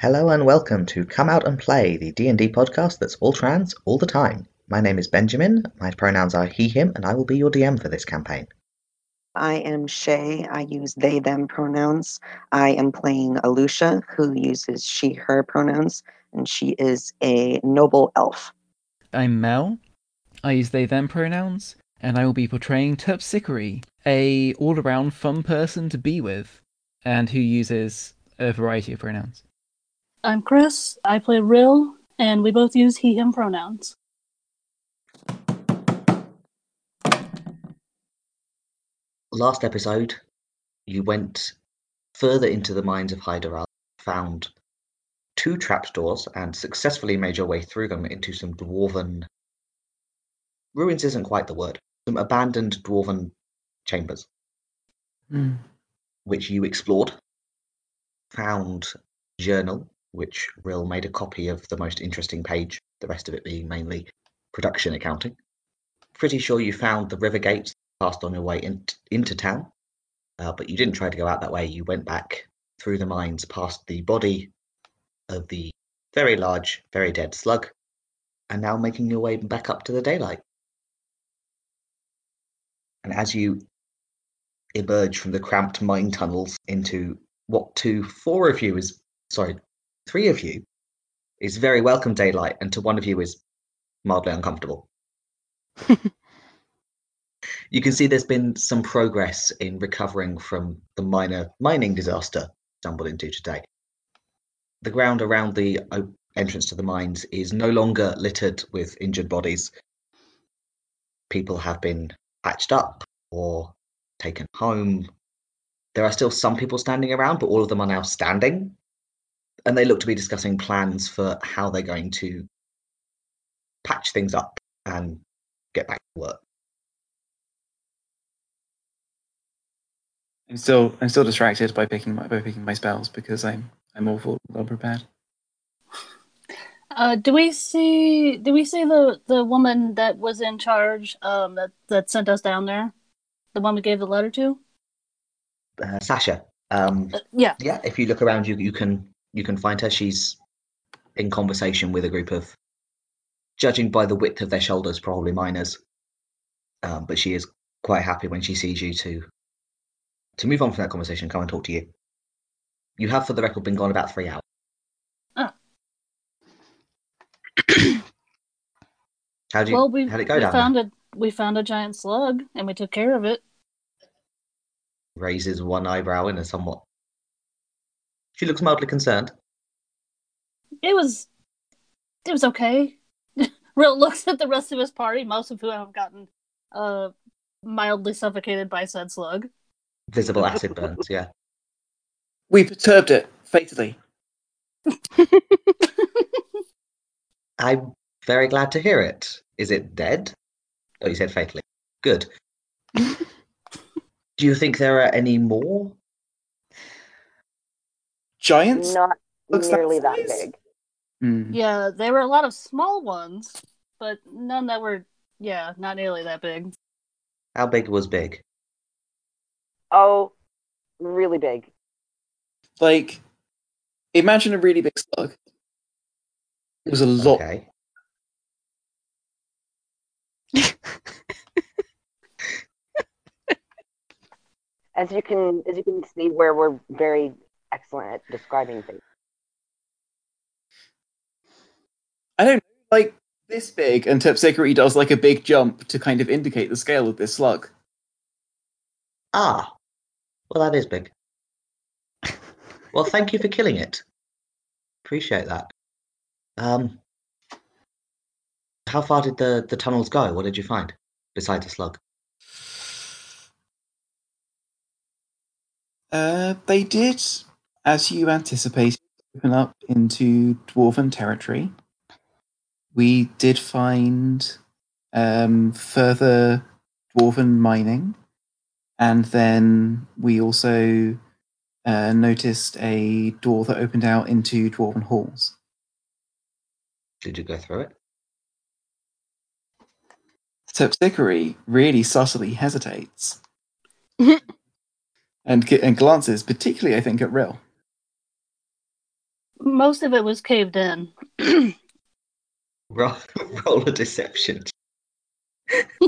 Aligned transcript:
Hello 0.00 0.28
and 0.28 0.46
welcome 0.46 0.86
to 0.86 1.04
Come 1.04 1.28
Out 1.28 1.44
and 1.44 1.58
Play, 1.58 1.96
the 1.96 2.12
D&D 2.12 2.50
podcast 2.50 3.00
that's 3.00 3.16
all 3.16 3.32
trans 3.32 3.74
all 3.84 3.98
the 3.98 4.06
time. 4.06 4.46
My 4.68 4.80
name 4.80 4.96
is 4.96 5.08
Benjamin, 5.08 5.64
my 5.80 5.90
pronouns 5.90 6.36
are 6.36 6.46
he, 6.46 6.68
him, 6.68 6.92
and 6.94 7.04
I 7.04 7.14
will 7.14 7.24
be 7.24 7.36
your 7.36 7.50
DM 7.50 7.82
for 7.82 7.88
this 7.88 8.04
campaign. 8.04 8.46
I 9.34 9.54
am 9.54 9.88
Shay. 9.88 10.46
I 10.52 10.68
use 10.70 10.94
they, 10.94 11.18
them 11.18 11.48
pronouns. 11.48 12.20
I 12.52 12.68
am 12.74 12.92
playing 12.92 13.38
Alusha, 13.42 14.00
who 14.16 14.40
uses 14.40 14.84
she, 14.84 15.14
her 15.14 15.42
pronouns, 15.42 16.04
and 16.32 16.48
she 16.48 16.76
is 16.78 17.12
a 17.20 17.58
noble 17.64 18.12
elf. 18.14 18.52
I'm 19.12 19.40
Mel. 19.40 19.78
I 20.44 20.52
use 20.52 20.70
they 20.70 20.86
them 20.86 21.08
pronouns, 21.08 21.74
and 22.00 22.16
I 22.16 22.24
will 22.24 22.32
be 22.32 22.46
portraying 22.46 22.98
Terpsichore, 22.98 23.82
a 24.06 24.54
all-around 24.54 25.12
fun 25.12 25.42
person 25.42 25.88
to 25.88 25.98
be 25.98 26.20
with, 26.20 26.60
and 27.04 27.30
who 27.30 27.40
uses 27.40 28.14
a 28.38 28.52
variety 28.52 28.92
of 28.92 29.00
pronouns. 29.00 29.42
I'm 30.28 30.42
Chris. 30.42 30.98
I 31.06 31.20
play 31.20 31.40
Rill, 31.40 31.94
and 32.18 32.42
we 32.42 32.50
both 32.50 32.76
use 32.76 32.98
he, 32.98 33.16
him 33.16 33.32
pronouns. 33.32 33.96
Last 39.32 39.64
episode, 39.64 40.16
you 40.84 41.02
went 41.02 41.54
further 42.12 42.46
into 42.46 42.74
the 42.74 42.82
mines 42.82 43.10
of 43.10 43.20
Hyderal, 43.20 43.64
found 44.00 44.50
two 45.36 45.56
trapdoors, 45.56 46.28
and 46.34 46.54
successfully 46.54 47.16
made 47.16 47.38
your 47.38 47.46
way 47.46 47.62
through 47.62 47.88
them 47.88 48.04
into 48.04 48.34
some 48.34 48.52
dwarven. 48.52 49.24
Ruins 50.74 51.04
isn't 51.04 51.24
quite 51.24 51.46
the 51.46 51.54
word. 51.54 51.78
Some 52.06 52.18
abandoned 52.18 52.82
dwarven 52.82 53.30
chambers, 53.86 54.26
Hmm. 55.30 55.54
which 56.24 56.50
you 56.50 56.64
explored. 56.64 57.14
Found 58.32 58.92
journal, 59.40 59.88
which 60.12 60.48
Rill 60.62 60.86
made 60.86 61.04
a 61.04 61.10
copy 61.10 61.48
of 61.48 61.66
the 61.68 61.76
most 61.76 62.00
interesting 62.00 62.42
page, 62.42 62.80
the 63.00 63.06
rest 63.06 63.28
of 63.28 63.34
it 63.34 63.44
being 63.44 63.68
mainly 63.68 64.08
production 64.52 64.94
accounting. 64.94 65.36
Pretty 66.14 66.38
sure 66.38 66.60
you 66.60 66.72
found 66.72 67.10
the 67.10 67.16
river 67.18 67.38
gates, 67.38 67.74
passed 68.00 68.24
on 68.24 68.34
your 68.34 68.42
way 68.42 68.58
in, 68.58 68.84
into 69.10 69.34
town, 69.34 69.70
uh, 70.38 70.52
but 70.52 70.68
you 70.68 70.76
didn't 70.76 70.94
try 70.94 71.10
to 71.10 71.16
go 71.16 71.26
out 71.26 71.40
that 71.40 71.52
way. 71.52 71.66
You 71.66 71.84
went 71.84 72.04
back 72.04 72.46
through 72.80 72.98
the 72.98 73.06
mines, 73.06 73.44
past 73.44 73.86
the 73.86 74.02
body 74.02 74.50
of 75.28 75.46
the 75.48 75.70
very 76.14 76.36
large, 76.36 76.82
very 76.92 77.12
dead 77.12 77.34
slug, 77.34 77.68
and 78.50 78.62
now 78.62 78.76
making 78.76 79.10
your 79.10 79.20
way 79.20 79.36
back 79.36 79.68
up 79.68 79.84
to 79.84 79.92
the 79.92 80.02
daylight. 80.02 80.40
And 83.04 83.12
as 83.12 83.34
you 83.34 83.60
emerge 84.74 85.18
from 85.18 85.32
the 85.32 85.40
cramped 85.40 85.82
mine 85.82 86.10
tunnels 86.10 86.56
into 86.66 87.18
what 87.46 87.74
to 87.76 88.04
four 88.04 88.48
of 88.48 88.60
you 88.62 88.76
is 88.76 89.00
sorry, 89.30 89.56
three 90.08 90.28
of 90.28 90.42
you 90.42 90.64
is 91.40 91.58
very 91.58 91.80
welcome 91.80 92.14
daylight, 92.14 92.56
and 92.60 92.72
to 92.72 92.80
one 92.80 92.98
of 92.98 93.04
you 93.04 93.20
is 93.20 93.42
mildly 94.04 94.32
uncomfortable. 94.32 94.88
you 97.70 97.80
can 97.82 97.92
see 97.92 98.06
there's 98.06 98.24
been 98.24 98.56
some 98.56 98.82
progress 98.82 99.50
in 99.60 99.78
recovering 99.78 100.38
from 100.38 100.80
the 100.96 101.02
minor 101.02 101.50
mining 101.60 101.94
disaster 101.94 102.48
stumbled 102.80 103.08
into 103.08 103.30
today. 103.30 103.62
The 104.82 104.90
ground 104.90 105.20
around 105.22 105.54
the 105.54 105.80
entrance 106.36 106.66
to 106.66 106.74
the 106.74 106.82
mines 106.82 107.24
is 107.26 107.52
no 107.52 107.68
longer 107.68 108.14
littered 108.16 108.64
with 108.72 108.96
injured 109.00 109.28
bodies. 109.28 109.70
People 111.28 111.58
have 111.58 111.80
been 111.80 112.10
patched 112.42 112.72
up 112.72 113.04
or 113.30 113.74
taken 114.18 114.46
home. 114.54 115.06
There 115.94 116.04
are 116.04 116.12
still 116.12 116.30
some 116.30 116.56
people 116.56 116.78
standing 116.78 117.12
around, 117.12 117.40
but 117.40 117.48
all 117.48 117.62
of 117.62 117.68
them 117.68 117.80
are 117.80 117.86
now 117.86 118.02
standing. 118.02 118.76
And 119.68 119.76
they 119.76 119.84
look 119.84 120.00
to 120.00 120.06
be 120.06 120.14
discussing 120.14 120.56
plans 120.56 121.10
for 121.10 121.38
how 121.42 121.68
they're 121.68 121.82
going 121.82 122.10
to 122.12 122.48
patch 123.84 124.12
things 124.12 124.32
up 124.32 124.58
and 124.86 125.20
get 125.74 125.86
back 125.86 125.98
to 125.98 126.20
work. 126.22 126.40
I'm 130.48 130.56
still 130.56 130.96
I'm 131.02 131.10
still 131.10 131.24
distracted 131.24 131.74
by 131.74 131.84
picking 131.84 132.14
my 132.14 132.26
by 132.26 132.40
picking 132.40 132.64
my 132.64 132.72
spells 132.72 133.10
because 133.10 133.44
I'm 133.44 133.70
I'm 133.94 134.08
awful 134.08 134.38
unprepared. 134.54 135.02
Uh, 136.90 137.16
do 137.16 137.34
we 137.34 137.52
see? 137.52 138.38
Do 138.38 138.54
we 138.54 138.64
see 138.64 138.84
the 138.84 139.20
the 139.26 139.44
woman 139.44 139.96
that 139.96 140.16
was 140.16 140.40
in 140.40 140.58
charge? 140.58 141.14
Um, 141.20 141.56
that 141.56 141.72
that 141.88 142.10
sent 142.10 142.30
us 142.30 142.40
down 142.40 142.64
there, 142.64 142.94
the 143.52 143.60
one 143.60 143.74
we 143.74 143.82
gave 143.82 143.98
the 143.98 144.06
letter 144.06 144.30
to. 144.30 144.58
Uh, 145.82 146.00
Sasha, 146.00 146.46
um, 146.70 147.10
Uh, 147.12 147.18
yeah. 147.32 147.54
yeah, 147.60 147.80
if 147.84 147.98
you 147.98 148.06
look 148.06 148.22
around 148.22 148.48
you, 148.48 148.56
you 148.56 148.72
can 148.72 149.06
you 149.38 149.44
can 149.44 149.56
find 149.56 149.80
her. 149.80 149.88
She's 149.88 150.36
in 151.16 151.30
conversation 151.30 151.92
with 151.92 152.04
a 152.04 152.08
group 152.10 152.32
of, 152.32 152.52
judging 153.56 153.90
by 153.90 154.04
the 154.04 154.16
width 154.16 154.42
of 154.42 154.50
their 154.50 154.60
shoulders, 154.60 155.00
probably 155.00 155.32
miners. 155.32 155.78
Um, 156.82 157.06
but 157.06 157.18
she 157.18 157.34
is 157.34 157.46
quite 157.82 158.02
happy 158.02 158.28
when 158.28 158.40
she 158.40 158.54
sees 158.54 158.82
you 158.82 158.92
to 158.94 159.22
to 160.36 160.46
move 160.46 160.62
on 160.62 160.70
from 160.72 160.82
that 160.82 160.90
conversation 160.90 161.28
come 161.28 161.40
and 161.40 161.50
talk 161.50 161.64
to 161.64 161.72
you. 161.72 161.88
You 162.96 163.08
have, 163.08 163.26
for 163.26 163.32
the 163.32 163.42
record, 163.42 163.64
been 163.64 163.74
gone 163.74 163.90
about 163.90 164.12
three 164.12 164.28
hours. 164.28 164.42
Oh. 165.36 165.50
How 169.52 169.64
do 169.64 169.70
you? 169.70 169.76
well, 169.76 169.90
we 169.90 170.06
how'd 170.06 170.20
it 170.20 170.24
go 170.26 170.34
we 170.34 170.40
down 170.40 170.52
found 170.52 170.76
a 170.76 170.90
we 171.16 171.30
found 171.30 171.58
a 171.58 171.62
giant 171.62 171.96
slug 171.96 172.42
and 172.54 172.66
we 172.66 172.74
took 172.74 172.90
care 172.90 173.16
of 173.16 173.24
it. 173.24 173.40
Raises 175.16 175.62
one 175.62 175.86
eyebrow 175.86 176.26
in 176.28 176.38
a 176.38 176.44
somewhat. 176.44 176.82
She 178.38 178.46
looks 178.46 178.62
mildly 178.62 178.86
concerned. 178.86 179.32
It 180.80 180.94
was 180.94 181.26
it 182.24 182.30
was 182.32 182.44
okay. 182.44 182.96
Rill 183.76 183.98
looks 183.98 184.28
at 184.28 184.38
the 184.38 184.46
rest 184.46 184.70
of 184.70 184.78
his 184.78 184.92
party, 184.92 185.24
most 185.24 185.50
of 185.50 185.60
who 185.60 185.70
have 185.70 185.92
gotten 185.92 186.28
uh 186.70 187.08
mildly 187.64 188.14
suffocated 188.14 188.68
by 188.68 188.84
said 188.84 189.10
slug. 189.10 189.48
Visible 190.10 190.46
acid 190.46 190.76
burns. 190.76 191.08
Yeah. 191.10 191.26
We 192.48 192.62
perturbed 192.64 193.10
it 193.10 193.28
fatally. 193.44 193.98
I'm 197.58 197.92
very 198.24 198.46
glad 198.46 198.70
to 198.72 198.80
hear 198.80 199.00
it. 199.00 199.42
Is 199.58 199.72
it 199.72 199.96
dead? 199.96 200.32
Oh, 201.02 201.08
you 201.08 201.16
said 201.16 201.32
fatally. 201.32 201.62
Good. 202.02 202.26
Do 202.94 203.16
you 204.38 204.54
think 204.54 204.78
there 204.78 205.00
are 205.00 205.12
any 205.12 205.38
more? 205.38 205.92
Giants. 208.48 208.94
Not 208.94 209.18
Looks 209.50 209.68
nearly 209.68 209.98
that 210.00 210.16
size? 210.16 210.40
big. 210.40 210.56
Hmm. 211.20 211.52
Yeah, 211.52 211.90
there 211.94 212.14
were 212.14 212.20
a 212.20 212.26
lot 212.26 212.46
of 212.46 212.54
small 212.54 213.02
ones, 213.02 213.52
but 214.00 214.16
none 214.32 214.68
that 214.68 214.80
were 214.80 215.04
yeah, 215.38 215.74
not 215.76 215.96
nearly 215.96 216.24
that 216.24 216.40
big. 216.40 216.72
How 217.54 217.66
big 217.66 217.88
was 217.88 218.06
big? 218.06 218.40
Oh, 219.90 220.32
really 220.98 221.36
big. 221.36 221.70
Like, 222.80 223.20
imagine 224.14 224.54
a 224.54 224.58
really 224.58 224.80
big 224.80 224.98
slug. 224.98 225.34
It 226.86 226.90
was 226.90 227.02
a 227.02 227.06
lot. 227.06 227.42
Okay. 227.42 227.68
As 234.94 235.12
you 235.12 235.22
can, 235.22 235.62
as 235.70 235.76
you 235.76 235.84
can 235.84 236.02
see, 236.16 236.30
where 236.30 236.54
we're 236.54 236.80
very 236.90 237.34
excellent 237.72 238.14
at 238.14 238.20
describing 238.30 238.82
things. 238.82 239.00
I 242.38 242.44
don't 242.44 242.62
like 242.90 243.14
this 243.48 243.70
big, 243.70 244.06
and 244.06 244.20
Terpsichore 244.20 244.74
does 244.74 244.94
like 244.94 245.10
a 245.10 245.16
big 245.16 245.44
jump 245.44 245.86
to 245.88 245.98
kind 245.98 246.20
of 246.20 246.30
indicate 246.30 246.70
the 246.70 246.76
scale 246.76 247.08
of 247.08 247.16
this 247.16 247.34
slug. 247.34 247.68
Ah, 249.34 249.72
well, 250.50 250.64
that 250.64 250.76
is 250.76 250.86
big. 250.86 251.10
well, 252.92 253.04
thank 253.04 253.32
you 253.32 253.38
for 253.38 253.48
killing 253.48 253.76
it. 253.76 254.02
Appreciate 255.04 255.46
that. 255.46 255.70
Um, 256.56 256.98
how 258.88 259.02
far 259.02 259.22
did 259.22 259.36
the 259.36 259.66
the 259.68 259.76
tunnels 259.76 260.08
go? 260.08 260.32
What 260.32 260.44
did 260.44 260.56
you 260.56 260.62
find 260.62 260.92
besides 261.34 261.66
the 261.66 261.70
slug? 261.70 261.98
Uh, 266.10 266.54
they 266.66 266.84
did, 266.84 267.22
as 267.88 268.10
you 268.10 268.28
anticipated, 268.28 269.00
open 269.34 269.54
up 269.54 269.74
into 269.88 270.56
dwarven 270.66 271.10
territory. 271.10 271.72
We 272.94 273.30
did 273.38 273.58
find 273.58 274.58
um, 275.14 275.72
further 275.72 276.66
dwarven 277.16 277.56
mining, 277.56 278.14
and 278.98 279.24
then 279.24 280.06
we 280.20 280.38
also 280.38 281.18
uh, 281.86 282.12
noticed 282.12 282.76
a 282.78 283.30
door 283.40 283.64
that 283.64 283.78
opened 283.78 284.04
out 284.04 284.28
into 284.28 284.70
dwarven 284.70 285.04
halls. 285.04 285.56
Did 287.22 287.38
you 287.38 287.44
go 287.44 287.56
through 287.56 287.80
it? 287.80 287.92
Terpsichore 290.74 291.56
really 291.66 292.02
subtly 292.02 292.52
hesitates 292.52 293.40
and, 294.18 294.42
and 295.72 295.96
glances, 295.96 296.42
particularly, 296.42 296.94
I 296.94 297.00
think, 297.00 297.22
at 297.22 297.32
Rill. 297.32 297.58
Most 299.60 300.02
of 300.02 300.12
it 300.14 300.24
was 300.24 300.40
caved 300.40 300.76
in. 300.76 301.12
Roll, 302.90 303.16
roll 303.66 303.86
a 303.86 303.92
deception. 303.92 304.62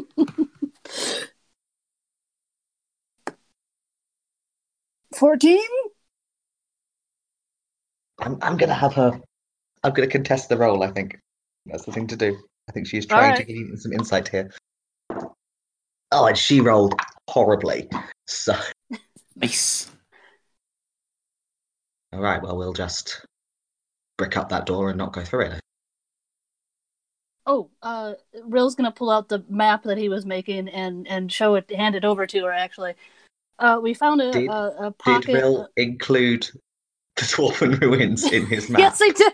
Fourteen. 5.14 5.60
I'm, 8.20 8.38
I'm 8.40 8.56
gonna 8.56 8.72
have 8.74 8.94
her. 8.94 9.20
I'm 9.84 9.92
gonna 9.92 10.08
contest 10.08 10.48
the 10.48 10.56
roll. 10.56 10.82
I 10.82 10.90
think 10.90 11.18
that's 11.66 11.84
the 11.84 11.92
thing 11.92 12.06
to 12.06 12.16
do. 12.16 12.34
I 12.68 12.72
think 12.72 12.86
she's 12.86 13.04
trying 13.04 13.34
to 13.34 13.42
Alright. 13.42 13.46
gain 13.48 13.76
some 13.76 13.92
insight 13.92 14.28
here. 14.28 14.50
Oh, 16.12 16.26
and 16.26 16.36
she 16.38 16.60
rolled 16.62 16.94
horribly. 17.28 17.88
So, 18.26 18.54
Nice. 19.36 19.90
all 22.12 22.20
right. 22.20 22.42
Well, 22.42 22.56
we'll 22.56 22.72
just 22.72 23.24
brick 24.20 24.36
up 24.36 24.50
that 24.50 24.66
door 24.66 24.90
and 24.90 24.98
not 24.98 25.14
go 25.14 25.24
through 25.24 25.46
it. 25.46 25.60
Oh, 27.46 27.70
uh, 27.82 28.12
Rill's 28.44 28.74
gonna 28.74 28.92
pull 28.92 29.08
out 29.08 29.30
the 29.30 29.42
map 29.48 29.82
that 29.84 29.96
he 29.96 30.10
was 30.10 30.26
making 30.26 30.68
and 30.68 31.08
and 31.08 31.32
show 31.32 31.54
it, 31.54 31.74
hand 31.74 31.94
it 31.94 32.04
over 32.04 32.26
to 32.26 32.44
her. 32.44 32.52
Actually, 32.52 32.92
uh, 33.58 33.80
we 33.82 33.94
found 33.94 34.20
a 34.20 34.30
Did- 34.30 34.50
a, 34.50 34.74
a 34.78 34.84
Did 34.90 34.98
pocket. 34.98 35.34
Rill 35.34 35.68
include 35.78 36.50
the 37.16 37.22
dwarven 37.22 37.80
ruins 37.80 38.30
in 38.30 38.44
his 38.44 38.68
map? 38.70 38.80
yes, 38.80 39.00
I 39.02 39.10
did. 39.10 39.32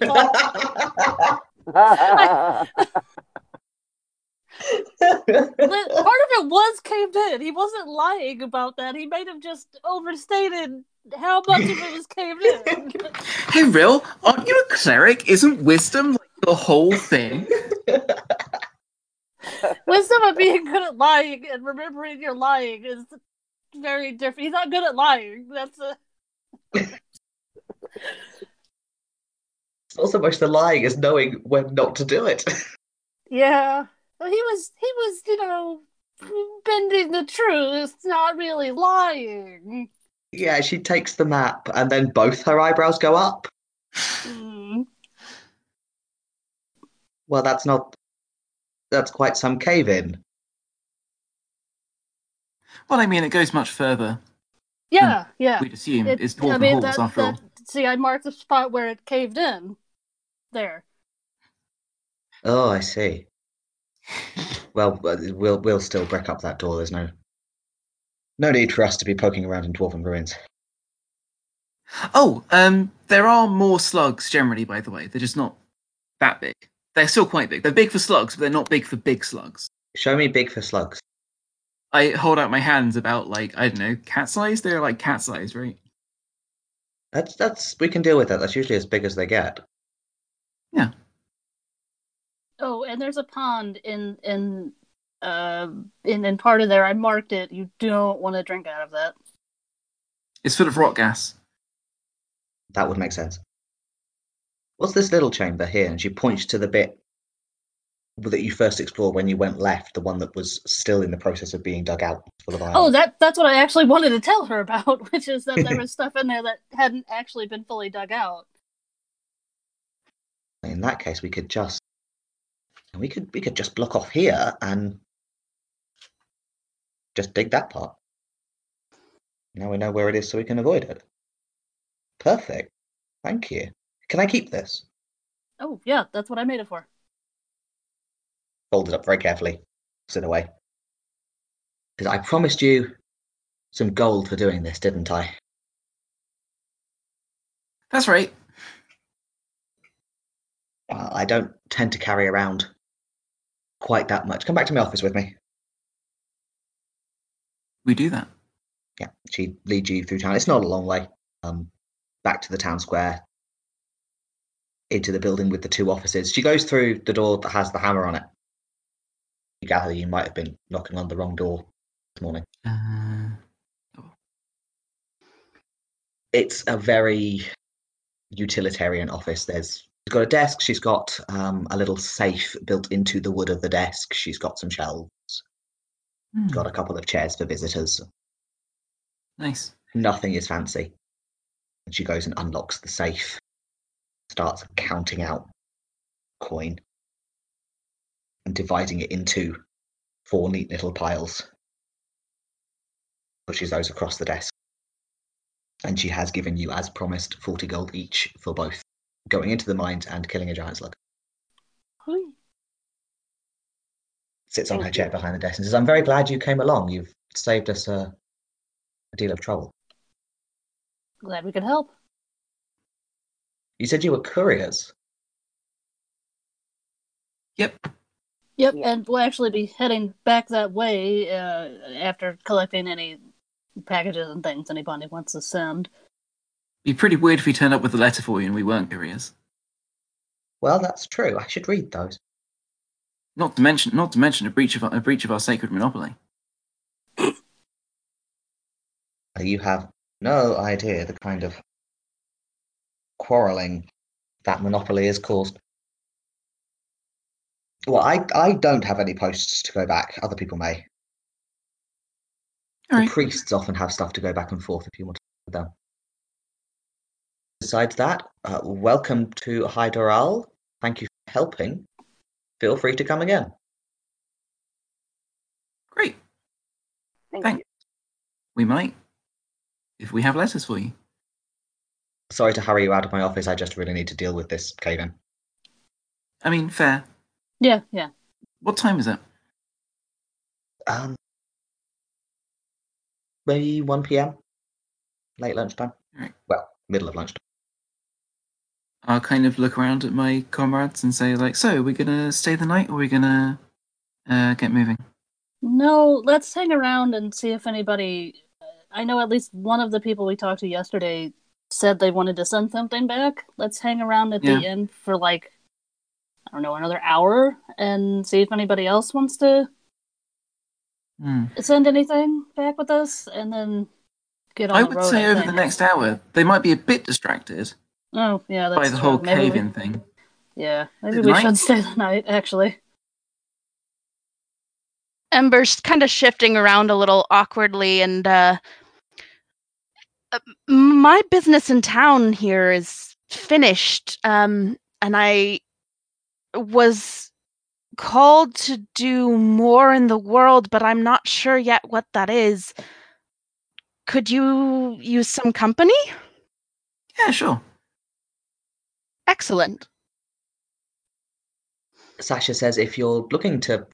But 5.58 5.58
part 5.58 5.58
of 5.58 6.28
it 6.38 6.46
was 6.48 6.80
caved 6.80 7.16
in. 7.16 7.40
He 7.40 7.50
wasn't 7.50 7.88
lying 7.88 8.42
about 8.42 8.76
that. 8.76 8.94
He 8.94 9.06
might 9.06 9.26
have 9.26 9.40
just 9.40 9.78
overstated 9.84 10.84
how 11.16 11.42
much 11.46 11.62
of 11.62 11.70
it 11.70 11.92
was 11.92 12.06
caved 12.06 12.42
in. 12.68 12.92
Hey, 13.52 13.64
Rill, 13.64 14.04
aren't 14.22 14.46
you 14.46 14.64
a 14.68 14.74
cleric? 14.74 15.28
Isn't 15.28 15.64
wisdom 15.64 16.12
like 16.12 16.20
the 16.42 16.54
whole 16.54 16.94
thing? 16.94 17.46
Wisdom 19.86 20.22
of 20.22 20.36
being 20.36 20.64
good 20.64 20.82
at 20.82 20.96
lying 20.96 21.46
and 21.50 21.64
remembering 21.64 22.20
you're 22.20 22.34
lying 22.34 22.84
is 22.84 23.04
very 23.74 24.12
different. 24.12 24.40
He's 24.40 24.52
not 24.52 24.70
good 24.70 24.84
at 24.84 24.94
lying. 24.94 25.48
That's 25.48 25.78
a 25.80 25.96
it's 29.92 29.98
not 29.98 30.08
so 30.08 30.18
much 30.18 30.38
the 30.38 30.48
lying 30.48 30.86
as 30.86 30.96
knowing 30.96 31.34
when 31.42 31.74
not 31.74 31.96
to 31.96 32.04
do 32.06 32.24
it. 32.24 32.44
yeah. 33.30 33.86
Well, 34.18 34.30
he 34.30 34.42
was 34.42 34.72
he 34.80 34.86
was 34.96 35.22
you 35.26 35.36
know 35.36 35.80
bending 36.64 37.10
the 37.10 37.24
truth, 37.24 37.94
not 38.04 38.36
really 38.36 38.70
lying. 38.70 39.90
Yeah, 40.32 40.60
she 40.60 40.78
takes 40.78 41.14
the 41.14 41.24
map 41.24 41.68
and 41.74 41.90
then 41.90 42.10
both 42.10 42.42
her 42.44 42.58
eyebrows 42.58 42.98
go 42.98 43.14
up. 43.14 43.46
Mm. 43.94 44.86
Well, 47.28 47.42
that's 47.42 47.66
not. 47.66 47.94
That's 48.90 49.10
quite 49.10 49.36
some 49.36 49.58
cave 49.58 49.88
in. 49.88 50.22
Well, 52.88 53.00
I 53.00 53.06
mean, 53.06 53.24
it 53.24 53.30
goes 53.30 53.54
much 53.54 53.70
further. 53.70 54.18
Yeah, 54.90 55.24
yeah. 55.38 55.60
We'd 55.60 55.72
assume 55.72 56.06
It- 56.06 56.20
it's 56.20 56.34
I 56.38 56.42
dwarven 56.42 56.60
mean, 56.60 56.72
halls 56.82 56.96
that, 56.96 56.98
after 56.98 57.22
all. 57.22 57.40
see, 57.66 57.86
I 57.86 57.96
marked 57.96 58.24
the 58.24 58.32
spot 58.32 58.72
where 58.72 58.88
it 58.88 59.04
caved 59.06 59.38
in. 59.38 59.76
There. 60.52 60.84
Oh, 62.44 62.68
I 62.70 62.80
see. 62.80 63.26
Well, 64.74 65.00
uh, 65.06 65.16
we'll 65.32 65.58
we'll 65.60 65.80
still 65.80 66.04
break 66.04 66.28
up 66.28 66.40
that 66.42 66.58
door. 66.58 66.76
There's 66.76 66.90
no 66.92 67.08
no 68.42 68.50
need 68.50 68.72
for 68.72 68.84
us 68.84 68.96
to 68.98 69.04
be 69.04 69.14
poking 69.14 69.44
around 69.44 69.64
in 69.64 69.72
dwarven 69.72 70.04
ruins. 70.04 70.34
Oh, 72.12 72.42
um, 72.50 72.90
there 73.06 73.26
are 73.26 73.46
more 73.46 73.78
slugs 73.78 74.28
generally. 74.28 74.64
By 74.64 74.80
the 74.80 74.90
way, 74.90 75.06
they're 75.06 75.20
just 75.20 75.36
not 75.36 75.56
that 76.20 76.40
big. 76.40 76.54
They're 76.94 77.08
still 77.08 77.24
quite 77.24 77.48
big. 77.48 77.62
They're 77.62 77.72
big 77.72 77.90
for 77.90 77.98
slugs, 77.98 78.34
but 78.34 78.40
they're 78.40 78.50
not 78.50 78.68
big 78.68 78.84
for 78.84 78.96
big 78.96 79.24
slugs. 79.24 79.68
Show 79.96 80.16
me 80.16 80.26
big 80.28 80.50
for 80.50 80.60
slugs. 80.60 81.00
I 81.92 82.08
hold 82.10 82.38
out 82.38 82.50
my 82.50 82.58
hands 82.58 82.96
about 82.96 83.28
like 83.28 83.56
I 83.56 83.68
don't 83.68 83.78
know 83.78 83.96
cat 84.04 84.28
size. 84.28 84.60
They're 84.60 84.80
like 84.80 84.98
cat 84.98 85.22
size, 85.22 85.54
right? 85.54 85.78
That's 87.12 87.36
that's 87.36 87.76
we 87.78 87.88
can 87.88 88.02
deal 88.02 88.16
with 88.16 88.28
that. 88.28 88.40
That's 88.40 88.56
usually 88.56 88.76
as 88.76 88.86
big 88.86 89.04
as 89.04 89.14
they 89.14 89.26
get. 89.26 89.60
Yeah. 90.72 90.90
Oh, 92.58 92.84
and 92.84 93.00
there's 93.00 93.18
a 93.18 93.24
pond 93.24 93.78
in 93.84 94.16
in 94.24 94.72
uh 95.22 95.68
in 96.04 96.24
in 96.24 96.36
part 96.38 96.60
of 96.60 96.68
there. 96.68 96.84
I 96.84 96.92
marked 96.92 97.32
it. 97.32 97.52
You 97.52 97.70
don't 97.78 98.20
want 98.20 98.36
to 98.36 98.42
drink 98.42 98.66
out 98.66 98.82
of 98.82 98.90
that. 98.90 99.14
It's 100.44 100.56
full 100.56 100.68
of 100.68 100.76
rock 100.76 100.96
gas. 100.96 101.34
That 102.74 102.88
would 102.88 102.98
make 102.98 103.12
sense. 103.12 103.38
What's 104.78 104.94
this 104.94 105.12
little 105.12 105.30
chamber 105.30 105.66
here? 105.66 105.88
And 105.88 106.00
she 106.00 106.08
points 106.08 106.46
to 106.46 106.58
the 106.58 106.66
bit 106.66 106.98
that 108.18 108.42
you 108.42 108.50
first 108.50 108.80
explored 108.80 109.14
when 109.14 109.28
you 109.28 109.36
went 109.36 109.58
left, 109.58 109.94
the 109.94 110.00
one 110.00 110.18
that 110.18 110.34
was 110.34 110.60
still 110.66 111.02
in 111.02 111.10
the 111.10 111.16
process 111.16 111.54
of 111.54 111.62
being 111.62 111.82
dug 111.82 112.02
out, 112.02 112.22
full 112.44 112.54
of 112.54 112.62
iron. 112.62 112.72
Oh, 112.76 112.90
that 112.90 113.16
that's 113.18 113.38
what 113.38 113.46
I 113.46 113.54
actually 113.54 113.86
wanted 113.86 114.10
to 114.10 114.20
tell 114.20 114.44
her 114.46 114.60
about, 114.60 115.10
which 115.12 115.28
is 115.28 115.44
that 115.46 115.64
there 115.64 115.76
was 115.78 115.92
stuff 115.92 116.14
in 116.16 116.26
there 116.26 116.42
that 116.42 116.58
hadn't 116.72 117.06
actually 117.10 117.46
been 117.46 117.64
fully 117.64 117.90
dug 117.90 118.12
out. 118.12 118.46
In 120.62 120.80
that 120.82 120.98
case, 120.98 121.22
we 121.22 121.30
could 121.30 121.48
just 121.48 121.80
we 122.96 123.08
could 123.08 123.32
we 123.32 123.40
could 123.40 123.56
just 123.56 123.74
block 123.74 123.96
off 123.96 124.10
here 124.10 124.52
and 124.60 125.00
just 127.14 127.34
dig 127.34 127.50
that 127.50 127.70
part. 127.70 127.94
Now 129.54 129.70
we 129.70 129.76
know 129.76 129.90
where 129.90 130.08
it 130.08 130.14
is, 130.14 130.28
so 130.28 130.38
we 130.38 130.44
can 130.44 130.58
avoid 130.58 130.84
it. 130.84 131.02
Perfect. 132.18 132.70
Thank 133.22 133.50
you. 133.50 133.70
Can 134.08 134.20
I 134.20 134.26
keep 134.26 134.50
this? 134.50 134.84
Oh, 135.60 135.80
yeah, 135.84 136.04
that's 136.12 136.30
what 136.30 136.38
I 136.38 136.44
made 136.44 136.60
it 136.60 136.68
for. 136.68 136.86
Fold 138.70 138.88
it 138.88 138.94
up 138.94 139.04
very 139.04 139.18
carefully. 139.18 139.60
Sit 140.08 140.24
away. 140.24 140.48
Because 141.96 142.12
I 142.12 142.18
promised 142.18 142.62
you 142.62 142.92
some 143.70 143.92
gold 143.92 144.28
for 144.28 144.36
doing 144.36 144.62
this, 144.62 144.78
didn't 144.78 145.10
I? 145.10 145.34
That's 147.90 148.08
right. 148.08 148.32
Uh, 150.90 151.10
I 151.12 151.24
don't 151.24 151.52
tend 151.68 151.92
to 151.92 151.98
carry 151.98 152.26
around 152.26 152.66
quite 153.80 154.08
that 154.08 154.26
much. 154.26 154.46
Come 154.46 154.54
back 154.54 154.66
to 154.66 154.74
my 154.74 154.80
office 154.80 155.02
with 155.02 155.14
me. 155.14 155.36
We 157.84 157.94
do 157.94 158.10
that. 158.10 158.28
Yeah, 159.00 159.08
she 159.30 159.56
leads 159.64 159.90
you 159.90 160.04
through 160.04 160.20
town. 160.20 160.36
It's 160.36 160.46
not 160.46 160.64
a 160.64 160.68
long 160.68 160.86
way. 160.86 161.08
Um, 161.42 161.68
back 162.24 162.40
to 162.42 162.52
the 162.52 162.58
town 162.58 162.78
square, 162.78 163.24
into 164.90 165.10
the 165.10 165.18
building 165.18 165.48
with 165.48 165.62
the 165.62 165.68
two 165.68 165.90
offices. 165.90 166.32
She 166.32 166.42
goes 166.42 166.64
through 166.64 167.00
the 167.00 167.12
door 167.12 167.38
that 167.38 167.48
has 167.50 167.72
the 167.72 167.78
hammer 167.78 168.06
on 168.06 168.14
it. 168.14 168.22
You 169.60 169.68
gather 169.68 169.92
you 169.92 170.06
might 170.06 170.26
have 170.26 170.34
been 170.34 170.56
knocking 170.70 170.98
on 170.98 171.08
the 171.08 171.16
wrong 171.16 171.34
door 171.34 171.64
this 172.14 172.22
morning. 172.22 172.44
Uh, 172.64 173.30
It's 176.32 176.64
a 176.66 176.76
very 176.76 177.42
utilitarian 178.30 179.10
office. 179.10 179.44
There's 179.44 179.86
she's 180.06 180.12
got 180.12 180.22
a 180.22 180.26
desk. 180.26 180.60
She's 180.62 180.80
got 180.80 181.18
um, 181.28 181.66
a 181.70 181.76
little 181.76 181.96
safe 181.96 182.56
built 182.64 182.90
into 182.90 183.20
the 183.20 183.30
wood 183.30 183.50
of 183.50 183.60
the 183.60 183.68
desk. 183.68 184.14
She's 184.14 184.38
got 184.38 184.58
some 184.58 184.70
shelves. 184.70 185.10
Hmm, 186.34 186.48
Got 186.48 186.66
a 186.66 186.70
couple 186.70 186.96
of 186.96 187.06
chairs 187.06 187.36
for 187.36 187.44
visitors. 187.44 188.00
nice. 189.38 189.74
Nothing 189.94 190.34
is 190.34 190.46
fancy. 190.46 190.92
And 191.86 191.94
she 191.94 192.04
goes 192.04 192.26
and 192.26 192.34
unlocks 192.36 192.80
the 192.80 192.88
safe, 192.88 193.38
starts 194.30 194.64
counting 194.76 195.22
out 195.22 195.48
coin 196.40 196.78
and 198.46 198.54
dividing 198.54 199.00
it 199.00 199.12
into 199.12 199.56
four 200.24 200.48
neat 200.50 200.70
little 200.70 200.92
piles. 200.92 201.42
Pushes 203.46 203.70
those 203.70 203.90
across 203.90 204.16
the 204.16 204.24
desk. 204.24 204.52
And 205.84 205.98
she 205.98 206.08
has 206.08 206.30
given 206.30 206.56
you, 206.56 206.70
as 206.70 206.88
promised, 206.88 207.34
40 207.42 207.66
gold 207.66 207.94
each 207.94 208.32
for 208.38 208.54
both 208.54 208.80
going 209.28 209.50
into 209.50 209.66
the 209.66 209.74
mines 209.74 210.06
and 210.06 210.28
killing 210.28 210.50
a 210.50 210.54
giant 210.54 210.76
slug. 210.76 210.94
Sits 214.52 214.70
on 214.70 214.78
her 214.78 214.84
Thank 214.84 214.94
chair 214.94 215.08
behind 215.08 215.34
the 215.34 215.38
desk 215.38 215.58
and 215.58 215.64
says, 215.64 215.72
I'm 215.72 215.86
very 215.86 216.02
glad 216.02 216.28
you 216.28 216.38
came 216.38 216.60
along. 216.60 216.90
You've 216.90 217.10
saved 217.34 217.70
us 217.70 217.88
a, 217.88 218.14
a 219.12 219.16
deal 219.16 219.32
of 219.32 219.40
trouble. 219.40 219.70
Glad 221.24 221.44
we 221.44 221.52
could 221.52 221.62
help. 221.62 221.90
You 223.78 223.86
said 223.86 224.04
you 224.04 224.12
were 224.12 224.20
couriers. 224.20 224.92
Yep. 227.56 227.74
Yep, 228.58 228.74
Yeah. 228.76 228.92
and 228.92 229.06
we'll 229.08 229.18
actually 229.18 229.50
be 229.50 229.66
heading 229.66 230.12
back 230.24 230.48
that 230.48 230.72
way 230.72 231.30
uh, 231.30 231.68
after 231.96 232.36
collecting 232.44 232.86
any 232.86 233.20
packages 233.86 234.28
and 234.28 234.42
things 234.42 234.68
anybody 234.70 235.06
wants 235.06 235.32
to 235.32 235.40
send. 235.40 235.88
Be 236.84 236.92
pretty 236.92 237.16
weird 237.16 237.38
if 237.38 237.46
we 237.46 237.54
turned 237.54 237.72
up 237.72 237.80
with 237.80 237.94
a 237.94 237.98
letter 237.98 238.20
for 238.20 238.40
you 238.40 238.46
and 238.46 238.54
we 238.54 238.62
weren't 238.62 238.90
couriers. 238.90 239.32
Well, 240.60 240.78
that's 240.78 241.06
true. 241.06 241.38
I 241.38 241.46
should 241.46 241.68
read 241.68 241.90
those. 241.90 242.18
Not 243.36 243.56
to 243.56 243.62
mention, 243.62 243.96
not 243.96 244.12
to 244.12 244.18
mention 244.18 244.46
a 244.46 244.50
breach 244.50 244.76
of 244.76 244.84
our, 244.84 244.94
a 244.94 245.00
breach 245.00 245.24
of 245.24 245.30
our 245.30 245.40
sacred 245.40 245.72
monopoly. 245.72 246.14
Uh, 247.18 247.32
You 249.40 249.58
have 249.60 249.88
no 250.20 250.56
idea 250.56 251.04
the 251.06 251.14
kind 251.14 251.42
of 251.42 251.60
quarrelling 253.18 253.88
that 254.44 254.62
monopoly 254.62 255.06
has 255.06 255.18
caused. 255.18 255.58
Well, 257.86 258.02
I, 258.02 258.24
I 258.34 258.52
don't 258.52 258.84
have 258.84 259.00
any 259.00 259.14
posts 259.14 259.62
to 259.62 259.72
go 259.72 259.86
back. 259.86 260.18
Other 260.22 260.36
people 260.36 260.58
may. 260.58 260.84
All 262.92 262.98
The 262.98 263.04
right. 263.06 263.10
priests 263.10 263.52
often 263.52 263.74
have 263.74 263.92
stuff 263.92 264.12
to 264.14 264.20
go 264.20 264.32
back 264.32 264.52
and 264.52 264.62
forth 264.62 264.86
if 264.86 264.98
you 264.98 265.06
want 265.06 265.16
to 265.16 265.20
with 265.46 265.54
them. 265.54 265.68
Besides 267.60 267.96
that, 267.96 268.24
uh, 268.44 268.60
welcome 268.62 269.30
to 269.44 269.62
Hyderal. 269.62 270.44
Thank 270.80 271.00
you 271.00 271.08
for 271.26 271.32
helping. 271.32 271.86
Feel 272.62 272.76
free 272.76 272.94
to 272.94 273.02
come 273.02 273.22
again. 273.22 273.52
Great. 275.90 276.14
Thank 277.32 277.42
Thank 277.42 277.58
you. 277.58 277.64
We 278.54 278.64
might, 278.64 278.94
if 279.98 280.12
we 280.12 280.22
have 280.22 280.36
letters 280.36 280.64
for 280.64 280.78
you. 280.78 280.92
Sorry 282.30 282.52
to 282.52 282.60
hurry 282.60 282.84
you 282.84 282.92
out 282.92 283.04
of 283.04 283.10
my 283.10 283.22
office. 283.22 283.48
I 283.48 283.56
just 283.56 283.76
really 283.76 283.92
need 283.92 284.06
to 284.06 284.16
deal 284.16 284.32
with 284.32 284.48
this 284.48 284.72
cave. 284.80 285.00
I 286.44 286.50
mean, 286.50 286.68
fair. 286.68 287.02
Yeah, 287.58 287.80
yeah. 287.90 288.10
What 288.60 288.76
time 288.76 289.00
is 289.00 289.08
it? 289.08 289.18
Um, 290.86 291.16
maybe 293.44 293.82
1 293.82 294.04
p.m. 294.04 294.38
Late 295.40 295.56
lunchtime. 295.56 295.94
Right. 296.16 296.32
Well, 296.46 296.68
middle 296.88 297.08
of 297.08 297.16
lunchtime. 297.16 297.42
I'll 299.04 299.20
kind 299.20 299.46
of 299.46 299.58
look 299.58 299.76
around 299.78 300.04
at 300.04 300.12
my 300.12 300.44
comrades 300.50 301.02
and 301.02 301.14
say, 301.14 301.34
like, 301.34 301.56
so 301.56 301.82
we're 301.82 301.94
gonna 301.94 302.30
stay 302.32 302.54
the 302.54 302.66
night 302.66 302.88
or 302.88 302.96
we're 302.96 303.08
gonna 303.08 303.58
uh, 304.28 304.54
get 304.54 304.72
moving? 304.72 304.96
No, 305.60 306.22
let's 306.24 306.52
hang 306.54 306.72
around 306.72 307.14
and 307.14 307.34
see 307.34 307.50
if 307.50 307.66
anybody. 307.66 308.34
I 308.90 309.04
know 309.04 309.20
at 309.20 309.28
least 309.28 309.54
one 309.54 309.80
of 309.80 309.90
the 309.90 310.00
people 310.00 310.26
we 310.26 310.36
talked 310.36 310.60
to 310.60 310.68
yesterday 310.68 311.32
said 311.70 311.98
they 311.98 312.10
wanted 312.10 312.36
to 312.36 312.44
send 312.44 312.70
something 312.70 313.06
back. 313.06 313.46
Let's 313.56 313.78
hang 313.78 314.00
around 314.00 314.32
at 314.34 314.42
Yeah. 314.42 314.58
the 314.60 314.66
end 314.66 314.90
for 314.90 315.16
like, 315.16 315.50
I 316.48 316.50
don't 316.52 316.62
know, 316.62 316.74
another 316.74 317.00
hour 317.02 317.56
and 317.78 318.26
see 318.26 318.42
if 318.42 318.52
anybody 318.52 318.86
else 318.86 319.14
wants 319.14 319.36
to 319.38 319.68
Hmm. 321.18 321.44
send 321.60 321.86
anything 321.86 322.44
back 322.56 322.76
with 322.78 322.90
us 322.90 323.28
and 323.28 323.52
then 323.52 323.86
get 324.54 324.70
on 324.70 324.76
I 324.80 324.82
would 324.84 325.02
say 325.04 325.26
over 325.26 325.42
the 325.42 325.52
next 325.52 325.80
hour, 325.80 326.20
they 326.32 326.44
might 326.44 326.62
be 326.62 326.72
a 326.72 326.76
bit 326.76 327.04
distracted 327.04 327.74
Oh, 328.14 328.42
yeah, 328.48 328.68
that's 328.68 328.80
by 328.80 328.88
the 328.88 328.98
true. 328.98 329.10
whole 329.10 329.18
Maybe 329.18 329.40
cave-in 329.40 329.72
thing. 329.72 330.02
Yeah, 330.56 330.86
maybe 331.02 331.16
the 331.16 331.22
we 331.22 331.32
night? 331.32 331.42
should 331.42 331.58
stay 331.58 331.80
the 331.80 331.94
night, 331.96 332.24
actually. 332.28 332.78
Ember's 335.32 335.80
kind 335.80 336.02
of 336.02 336.10
shifting 336.10 336.56
around 336.58 336.90
a 336.90 336.94
little 336.96 337.26
awkwardly, 337.30 338.02
and 338.02 338.26
uh, 338.26 338.58
uh, 340.30 340.38
my 340.68 341.22
business 341.30 341.70
in 341.70 341.80
town 341.80 342.34
here 342.34 342.70
is 342.70 343.16
finished, 343.30 344.18
um, 344.24 344.76
and 345.00 345.16
I 345.16 345.60
was 346.54 347.30
called 347.96 348.54
to 348.54 348.78
do 348.94 349.36
more 349.38 349.92
in 349.94 350.06
the 350.08 350.18
world, 350.18 350.68
but 350.70 350.82
I'm 350.82 351.02
not 351.02 351.26
sure 351.26 351.56
yet 351.56 351.82
what 351.88 352.04
that 352.12 352.28
is. 352.28 352.74
Could 354.06 354.28
you 354.28 354.98
use 355.00 355.28
some 355.28 355.52
company? 355.52 355.94
Yeah, 357.18 357.30
sure. 357.30 357.60
Excellent. 359.26 359.88
Sasha 362.20 362.54
says 362.54 362.78
if 362.78 362.98
you're 362.98 363.26
looking 363.30 363.60
to 363.60 363.86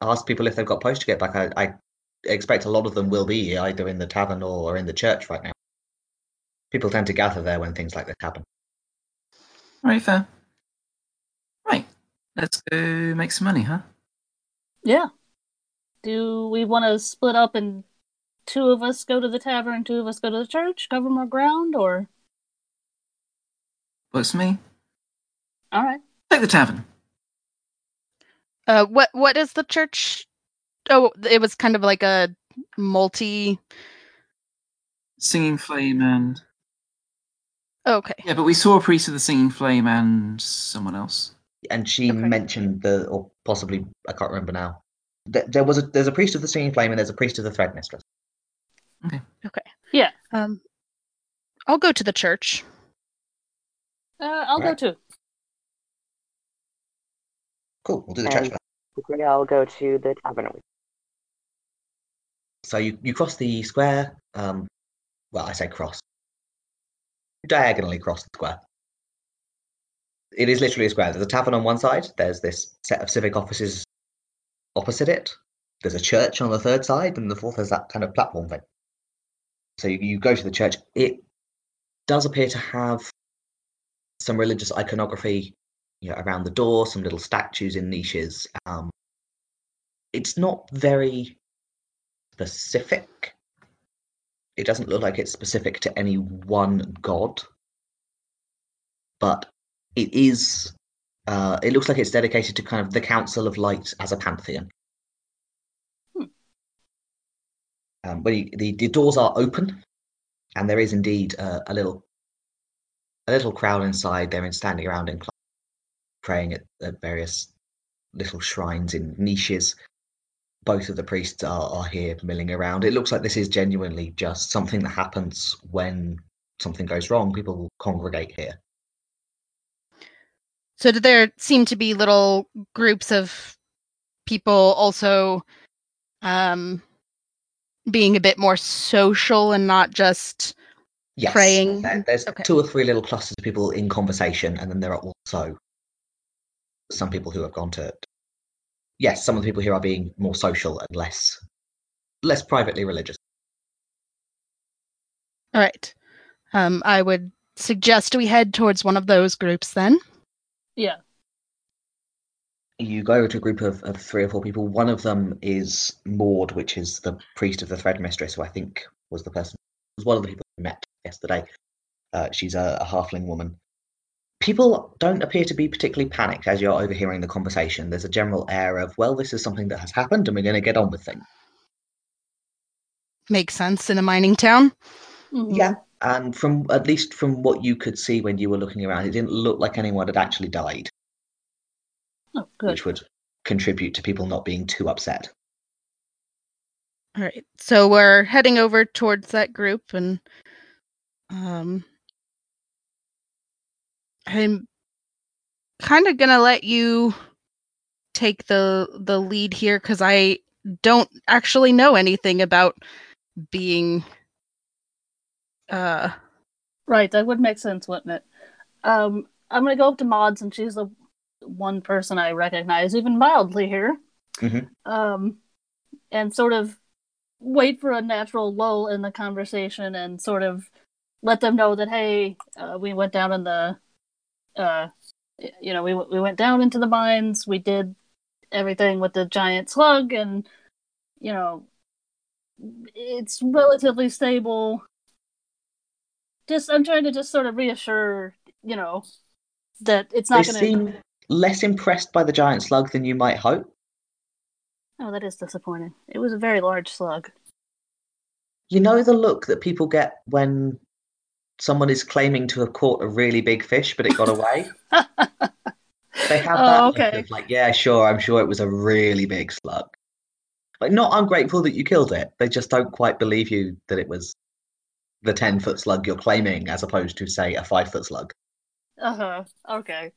ask 0.00 0.26
people 0.26 0.46
if 0.46 0.56
they've 0.56 0.66
got 0.66 0.80
post 0.80 1.02
to 1.02 1.06
get 1.06 1.18
back, 1.18 1.36
I, 1.36 1.50
I 1.56 1.74
expect 2.24 2.64
a 2.64 2.70
lot 2.70 2.86
of 2.86 2.94
them 2.94 3.10
will 3.10 3.26
be 3.26 3.56
either 3.56 3.88
in 3.88 3.98
the 3.98 4.06
tavern 4.06 4.42
or 4.42 4.76
in 4.76 4.86
the 4.86 4.92
church 4.92 5.28
right 5.28 5.42
now. 5.42 5.52
People 6.70 6.90
tend 6.90 7.06
to 7.08 7.12
gather 7.12 7.42
there 7.42 7.60
when 7.60 7.74
things 7.74 7.94
like 7.94 8.06
this 8.06 8.16
happen. 8.20 8.42
Very 9.82 10.00
fair. 10.00 10.26
Right. 11.66 11.86
Let's 12.36 12.62
go 12.70 13.14
make 13.14 13.32
some 13.32 13.44
money, 13.44 13.62
huh? 13.62 13.80
Yeah. 14.84 15.08
Do 16.02 16.48
we 16.48 16.64
want 16.64 16.84
to 16.84 16.98
split 16.98 17.36
up 17.36 17.54
and 17.54 17.84
two 18.46 18.70
of 18.70 18.82
us 18.82 19.04
go 19.04 19.20
to 19.20 19.28
the 19.28 19.38
tavern, 19.38 19.84
two 19.84 20.00
of 20.00 20.06
us 20.06 20.18
go 20.18 20.30
to 20.30 20.38
the 20.38 20.46
church, 20.46 20.88
cover 20.88 21.10
more 21.10 21.26
ground, 21.26 21.76
or 21.76 22.08
Works 24.12 24.32
for 24.32 24.36
me. 24.38 24.58
all 25.72 25.82
right? 25.82 26.00
Take 26.30 26.40
the 26.42 26.46
tavern. 26.46 26.84
Uh, 28.66 28.84
what 28.86 29.08
what 29.12 29.36
is 29.36 29.52
the 29.54 29.64
church? 29.64 30.26
Oh, 30.90 31.10
it 31.28 31.40
was 31.40 31.54
kind 31.54 31.74
of 31.76 31.82
like 31.82 32.02
a 32.02 32.34
multi. 32.76 33.58
Singing 35.18 35.56
Flame 35.58 36.02
and. 36.02 36.40
Okay. 37.86 38.14
Yeah, 38.24 38.34
but 38.34 38.44
we 38.44 38.54
saw 38.54 38.76
a 38.76 38.80
priest 38.80 39.08
of 39.08 39.14
the 39.14 39.20
Singing 39.20 39.50
Flame 39.50 39.88
and 39.88 40.40
someone 40.40 40.94
else. 40.94 41.34
And 41.70 41.88
she 41.88 42.10
Okay. 42.10 42.18
mentioned 42.20 42.82
the, 42.82 43.06
or 43.08 43.30
possibly 43.44 43.84
I 44.08 44.12
can't 44.12 44.30
remember 44.30 44.52
now. 44.52 44.82
There, 45.26 45.44
there 45.48 45.64
was 45.64 45.78
a 45.78 45.82
there's 45.82 46.08
a 46.08 46.12
priest 46.12 46.34
of 46.34 46.42
the 46.42 46.48
singing 46.48 46.72
flame 46.72 46.90
and 46.90 46.98
there's 46.98 47.10
a 47.10 47.14
priest 47.14 47.38
of 47.38 47.44
the 47.44 47.50
thread 47.52 47.74
mistress. 47.76 48.02
Okay. 49.06 49.20
Okay. 49.46 49.62
Yeah. 49.92 50.10
Um, 50.32 50.60
I'll 51.68 51.78
go 51.78 51.92
to 51.92 52.02
the 52.04 52.12
church. 52.12 52.64
Uh, 54.22 54.44
I'll 54.46 54.60
Right. 54.60 54.78
go 54.78 54.92
too. 54.92 54.98
Cool, 57.84 58.04
we'll 58.06 58.14
do 58.14 58.22
the 58.22 58.28
church 58.30 58.42
And- 58.42 58.50
first. 58.52 58.58
Quickly, 58.94 59.24
I'll 59.24 59.44
go 59.44 59.64
to 59.64 59.98
the 59.98 60.14
tavern. 60.24 60.60
So 62.64 62.76
you, 62.78 62.98
you 63.02 63.14
cross 63.14 63.36
the 63.36 63.62
square. 63.64 64.16
Um, 64.34 64.68
well, 65.32 65.46
I 65.46 65.52
say 65.52 65.66
cross. 65.66 65.98
Diagonally 67.46 67.98
cross 67.98 68.22
the 68.22 68.28
square. 68.34 68.60
It 70.36 70.48
is 70.48 70.60
literally 70.60 70.86
a 70.86 70.90
square. 70.90 71.12
There's 71.12 71.24
a 71.24 71.28
tavern 71.28 71.54
on 71.54 71.64
one 71.64 71.78
side. 71.78 72.06
There's 72.16 72.40
this 72.40 72.78
set 72.84 73.02
of 73.02 73.10
civic 73.10 73.34
offices 73.34 73.84
opposite 74.76 75.08
it. 75.08 75.34
There's 75.82 75.94
a 75.94 76.00
church 76.00 76.40
on 76.40 76.50
the 76.50 76.58
third 76.60 76.84
side, 76.84 77.16
and 77.18 77.30
the 77.30 77.36
fourth 77.36 77.58
is 77.58 77.70
that 77.70 77.88
kind 77.88 78.04
of 78.04 78.14
platform 78.14 78.48
thing. 78.48 78.60
So 79.78 79.88
you, 79.88 79.98
you 79.98 80.18
go 80.20 80.34
to 80.36 80.44
the 80.44 80.50
church. 80.50 80.76
It 80.94 81.24
does 82.06 82.24
appear 82.26 82.48
to 82.48 82.58
have 82.58 83.10
some 84.24 84.38
religious 84.38 84.72
iconography 84.72 85.54
you 86.02 86.10
know, 86.10 86.16
around 86.16 86.44
the 86.44 86.50
door, 86.50 86.86
some 86.86 87.02
little 87.02 87.18
statues 87.18 87.76
in 87.76 87.88
niches. 87.88 88.46
Um, 88.66 88.90
it's 90.12 90.36
not 90.36 90.68
very 90.70 91.38
specific. 92.32 93.34
It 94.56 94.66
doesn't 94.66 94.88
look 94.88 95.00
like 95.00 95.18
it's 95.18 95.32
specific 95.32 95.80
to 95.80 95.98
any 95.98 96.16
one 96.16 96.94
god, 97.00 97.40
but 99.20 99.46
it 99.96 100.12
is. 100.12 100.74
Uh, 101.28 101.56
it 101.62 101.72
looks 101.72 101.88
like 101.88 101.98
it's 101.98 102.10
dedicated 102.10 102.56
to 102.56 102.62
kind 102.62 102.84
of 102.84 102.92
the 102.92 103.00
Council 103.00 103.46
of 103.46 103.56
Light 103.56 103.94
as 104.00 104.10
a 104.10 104.16
pantheon. 104.16 104.68
Hmm. 106.16 106.24
Um, 108.02 108.22
but 108.22 108.30
the, 108.30 108.52
the 108.56 108.72
the 108.72 108.88
doors 108.88 109.16
are 109.16 109.32
open, 109.36 109.84
and 110.56 110.68
there 110.68 110.80
is 110.80 110.92
indeed 110.92 111.36
uh, 111.38 111.60
a 111.68 111.74
little 111.74 112.04
a 113.26 113.32
little 113.32 113.52
crowd 113.52 113.82
inside. 113.82 114.30
They're 114.30 114.44
in 114.44 114.52
standing 114.52 114.86
around 114.86 115.08
and 115.08 115.24
praying 116.22 116.54
at, 116.54 116.62
at 116.82 117.00
various 117.00 117.52
little 118.14 118.40
shrines 118.40 118.94
in 118.94 119.14
niches 119.18 119.74
both 120.64 120.88
of 120.88 120.96
the 120.96 121.02
priests 121.02 121.42
are, 121.42 121.70
are 121.70 121.86
here 121.86 122.16
milling 122.22 122.50
around. 122.50 122.84
It 122.84 122.92
looks 122.92 123.10
like 123.10 123.22
this 123.22 123.36
is 123.36 123.48
genuinely 123.48 124.12
just 124.16 124.50
something 124.50 124.80
that 124.80 124.90
happens 124.90 125.56
when 125.70 126.18
something 126.60 126.86
goes 126.86 127.10
wrong. 127.10 127.32
People 127.32 127.68
congregate 127.78 128.32
here. 128.36 128.60
So 130.76 130.92
did 130.92 131.02
there 131.02 131.32
seem 131.36 131.64
to 131.66 131.76
be 131.76 131.94
little 131.94 132.48
groups 132.74 133.12
of 133.12 133.56
people 134.26 134.52
also 134.52 135.42
um, 136.22 136.82
being 137.90 138.16
a 138.16 138.20
bit 138.20 138.38
more 138.38 138.56
social 138.56 139.52
and 139.52 139.66
not 139.66 139.90
just 139.90 140.54
Yes, 141.16 141.32
Praying. 141.32 141.82
There's 142.06 142.26
Okay. 142.26 142.42
two 142.42 142.58
or 142.58 142.66
three 142.66 142.84
little 142.84 143.02
clusters 143.02 143.34
of 143.38 143.44
people 143.44 143.70
in 143.70 143.88
conversation, 143.88 144.56
and 144.58 144.70
then 144.70 144.80
there 144.80 144.94
are 144.94 145.00
also 145.00 145.56
some 146.90 147.10
people 147.10 147.30
who 147.30 147.42
have 147.42 147.52
gone 147.52 147.70
to. 147.72 147.92
Yes, 148.98 149.24
some 149.24 149.36
of 149.36 149.42
the 149.42 149.48
people 149.48 149.62
here 149.62 149.74
are 149.74 149.80
being 149.80 150.14
more 150.16 150.34
social 150.34 150.78
and 150.78 150.88
less, 150.96 151.38
less 152.22 152.42
privately 152.42 152.84
religious. 152.84 153.16
all 155.54 155.60
right? 155.60 155.94
Um, 156.54 156.82
I 156.86 157.02
would 157.02 157.30
suggest 157.56 158.14
we 158.16 158.26
head 158.26 158.54
towards 158.54 158.84
one 158.84 158.96
of 158.96 159.06
those 159.06 159.34
groups 159.34 159.74
then. 159.74 159.98
Yeah. 160.76 160.96
you 162.78 163.02
go 163.02 163.26
to 163.28 163.36
a 163.36 163.40
group 163.40 163.60
of, 163.60 163.82
of 163.84 163.96
three 163.96 164.24
or 164.24 164.28
four 164.28 164.40
people. 164.40 164.66
One 164.66 164.88
of 164.88 165.02
them 165.02 165.38
is 165.42 165.94
Maud, 166.06 166.52
which 166.52 166.76
is 166.78 167.00
the 167.00 167.18
priest 167.36 167.60
of 167.62 167.68
the 167.68 167.76
Thread 167.76 168.00
Mistress, 168.00 168.34
who 168.34 168.42
I 168.42 168.48
think 168.48 168.84
was 169.10 169.22
the 169.22 169.30
person 169.30 169.56
was 169.98 170.06
one 170.06 170.16
of 170.16 170.22
the 170.22 170.28
people 170.30 170.44
we 170.56 170.62
met 170.64 170.84
yesterday. 171.04 171.44
Uh, 172.12 172.28
she's 172.32 172.54
a, 172.54 172.78
a 172.80 172.84
halfling 172.84 173.26
woman. 173.26 173.56
People 174.40 174.96
don't 174.98 175.22
appear 175.22 175.44
to 175.44 175.54
be 175.54 175.68
particularly 175.68 176.10
panicked 176.10 176.48
as 176.48 176.60
you're 176.60 176.80
overhearing 176.80 177.20
the 177.20 177.28
conversation. 177.28 177.90
There's 177.90 178.04
a 178.04 178.08
general 178.08 178.44
air 178.50 178.78
of, 178.78 178.96
well, 178.98 179.14
this 179.14 179.32
is 179.32 179.42
something 179.42 179.68
that 179.68 179.78
has 179.78 179.92
happened, 179.92 180.26
and 180.28 180.34
we're 180.34 180.42
going 180.42 180.54
to 180.54 180.60
get 180.60 180.76
on 180.76 180.90
with 180.90 181.02
things. 181.02 181.22
Makes 183.30 183.54
sense 183.54 183.88
in 183.88 183.98
a 183.98 184.02
mining 184.02 184.34
town. 184.34 184.72
Mhm. 185.32 185.56
Yeah, 185.56 185.74
And 186.00 186.36
from 186.36 186.66
at 186.70 186.86
least 186.88 187.14
from 187.14 187.42
what 187.42 187.62
you 187.62 187.76
could 187.76 187.96
see 187.98 188.20
when 188.20 188.36
you 188.36 188.50
were 188.50 188.58
looking 188.58 188.84
around, 188.84 189.06
it 189.06 189.12
didn't 189.12 189.30
look 189.30 189.60
like 189.60 189.78
anyone 189.78 190.08
had 190.08 190.16
actually 190.16 190.48
died, 190.48 190.90
Oh, 192.34 192.48
good. 192.58 192.70
which 192.70 192.84
would 192.84 193.00
contribute 193.44 193.94
to 193.94 194.02
people 194.02 194.26
not 194.26 194.44
being 194.44 194.66
too 194.66 194.88
upset. 194.88 195.32
All 197.16 197.22
right. 197.22 197.44
So 197.58 197.86
we're 197.88 198.24
heading 198.24 198.58
over 198.58 198.84
towards 198.84 199.28
that 199.28 199.52
group 199.52 199.94
and 199.94 200.18
um 201.32 201.84
I'm 204.26 204.68
kind 205.80 206.06
of 206.06 206.16
going 206.16 206.28
to 206.30 206.40
let 206.40 206.64
you 206.64 207.14
take 208.14 208.44
the 208.46 208.86
the 209.00 209.18
lead 209.18 209.54
here 209.54 209.80
cuz 209.80 210.02
I 210.02 210.38
don't 210.82 211.08
actually 211.28 211.72
know 211.72 211.94
anything 211.94 212.42
about 212.42 212.76
being 213.50 214.04
uh 215.70 216.10
Right, 216.86 217.10
that 217.12 217.26
would 217.26 217.40
make 217.40 217.58
sense, 217.58 217.88
wouldn't 217.88 218.10
it? 218.10 218.24
Um, 218.84 219.26
I'm 219.50 219.62
gonna 219.64 219.76
go 219.76 219.88
up 219.88 219.98
to 219.98 220.04
Maud 220.04 220.38
since 220.38 220.56
she's 220.56 220.74
the 220.74 220.90
one 221.40 221.80
person 221.80 222.18
I 222.18 222.32
recognize 222.32 222.94
even 222.94 223.18
mildly 223.18 223.66
here. 223.66 223.96
Mhm. 224.36 224.68
Um, 224.84 225.38
and 226.10 226.34
sort 226.34 226.52
of 226.52 226.78
wait 227.40 227.80
for 227.80 227.92
a 227.92 228.02
natural 228.02 228.54
lull 228.54 228.88
in 228.88 229.02
the 229.02 229.10
conversation 229.12 229.94
and 229.94 230.20
sort 230.20 230.42
of 230.42 230.68
let 231.22 231.40
them 231.40 231.56
know 231.56 231.74
that 231.74 231.88
hey, 231.88 232.36
uh, 232.56 232.76
we 232.78 232.92
went 232.92 233.12
down 233.12 233.32
in 233.32 233.44
the, 233.44 233.78
uh, 234.56 234.88
you 235.60 235.72
know, 235.72 235.82
we 235.82 235.94
we 235.94 236.20
went 236.20 236.38
down 236.38 236.60
into 236.60 236.78
the 236.78 236.86
mines. 236.86 237.46
We 237.46 237.58
did 237.58 237.94
everything 238.50 239.00
with 239.00 239.12
the 239.12 239.26
giant 239.26 239.70
slug, 239.70 240.12
and 240.12 240.46
you 241.20 241.32
know, 241.32 241.66
it's 242.94 243.40
relatively 243.42 244.08
stable 244.08 244.82
just 246.48 246.70
I'm 246.70 246.84
trying 246.84 247.04
to 247.04 247.12
just 247.12 247.30
sort 247.30 247.46
of 247.46 247.56
reassure, 247.56 248.34
you 248.62 248.76
know, 248.76 249.04
that 249.80 250.08
it's 250.12 250.30
not 250.30 250.44
going 250.44 250.54
to. 250.54 250.58
seem 250.58 250.94
less 251.28 251.62
impressed 251.62 252.12
by 252.12 252.24
the 252.24 252.32
giant 252.32 252.62
slug 252.62 252.92
than 252.92 253.04
you 253.04 253.14
might 253.14 253.38
hope. 253.38 253.72
Oh, 255.00 255.10
that 255.10 255.24
is 255.24 255.36
disappointing. 255.36 255.94
It 256.08 256.18
was 256.18 256.32
a 256.32 256.38
very 256.38 256.60
large 256.60 256.88
slug. 256.88 257.30
You 258.68 258.80
know 258.80 259.02
the 259.02 259.12
look 259.12 259.46
that 259.46 259.60
people 259.60 259.86
get 259.86 260.18
when 260.26 260.78
someone 261.58 261.90
is 261.90 262.04
claiming 262.04 262.46
to 262.48 262.60
have 262.60 262.72
caught 262.72 263.02
a 263.02 263.08
really 263.08 263.40
big 263.40 263.64
fish, 263.64 263.96
but 263.96 264.06
it 264.06 264.16
got 264.16 264.28
away. 264.28 264.68
They 266.28 266.38
have 266.38 266.58
that 266.58 266.80
oh, 266.80 266.88
okay. 266.88 267.20
of 267.20 267.30
like, 267.30 267.46
yeah, 267.48 267.72
sure, 267.72 268.06
I'm 268.06 268.18
sure 268.18 268.40
it 268.40 268.48
was 268.48 268.60
a 268.60 268.68
really 268.68 269.26
big 269.26 269.52
slug. 269.52 269.88
Like, 270.80 270.92
not 270.92 271.16
ungrateful 271.18 271.62
that 271.62 271.74
you 271.74 271.84
killed 271.84 272.12
it. 272.12 272.30
They 272.38 272.48
just 272.48 272.70
don't 272.70 272.90
quite 272.90 273.18
believe 273.18 273.50
you 273.50 273.76
that 273.88 273.98
it 273.98 274.08
was 274.08 274.34
the 275.22 275.32
10 275.32 275.60
foot 275.60 275.80
slug 275.80 276.06
you're 276.06 276.16
claiming, 276.16 276.68
as 276.68 276.82
opposed 276.82 277.16
to, 277.18 277.26
say, 277.26 277.54
a 277.54 277.64
five 277.64 277.90
foot 277.90 278.04
slug. 278.04 278.32
Uh 279.00 279.14
huh. 279.14 279.44
Okay. 279.68 280.12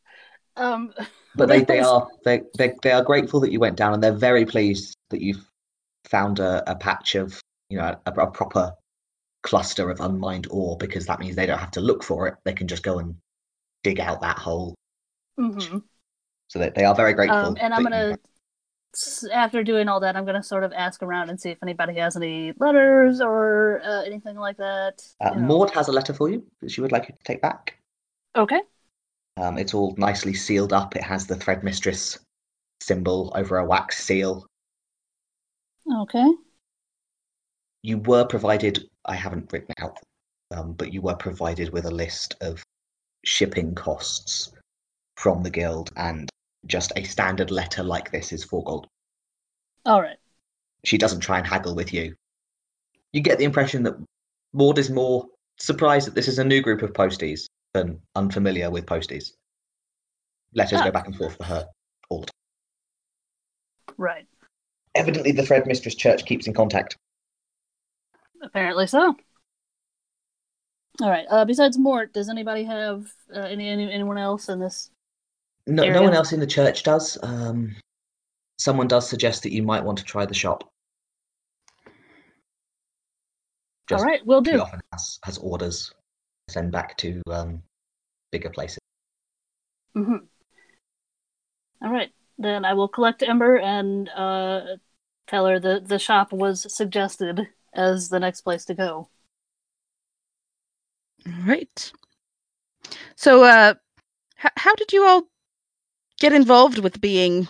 Um. 0.56 0.94
But 1.38 1.50
they, 1.50 1.66
they 1.66 1.82
are 1.82 2.08
they, 2.24 2.44
they 2.58 2.76
they 2.82 2.94
are 2.94 3.04
grateful 3.04 3.42
that 3.42 3.52
you 3.52 3.60
went 3.60 3.76
down, 3.76 3.94
and 3.94 4.02
they're 4.02 4.14
very 4.14 4.46
pleased 4.46 4.96
that 5.10 5.22
you've 5.22 5.46
found 6.06 6.40
a, 6.40 6.64
a 6.72 6.76
patch 6.76 7.16
of 7.16 7.42
you 7.70 7.78
know 7.78 7.94
a, 8.06 8.12
a 8.12 8.32
proper 8.32 8.72
cluster 9.46 9.92
of 9.92 10.00
unmined 10.00 10.48
ore 10.50 10.76
because 10.78 11.06
that 11.06 11.20
means 11.20 11.36
they 11.36 11.46
don't 11.46 11.60
have 11.60 11.72
to 11.72 11.80
look 11.80 12.04
for 12.04 12.28
it. 12.28 12.34
They 12.46 12.54
can 12.54 12.68
just 12.68 12.82
go 12.82 12.98
and 12.98 13.16
dig 13.84 14.00
out 14.00 14.22
that 14.22 14.40
hole. 14.40 14.74
mhm. 15.40 15.84
So 16.48 16.60
they, 16.60 16.72
they 16.72 16.84
are 16.84 16.96
very 16.96 17.14
grateful. 17.14 17.38
Um, 17.38 17.58
and 17.60 17.74
I'm 17.74 17.84
gonna, 17.84 18.18
after 19.32 19.64
doing 19.64 19.88
all 19.88 20.00
that, 20.00 20.16
I'm 20.16 20.26
gonna 20.26 20.44
sort 20.44 20.64
of 20.64 20.74
ask 20.74 21.04
around 21.04 21.30
and 21.30 21.40
see 21.40 21.52
if 21.52 21.60
anybody 21.62 21.96
has 22.00 22.16
any 22.16 22.54
letters 22.60 23.22
or 23.22 23.82
uh, 23.84 24.02
anything 24.04 24.36
like 24.36 24.58
that. 24.58 25.04
Uh. 25.22 25.36
Maud 25.36 25.72
has 25.72 25.88
a 25.90 25.92
letter 25.92 26.14
for 26.14 26.28
you 26.30 26.44
that 26.62 26.72
she 26.72 26.82
would 26.82 26.92
like 26.92 27.08
you 27.08 27.16
to 27.16 27.24
take 27.24 27.42
back. 27.42 27.78
Okay. 28.36 28.62
Um, 29.38 29.58
it's 29.58 29.74
all 29.74 29.94
nicely 29.98 30.34
sealed 30.34 30.74
up. 30.74 30.96
It 30.96 31.04
has 31.04 31.28
the 31.28 31.36
thread 31.36 31.64
mistress 31.64 32.18
symbol 32.82 33.32
over 33.36 33.58
a 33.58 33.66
wax 33.66 34.04
seal. 34.04 34.48
Okay. 36.02 36.28
You 37.86 38.00
were 38.00 38.26
provided, 38.26 38.90
I 39.06 39.14
haven't 39.14 39.54
written 39.54 39.76
out, 39.78 40.00
um, 40.50 40.74
but 40.74 40.92
you 40.92 41.04
were 41.04 41.14
provided 41.14 41.72
with 41.72 41.86
a 41.86 41.92
list 41.92 42.36
of 42.42 42.64
shipping 43.24 43.76
costs 43.76 44.52
from 45.18 45.44
the 45.44 45.52
guild, 45.52 45.92
and 45.96 46.28
just 46.66 46.92
a 46.96 47.04
standard 47.04 47.52
letter 47.52 47.84
like 47.84 48.10
this 48.12 48.34
is 48.34 48.44
four 48.44 48.64
gold. 48.64 48.88
All 49.86 50.02
right. 50.02 50.18
She 50.84 50.98
doesn't 50.98 51.20
try 51.20 51.38
and 51.38 51.46
haggle 51.46 51.76
with 51.76 51.94
you. 51.94 52.16
You 53.14 53.22
get 53.22 53.38
the 53.38 53.44
impression 53.44 53.84
that 53.84 54.04
Maud 54.54 54.80
is 54.80 54.90
more 54.90 55.28
surprised 55.60 56.08
that 56.08 56.16
this 56.16 56.28
is 56.28 56.40
a 56.40 56.44
new 56.44 56.64
group 56.64 56.82
of 56.82 56.92
posties 56.92 57.46
than 57.76 58.02
unfamiliar 58.16 58.72
with 58.72 58.88
posties. 58.88 59.34
Letters 60.56 60.80
Ah. 60.82 60.86
go 60.86 60.92
back 60.92 61.06
and 61.06 61.16
forth 61.16 61.38
for 61.38 61.44
her 61.44 61.68
all 62.10 62.22
the 62.22 62.26
time. 62.26 63.96
Right. 63.98 64.28
Evidently, 64.96 65.34
the 65.34 65.46
Thread 65.46 65.68
Mistress 65.68 65.94
Church 65.94 66.26
keeps 66.26 66.48
in 66.48 66.54
contact. 66.56 66.98
Apparently 68.46 68.88
so. 68.88 69.16
All 71.02 71.10
right. 71.10 71.26
Uh, 71.30 71.44
besides 71.44 71.78
Maud, 71.78 72.14
does 72.14 72.30
anybody 72.30 72.64
have 72.64 73.12
uh, 73.36 73.40
any, 73.40 73.68
any 73.68 73.92
anyone 73.92 74.18
else 74.18 74.48
in 74.48 74.60
this? 74.60 74.92
No, 75.68 75.90
no 75.90 76.04
one 76.04 76.14
else 76.14 76.32
in 76.32 76.40
the 76.40 76.48
church 76.48 76.84
does. 76.84 77.18
Um, 77.24 77.76
someone 78.60 78.88
does 78.88 79.10
suggest 79.10 79.44
that 79.44 79.52
you 79.52 79.64
might 79.64 79.84
want 79.84 79.98
to 79.98 80.04
try 80.04 80.26
the 80.26 80.34
shop. 80.34 80.64
All 83.92 83.98
Just 83.98 84.06
right, 84.06 84.26
we'll 84.26 84.42
do. 84.42 84.60
often 84.60 84.80
has, 84.94 85.20
has 85.24 85.38
orders 85.40 85.92
to 86.48 86.54
send 86.54 86.72
back 86.72 86.96
to 86.98 87.22
um, 87.30 87.62
bigger 88.32 88.50
places. 88.50 88.80
hmm 89.94 90.16
All 91.82 91.92
right, 91.92 92.12
then 92.38 92.64
I 92.64 92.74
will 92.74 92.88
collect 92.88 93.22
Ember 93.22 93.58
and 93.58 94.08
uh, 94.10 94.78
tell 95.28 95.46
her 95.46 95.60
that 95.60 95.88
the 95.88 96.00
shop 96.00 96.32
was 96.32 96.72
suggested 96.74 97.48
as 97.76 98.10
the 98.10 98.20
next 98.20 98.42
place 98.42 98.66
to 98.66 98.74
go. 98.74 99.10
All 101.28 101.34
right. 101.46 101.92
So, 103.16 103.44
uh, 103.44 103.74
h- 104.44 104.52
how 104.58 104.76
did 104.76 104.94
you 104.94 105.06
all 105.06 105.24
get 106.20 106.34
involved 106.34 106.80
with 106.80 107.02
being 107.02 107.48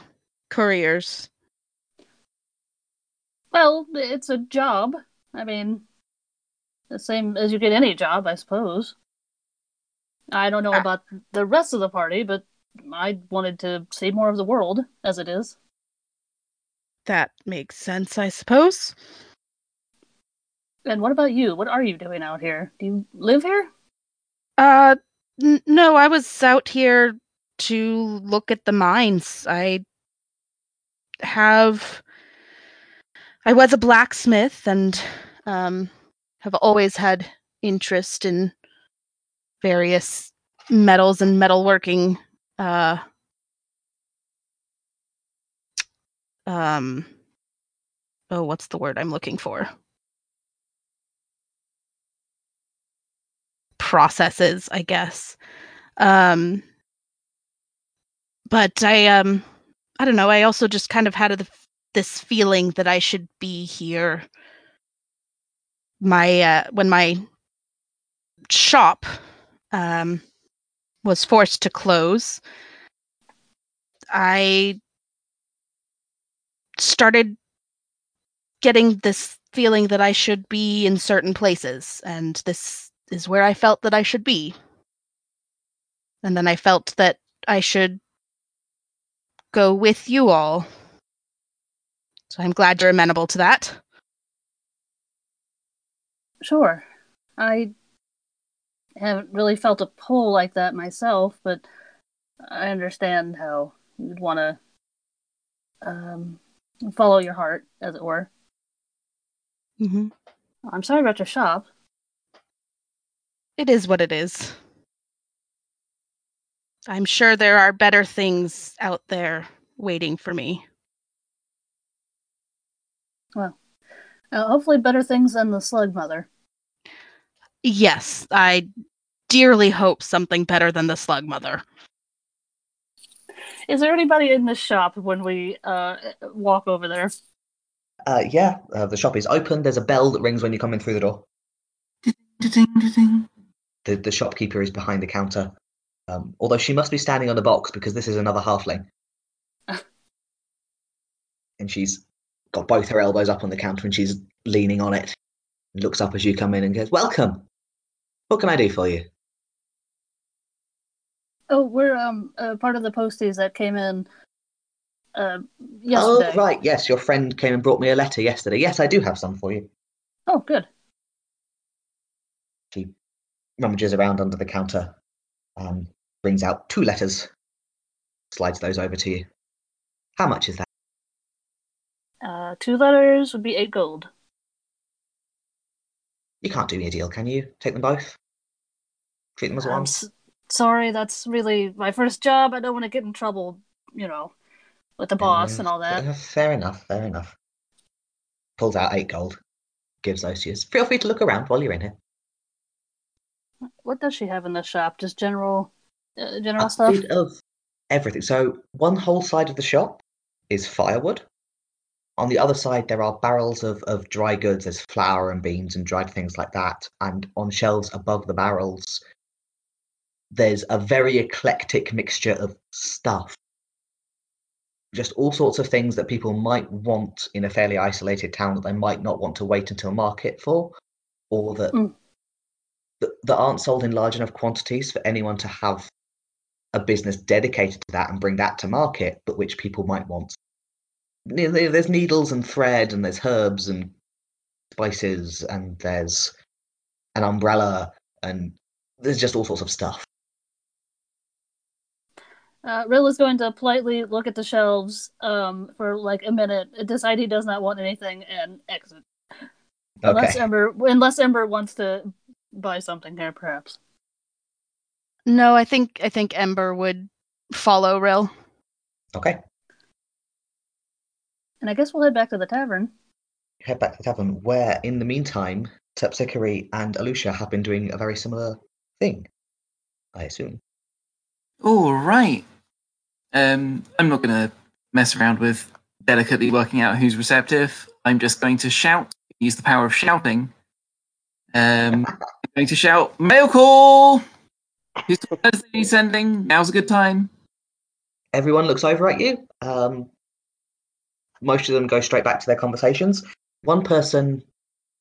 couriers? 0.50 1.30
Well, 3.52 3.88
it's 3.96 4.30
a 4.30 4.38
job. 4.38 4.96
I 5.34 5.44
mean, 5.46 5.88
the 6.90 6.98
same 6.98 7.38
as 7.38 7.52
you 7.54 7.60
get 7.60 7.72
any 7.74 7.94
job, 7.94 8.26
I 8.26 8.34
suppose. 8.36 8.96
I 10.32 10.52
don't 10.52 10.62
know 10.64 10.76
Ah. 10.76 10.80
about 10.80 11.04
the 11.32 11.46
rest 11.48 11.74
of 11.74 11.80
the 11.80 11.90
party, 11.90 12.22
but 12.22 12.46
I 12.94 13.20
wanted 13.32 13.58
to 13.60 13.88
see 13.92 14.12
more 14.12 14.30
of 14.30 14.38
the 14.38 14.44
world 14.44 14.82
as 15.04 15.18
it 15.18 15.28
is. 15.28 15.58
That 17.06 17.32
makes 17.46 17.78
sense, 17.78 18.18
I 18.18 18.30
suppose. 18.30 18.94
And 20.86 21.02
what 21.02 21.12
about 21.12 21.32
you? 21.32 21.56
What 21.56 21.68
are 21.68 21.84
you 21.84 21.98
doing 21.98 22.22
out 22.22 22.42
here? 22.42 22.72
Do 22.80 22.86
you 22.86 23.06
live 23.14 23.44
here? 23.44 23.70
Uh, 24.58 24.96
n- 25.44 25.62
no, 25.66 25.96
I 25.96 26.08
was 26.08 26.44
out 26.44 26.70
here 26.70 27.18
to 27.58 27.96
look 28.24 28.52
at 28.52 28.66
the 28.66 28.72
mines. 28.72 29.48
I 29.50 29.84
have. 31.22 32.04
I 33.46 33.54
was 33.54 33.74
a 33.74 33.78
blacksmith 33.78 34.68
and 34.68 35.00
um, 35.46 35.90
have 36.40 36.56
always 36.56 36.96
had 36.98 37.26
interest 37.62 38.26
in 38.26 38.52
various 39.62 40.32
metals 40.70 41.22
and 41.22 41.42
metalworking. 41.42 42.18
Uh, 42.58 42.98
um, 46.48 47.06
oh, 48.32 48.44
what's 48.44 48.68
the 48.68 48.78
word 48.78 48.98
I'm 48.98 49.12
looking 49.12 49.38
for? 49.38 49.70
Processes, 53.86 54.68
I 54.72 54.82
guess. 54.82 55.38
Um, 55.98 56.64
but 58.50 58.84
I 58.84 59.06
um 59.06 59.44
I 60.00 60.06
don't 60.06 60.16
know, 60.16 60.30
I 60.30 60.42
also 60.42 60.68
just 60.68 60.90
kind 60.90 61.08
of 61.08 61.14
had 61.14 61.48
this 61.94 62.20
feeling 62.20 62.72
that 62.72 62.88
I 62.88 62.98
should 63.00 63.28
be 63.40 63.64
here. 63.64 64.24
My 66.02 66.42
uh 66.42 66.64
when 66.72 66.90
my 66.90 67.18
shop 68.50 69.06
um 69.72 70.20
was 71.04 71.24
forced 71.24 71.62
to 71.62 71.70
close, 71.70 72.42
I 74.10 74.80
started 76.80 77.38
getting 78.62 78.96
this 79.04 79.38
feeling 79.54 79.88
that 79.88 80.02
I 80.02 80.12
should 80.12 80.50
be 80.50 80.88
in 80.88 80.98
certain 80.98 81.36
places 81.36 82.02
and 82.04 82.42
this 82.46 82.85
is 83.12 83.28
where 83.30 83.44
I 83.44 83.54
felt 83.54 83.82
that 83.84 83.94
I 83.94 84.04
should 84.04 84.24
be. 84.24 84.54
And 86.24 86.36
then 86.36 86.48
I 86.48 86.56
felt 86.56 86.96
that 86.98 87.18
I 87.48 87.60
should 87.60 88.00
go 89.54 89.74
with 89.74 90.10
you 90.10 90.30
all. 90.30 90.68
So 92.30 92.44
I'm 92.44 92.52
glad 92.52 92.82
you're 92.82 92.90
amenable 92.90 93.28
to 93.28 93.38
that. 93.38 93.80
Sure. 96.42 96.84
I 97.38 97.74
haven't 98.98 99.34
really 99.34 99.56
felt 99.56 99.82
a 99.82 99.86
pull 99.86 100.32
like 100.32 100.54
that 100.56 100.74
myself, 100.74 101.38
but 101.44 101.62
I 102.50 102.70
understand 102.70 103.36
how 103.38 103.74
you'd 103.98 104.20
want 104.20 104.40
to 104.40 104.60
um, 105.86 106.40
follow 106.96 107.20
your 107.20 107.34
heart, 107.34 107.66
as 107.82 107.96
it 107.96 108.04
were. 108.04 108.30
hmm 109.78 110.08
I'm 110.72 110.84
sorry 110.84 111.02
about 111.02 111.20
your 111.20 111.26
shop. 111.26 111.68
It 113.58 113.70
is 113.70 113.88
what 113.88 114.02
it 114.02 114.12
is. 114.12 114.54
I'm 116.88 117.06
sure 117.06 117.36
there 117.36 117.58
are 117.58 117.72
better 117.72 118.04
things 118.04 118.76
out 118.80 119.02
there 119.08 119.48
waiting 119.78 120.18
for 120.18 120.34
me. 120.34 120.66
Well, 123.34 123.58
uh, 124.32 124.48
hopefully 124.48 124.78
better 124.78 125.04
things 125.04 125.34
than 125.34 125.52
the 125.52 125.62
slug 125.62 125.96
mother. 125.96 126.30
Yes, 127.64 128.28
I 128.30 128.70
dearly 129.30 129.72
hope 129.72 130.04
something 130.04 130.44
better 130.44 130.72
than 130.72 130.88
the 130.88 130.96
slug 130.96 131.26
mother. 131.26 131.64
Is 133.68 133.80
there 133.82 133.94
anybody 133.94 134.32
in 134.32 134.46
the 134.46 134.56
shop 134.56 134.96
when 134.98 135.24
we 135.24 135.58
uh, 135.64 135.96
walk 136.22 136.68
over 136.68 136.88
there? 136.88 137.10
Uh, 138.06 138.24
yeah, 138.30 138.60
uh, 138.74 138.86
the 138.86 138.98
shop 138.98 139.16
is 139.16 139.26
open. 139.26 139.64
There's 139.64 139.78
a 139.78 139.82
bell 139.82 140.12
that 140.12 140.22
rings 140.22 140.44
when 140.44 140.54
you 140.54 140.60
come 140.60 140.74
in 140.74 140.80
through 140.80 140.94
the 140.94 141.00
door. 141.00 141.24
Ding, 142.04 142.14
ding, 142.52 142.92
ding. 142.94 143.30
The, 143.86 143.96
the 143.96 144.12
shopkeeper 144.12 144.62
is 144.62 144.72
behind 144.72 145.02
the 145.02 145.08
counter. 145.08 145.52
Um, 146.08 146.36
although 146.40 146.58
she 146.58 146.74
must 146.74 146.92
be 146.92 146.98
standing 146.98 147.30
on 147.30 147.36
the 147.36 147.42
box 147.42 147.72
because 147.72 147.94
this 147.94 148.08
is 148.08 148.18
another 148.18 148.42
halfling. 148.42 148.86
and 151.60 151.70
she's 151.70 152.06
got 152.52 152.68
both 152.68 152.90
her 152.90 153.00
elbows 153.00 153.30
up 153.30 153.44
on 153.44 153.50
the 153.50 153.58
counter 153.58 153.86
and 153.86 153.94
she's 153.94 154.22
leaning 154.46 154.82
on 154.82 154.94
it. 154.94 155.14
And 155.74 155.84
looks 155.84 156.02
up 156.02 156.16
as 156.16 156.24
you 156.24 156.36
come 156.36 156.54
in 156.54 156.64
and 156.64 156.74
goes, 156.74 156.92
Welcome. 156.92 157.42
What 158.28 158.40
can 158.40 158.50
I 158.50 158.56
do 158.56 158.70
for 158.70 158.88
you? 158.88 159.06
Oh, 161.50 161.64
we're 161.64 161.96
um 161.96 162.34
uh, 162.38 162.56
part 162.56 162.76
of 162.76 162.84
the 162.84 162.92
posties 162.92 163.36
that 163.36 163.54
came 163.54 163.76
in 163.76 164.08
uh, 165.14 165.40
yesterday. 165.82 166.32
Oh, 166.34 166.38
right. 166.38 166.60
Yes, 166.64 166.90
your 166.90 166.98
friend 166.98 167.38
came 167.38 167.54
and 167.54 167.64
brought 167.64 167.80
me 167.80 167.90
a 167.90 167.96
letter 167.96 168.22
yesterday. 168.22 168.58
Yes, 168.58 168.80
I 168.80 168.88
do 168.88 169.00
have 169.02 169.18
some 169.18 169.38
for 169.38 169.52
you. 169.52 169.70
Oh, 170.28 170.40
good. 170.40 170.68
Rummages 173.60 173.94
around 173.94 174.20
under 174.22 174.38
the 174.38 174.46
counter, 174.46 174.96
um, 175.58 175.88
brings 176.24 176.44
out 176.44 176.70
two 176.70 176.82
letters, 176.84 177.28
slides 178.34 178.60
those 178.60 178.78
over 178.78 178.96
to 178.96 179.10
you. 179.10 179.26
How 180.18 180.28
much 180.28 180.50
is 180.50 180.58
that? 180.58 180.68
Uh, 182.22 182.56
two 182.60 182.76
letters 182.76 183.32
would 183.34 183.44
be 183.44 183.56
eight 183.56 183.72
gold. 183.72 184.10
You 186.42 186.50
can't 186.50 186.70
do 186.70 186.78
me 186.78 186.88
a 186.88 186.92
deal, 186.92 187.10
can 187.10 187.28
you? 187.28 187.52
Take 187.60 187.74
them 187.74 187.82
both? 187.82 188.16
Treat 189.38 189.50
them 189.50 189.58
as 189.58 189.66
one? 189.66 189.82
s- 189.84 190.10
sorry, 190.50 190.92
that's 190.92 191.28
really 191.28 191.74
my 191.76 191.92
first 191.92 192.22
job. 192.24 192.54
I 192.54 192.60
don't 192.60 192.74
want 192.74 192.84
to 192.84 192.90
get 192.90 193.04
in 193.04 193.14
trouble, 193.14 193.60
you 193.94 194.08
know, 194.08 194.34
with 194.98 195.10
the 195.10 195.16
boss 195.16 195.60
and 195.60 195.68
all 195.68 195.80
that. 195.80 196.06
Uh, 196.06 196.14
fair 196.14 196.52
enough, 196.54 196.86
fair 196.88 197.04
enough. 197.06 197.36
Pulls 198.58 198.76
out 198.76 198.94
eight 198.94 199.08
gold, 199.08 199.40
gives 200.04 200.22
those 200.24 200.44
to 200.44 200.50
you. 200.50 200.56
Feel 200.56 200.86
free 200.86 200.98
to 201.00 201.08
look 201.08 201.22
around 201.22 201.48
while 201.48 201.62
you're 201.64 201.74
in 201.74 201.82
here. 201.82 201.98
What 203.84 204.00
does 204.00 204.14
she 204.14 204.28
have 204.28 204.46
in 204.46 204.54
the 204.54 204.62
shop? 204.64 204.98
Just 204.98 205.18
general, 205.18 205.72
uh, 206.18 206.40
general 206.42 206.68
A 206.68 206.70
stuff. 206.70 206.94
bit 206.94 207.12
of 207.12 207.40
everything. 207.90 208.22
So 208.22 208.60
one 208.72 208.96
whole 208.96 209.22
side 209.22 209.50
of 209.50 209.56
the 209.56 209.62
shop 209.62 210.02
is 210.50 210.68
firewood. 210.68 211.22
On 212.18 212.30
the 212.30 212.40
other 212.40 212.54
side, 212.54 212.88
there 212.88 213.04
are 213.04 213.20
barrels 213.20 213.64
of, 213.64 213.84
of 213.84 214.08
dry 214.10 214.36
goods. 214.36 214.64
There's 214.64 214.82
flour 214.82 215.32
and 215.32 215.42
beans 215.42 215.76
and 215.76 215.86
dried 215.86 216.10
things 216.10 216.38
like 216.38 216.52
that. 216.54 216.88
And 217.02 217.28
on 217.36 217.50
shelves 217.50 217.94
above 217.94 218.26
the 218.26 218.34
barrels, 218.34 219.04
there's 220.32 220.64
a 220.70 220.80
very 220.80 221.18
eclectic 221.18 221.94
mixture 221.94 222.34
of 222.34 222.56
stuff. 222.72 223.36
Just 224.94 225.12
all 225.14 225.34
sorts 225.34 225.60
of 225.60 225.68
things 225.68 225.96
that 225.98 226.08
people 226.08 226.32
might 226.32 226.72
want 226.72 227.28
in 227.34 227.44
a 227.46 227.50
fairly 227.50 227.78
isolated 227.78 228.32
town 228.32 228.56
that 228.56 228.64
they 228.64 228.72
might 228.72 229.02
not 229.02 229.20
want 229.20 229.36
to 229.38 229.46
wait 229.46 229.70
until 229.72 229.92
market 229.92 230.40
for, 230.40 230.72
or 231.30 231.54
that 231.56 231.74
Mm. 231.74 231.94
That, 233.06 233.28
that 233.28 233.38
aren't 233.38 233.62
sold 233.62 233.84
in 233.84 233.92
large 233.92 234.16
enough 234.16 234.34
quantities 234.34 234.92
for 234.92 235.02
anyone 235.06 235.38
to 235.38 235.48
have 235.48 235.88
a 236.74 236.80
business 236.80 237.16
dedicated 237.18 237.82
to 237.82 237.92
that 237.92 238.10
and 238.10 238.20
bring 238.20 238.36
that 238.36 238.58
to 238.60 238.68
market, 238.68 239.22
but 239.26 239.38
which 239.38 239.58
people 239.58 239.86
might 239.86 240.08
want. 240.08 240.34
There's 241.26 241.90
needles 241.90 242.32
and 242.32 242.46
thread, 242.46 242.94
and 242.94 243.04
there's 243.04 243.26
herbs 243.26 243.70
and 243.70 243.92
spices, 244.74 245.44
and 245.44 245.78
there's 245.80 246.34
an 247.16 247.24
umbrella, 247.24 247.94
and 248.22 248.54
there's 249.00 249.20
just 249.20 249.36
all 249.36 249.46
sorts 249.46 249.62
of 249.62 249.72
stuff. 249.72 250.06
Uh, 252.64 252.84
Rill 252.88 253.08
is 253.08 253.18
going 253.18 253.38
to 253.38 253.52
politely 253.52 254.04
look 254.06 254.28
at 254.28 254.36
the 254.36 254.44
shelves 254.44 255.12
um, 255.22 255.70
for 255.78 255.98
like 255.98 256.24
a 256.26 256.32
minute, 256.32 256.68
decide 256.86 257.20
he 257.20 257.28
does 257.28 257.46
not 257.46 257.62
want 257.62 257.80
anything, 257.80 258.24
and 258.24 258.60
exit. 258.68 259.04
Okay. 260.04 260.10
Unless 260.10 260.36
Ember, 260.36 260.76
unless 260.82 261.20
Ember 261.20 261.46
wants 261.46 261.76
to 261.76 262.04
buy 262.56 262.80
something 262.80 263.16
there, 263.16 263.32
perhaps. 263.32 263.78
No, 265.26 265.56
I 265.56 265.66
think 265.66 266.00
I 266.04 266.10
think 266.10 266.38
Ember 266.38 266.74
would 266.74 267.10
follow 267.54 268.00
Rill. 268.00 268.30
Okay. 269.16 269.38
And 271.62 271.70
I 271.70 271.74
guess 271.74 271.94
we'll 271.94 272.04
head 272.04 272.14
back 272.14 272.30
to 272.30 272.38
the 272.38 272.46
tavern. 272.46 272.92
Head 273.62 273.80
back 273.80 273.94
to 273.94 273.98
the 273.98 274.04
tavern, 274.04 274.42
where 274.44 274.80
in 274.84 275.00
the 275.00 275.06
meantime, 275.06 275.68
Terpsichore 275.96 276.70
and 276.74 276.96
Alusha 276.96 277.34
have 277.34 277.50
been 277.50 277.64
doing 277.64 277.92
a 277.94 277.98
very 277.98 278.16
similar 278.16 278.60
thing. 279.00 279.28
I 280.14 280.24
assume. 280.24 280.60
All 281.64 281.94
right. 281.94 282.44
Um, 283.34 283.84
I'm 284.00 284.10
not 284.10 284.22
going 284.22 284.50
to 284.50 284.52
mess 284.94 285.16
around 285.16 285.40
with 285.40 285.72
delicately 286.04 286.52
working 286.52 286.82
out 286.82 286.98
who's 286.98 287.18
receptive. 287.18 287.90
I'm 288.06 288.20
just 288.20 288.40
going 288.40 288.58
to 288.58 288.70
shout, 288.70 289.14
use 289.40 289.56
the 289.56 289.64
power 289.64 289.86
of 289.86 289.96
shouting. 289.96 290.54
Um, 291.54 292.06
I'm 292.08 292.18
going 292.56 292.68
to 292.68 292.76
shout, 292.76 293.20
mail 293.20 293.48
call! 293.48 294.22
Who's 295.08 295.18
Thursday 295.20 295.84
sending? 295.84 296.48
Now's 296.48 296.70
a 296.70 296.74
good 296.74 296.88
time. 296.88 297.30
everyone 298.34 298.66
looks 298.66 298.84
over 298.84 299.10
at 299.10 299.20
you. 299.20 299.48
Um, 299.62 300.10
most 301.42 301.70
of 301.70 301.76
them 301.76 301.88
go 301.88 302.00
straight 302.02 302.24
back 302.24 302.40
to 302.40 302.46
their 302.46 302.56
conversations. 302.56 303.24
One 303.64 303.82
person 303.84 304.44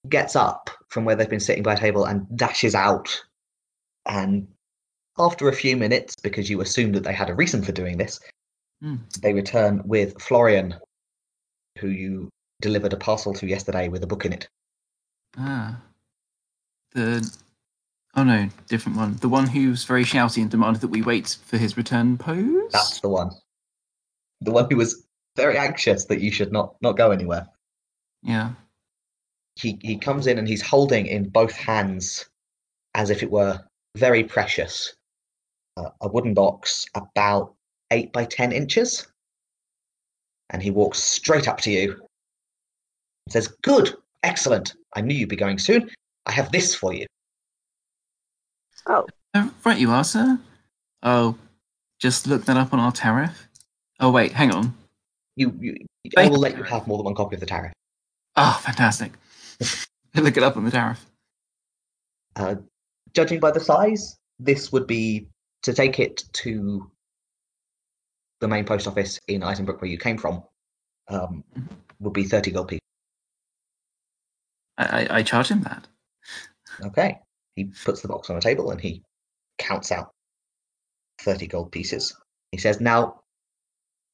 gets 0.08 0.36
up 0.36 0.70
from 0.88 1.04
where 1.04 1.16
they've 1.16 1.28
been 1.30 1.40
sitting 1.40 1.62
by 1.62 1.74
a 1.74 1.78
table 1.78 2.04
and 2.04 2.26
dashes 2.36 2.74
out. 2.74 3.22
And 4.06 4.46
after 5.18 5.48
a 5.48 5.52
few 5.54 5.76
minutes, 5.76 6.14
because 6.22 6.50
you 6.50 6.60
assume 6.60 6.92
that 6.92 7.04
they 7.04 7.12
had 7.12 7.30
a 7.30 7.34
reason 7.34 7.62
for 7.62 7.72
doing 7.72 7.98
this, 7.98 8.20
Hmm. 8.82 8.96
they 9.22 9.32
return 9.32 9.80
with 9.84 10.20
Florian, 10.20 10.74
who 11.78 11.88
you 11.88 12.28
delivered 12.60 12.92
a 12.92 12.96
parcel 12.96 13.32
to 13.34 13.46
yesterday 13.46 13.88
with 13.88 14.02
a 14.02 14.06
book 14.06 14.26
in 14.26 14.32
it. 14.32 14.48
Ah. 15.38 15.80
The. 16.92 17.36
Oh 18.16 18.22
no, 18.24 18.48
different 18.68 18.96
one. 18.98 19.16
The 19.16 19.28
one 19.28 19.46
who's 19.48 19.84
very 19.84 20.04
shouty 20.04 20.40
and 20.42 20.50
demanded 20.50 20.82
that 20.82 20.88
we 20.88 21.02
wait 21.02 21.36
for 21.44 21.58
his 21.58 21.76
return 21.76 22.16
pose? 22.16 22.70
That's 22.72 23.00
the 23.00 23.08
one. 23.08 23.30
The 24.40 24.52
one 24.52 24.68
who 24.70 24.76
was 24.76 25.04
very 25.36 25.58
anxious 25.58 26.04
that 26.06 26.20
you 26.20 26.30
should 26.30 26.52
not 26.52 26.76
not 26.80 26.96
go 26.96 27.10
anywhere. 27.10 27.48
Yeah. 28.22 28.52
he 29.56 29.78
he 29.82 29.98
comes 29.98 30.26
in 30.26 30.38
and 30.38 30.48
he's 30.48 30.62
holding 30.62 31.06
in 31.06 31.28
both 31.28 31.52
hands 31.52 32.26
as 32.94 33.10
if 33.10 33.22
it 33.22 33.30
were 33.30 33.60
very 33.96 34.24
precious 34.24 34.94
uh, 35.76 35.90
a 36.00 36.08
wooden 36.08 36.34
box 36.34 36.86
about 36.94 37.54
eight 37.90 38.12
by 38.12 38.24
ten 38.24 38.50
inches 38.52 39.06
and 40.50 40.62
he 40.62 40.70
walks 40.70 40.98
straight 41.00 41.48
up 41.48 41.60
to 41.60 41.70
you 41.70 41.92
and 41.92 43.32
says 43.32 43.48
good 43.62 43.94
excellent 44.22 44.74
i 44.96 45.00
knew 45.00 45.14
you'd 45.14 45.28
be 45.28 45.36
going 45.36 45.58
soon 45.58 45.90
i 46.26 46.32
have 46.32 46.50
this 46.50 46.74
for 46.74 46.92
you 46.94 47.06
Oh, 48.86 49.06
Uh, 49.32 49.50
right, 49.64 49.78
you 49.78 49.90
are, 49.90 50.04
sir. 50.04 50.38
Oh, 51.02 51.36
just 52.00 52.26
look 52.26 52.44
that 52.44 52.56
up 52.56 52.72
on 52.72 52.80
our 52.80 52.92
tariff. 52.92 53.48
Oh, 54.00 54.10
wait, 54.10 54.32
hang 54.32 54.52
on. 54.52 54.74
you, 55.36 55.56
you 55.60 55.76
i 56.18 56.28
will 56.28 56.38
let 56.38 56.56
you 56.56 56.62
have 56.64 56.86
more 56.86 56.98
than 56.98 57.04
one 57.06 57.14
copy 57.14 57.34
of 57.36 57.40
the 57.40 57.46
tariff 57.46 57.72
Oh, 58.36 58.60
fantastic. 58.64 59.12
look 60.14 60.36
it 60.36 60.42
up 60.42 60.56
on 60.56 60.64
the 60.64 60.70
tariff. 60.70 61.04
uh, 62.36 62.56
judging 63.14 63.40
by 63.40 63.50
the 63.50 63.60
size 63.60 64.16
this 64.38 64.70
would 64.72 64.86
be 64.86 65.28
to 65.62 65.72
take 65.72 65.98
it 66.00 66.24
to 66.32 66.90
the 68.40 68.48
main 68.48 68.64
post 68.64 68.86
office 68.86 69.18
in 69.28 69.40
Eisenbrook 69.40 69.80
where 69.80 69.90
you 69.90 69.96
came 69.98 70.18
from 70.18 70.42
um, 71.08 71.42
Mhm. 71.56 71.68
would 72.00 72.12
be 72.12 72.24
30 72.24 72.50
gold 72.50 72.68
pieces 72.68 72.80
I, 74.76 74.84
I, 75.06 75.16
I 75.18 75.22
charge 75.22 75.48
him 75.48 75.62
that. 75.62 75.86
Okay. 76.84 77.20
He 77.56 77.64
puts 77.66 78.02
the 78.02 78.08
box 78.08 78.30
on 78.30 78.36
a 78.36 78.40
table 78.40 78.70
and 78.70 78.80
he 78.80 79.02
counts 79.58 79.92
out 79.92 80.10
30 81.22 81.46
gold 81.48 81.72
pieces. 81.72 82.16
He 82.52 82.58
says, 82.58 82.80
Now, 82.80 83.22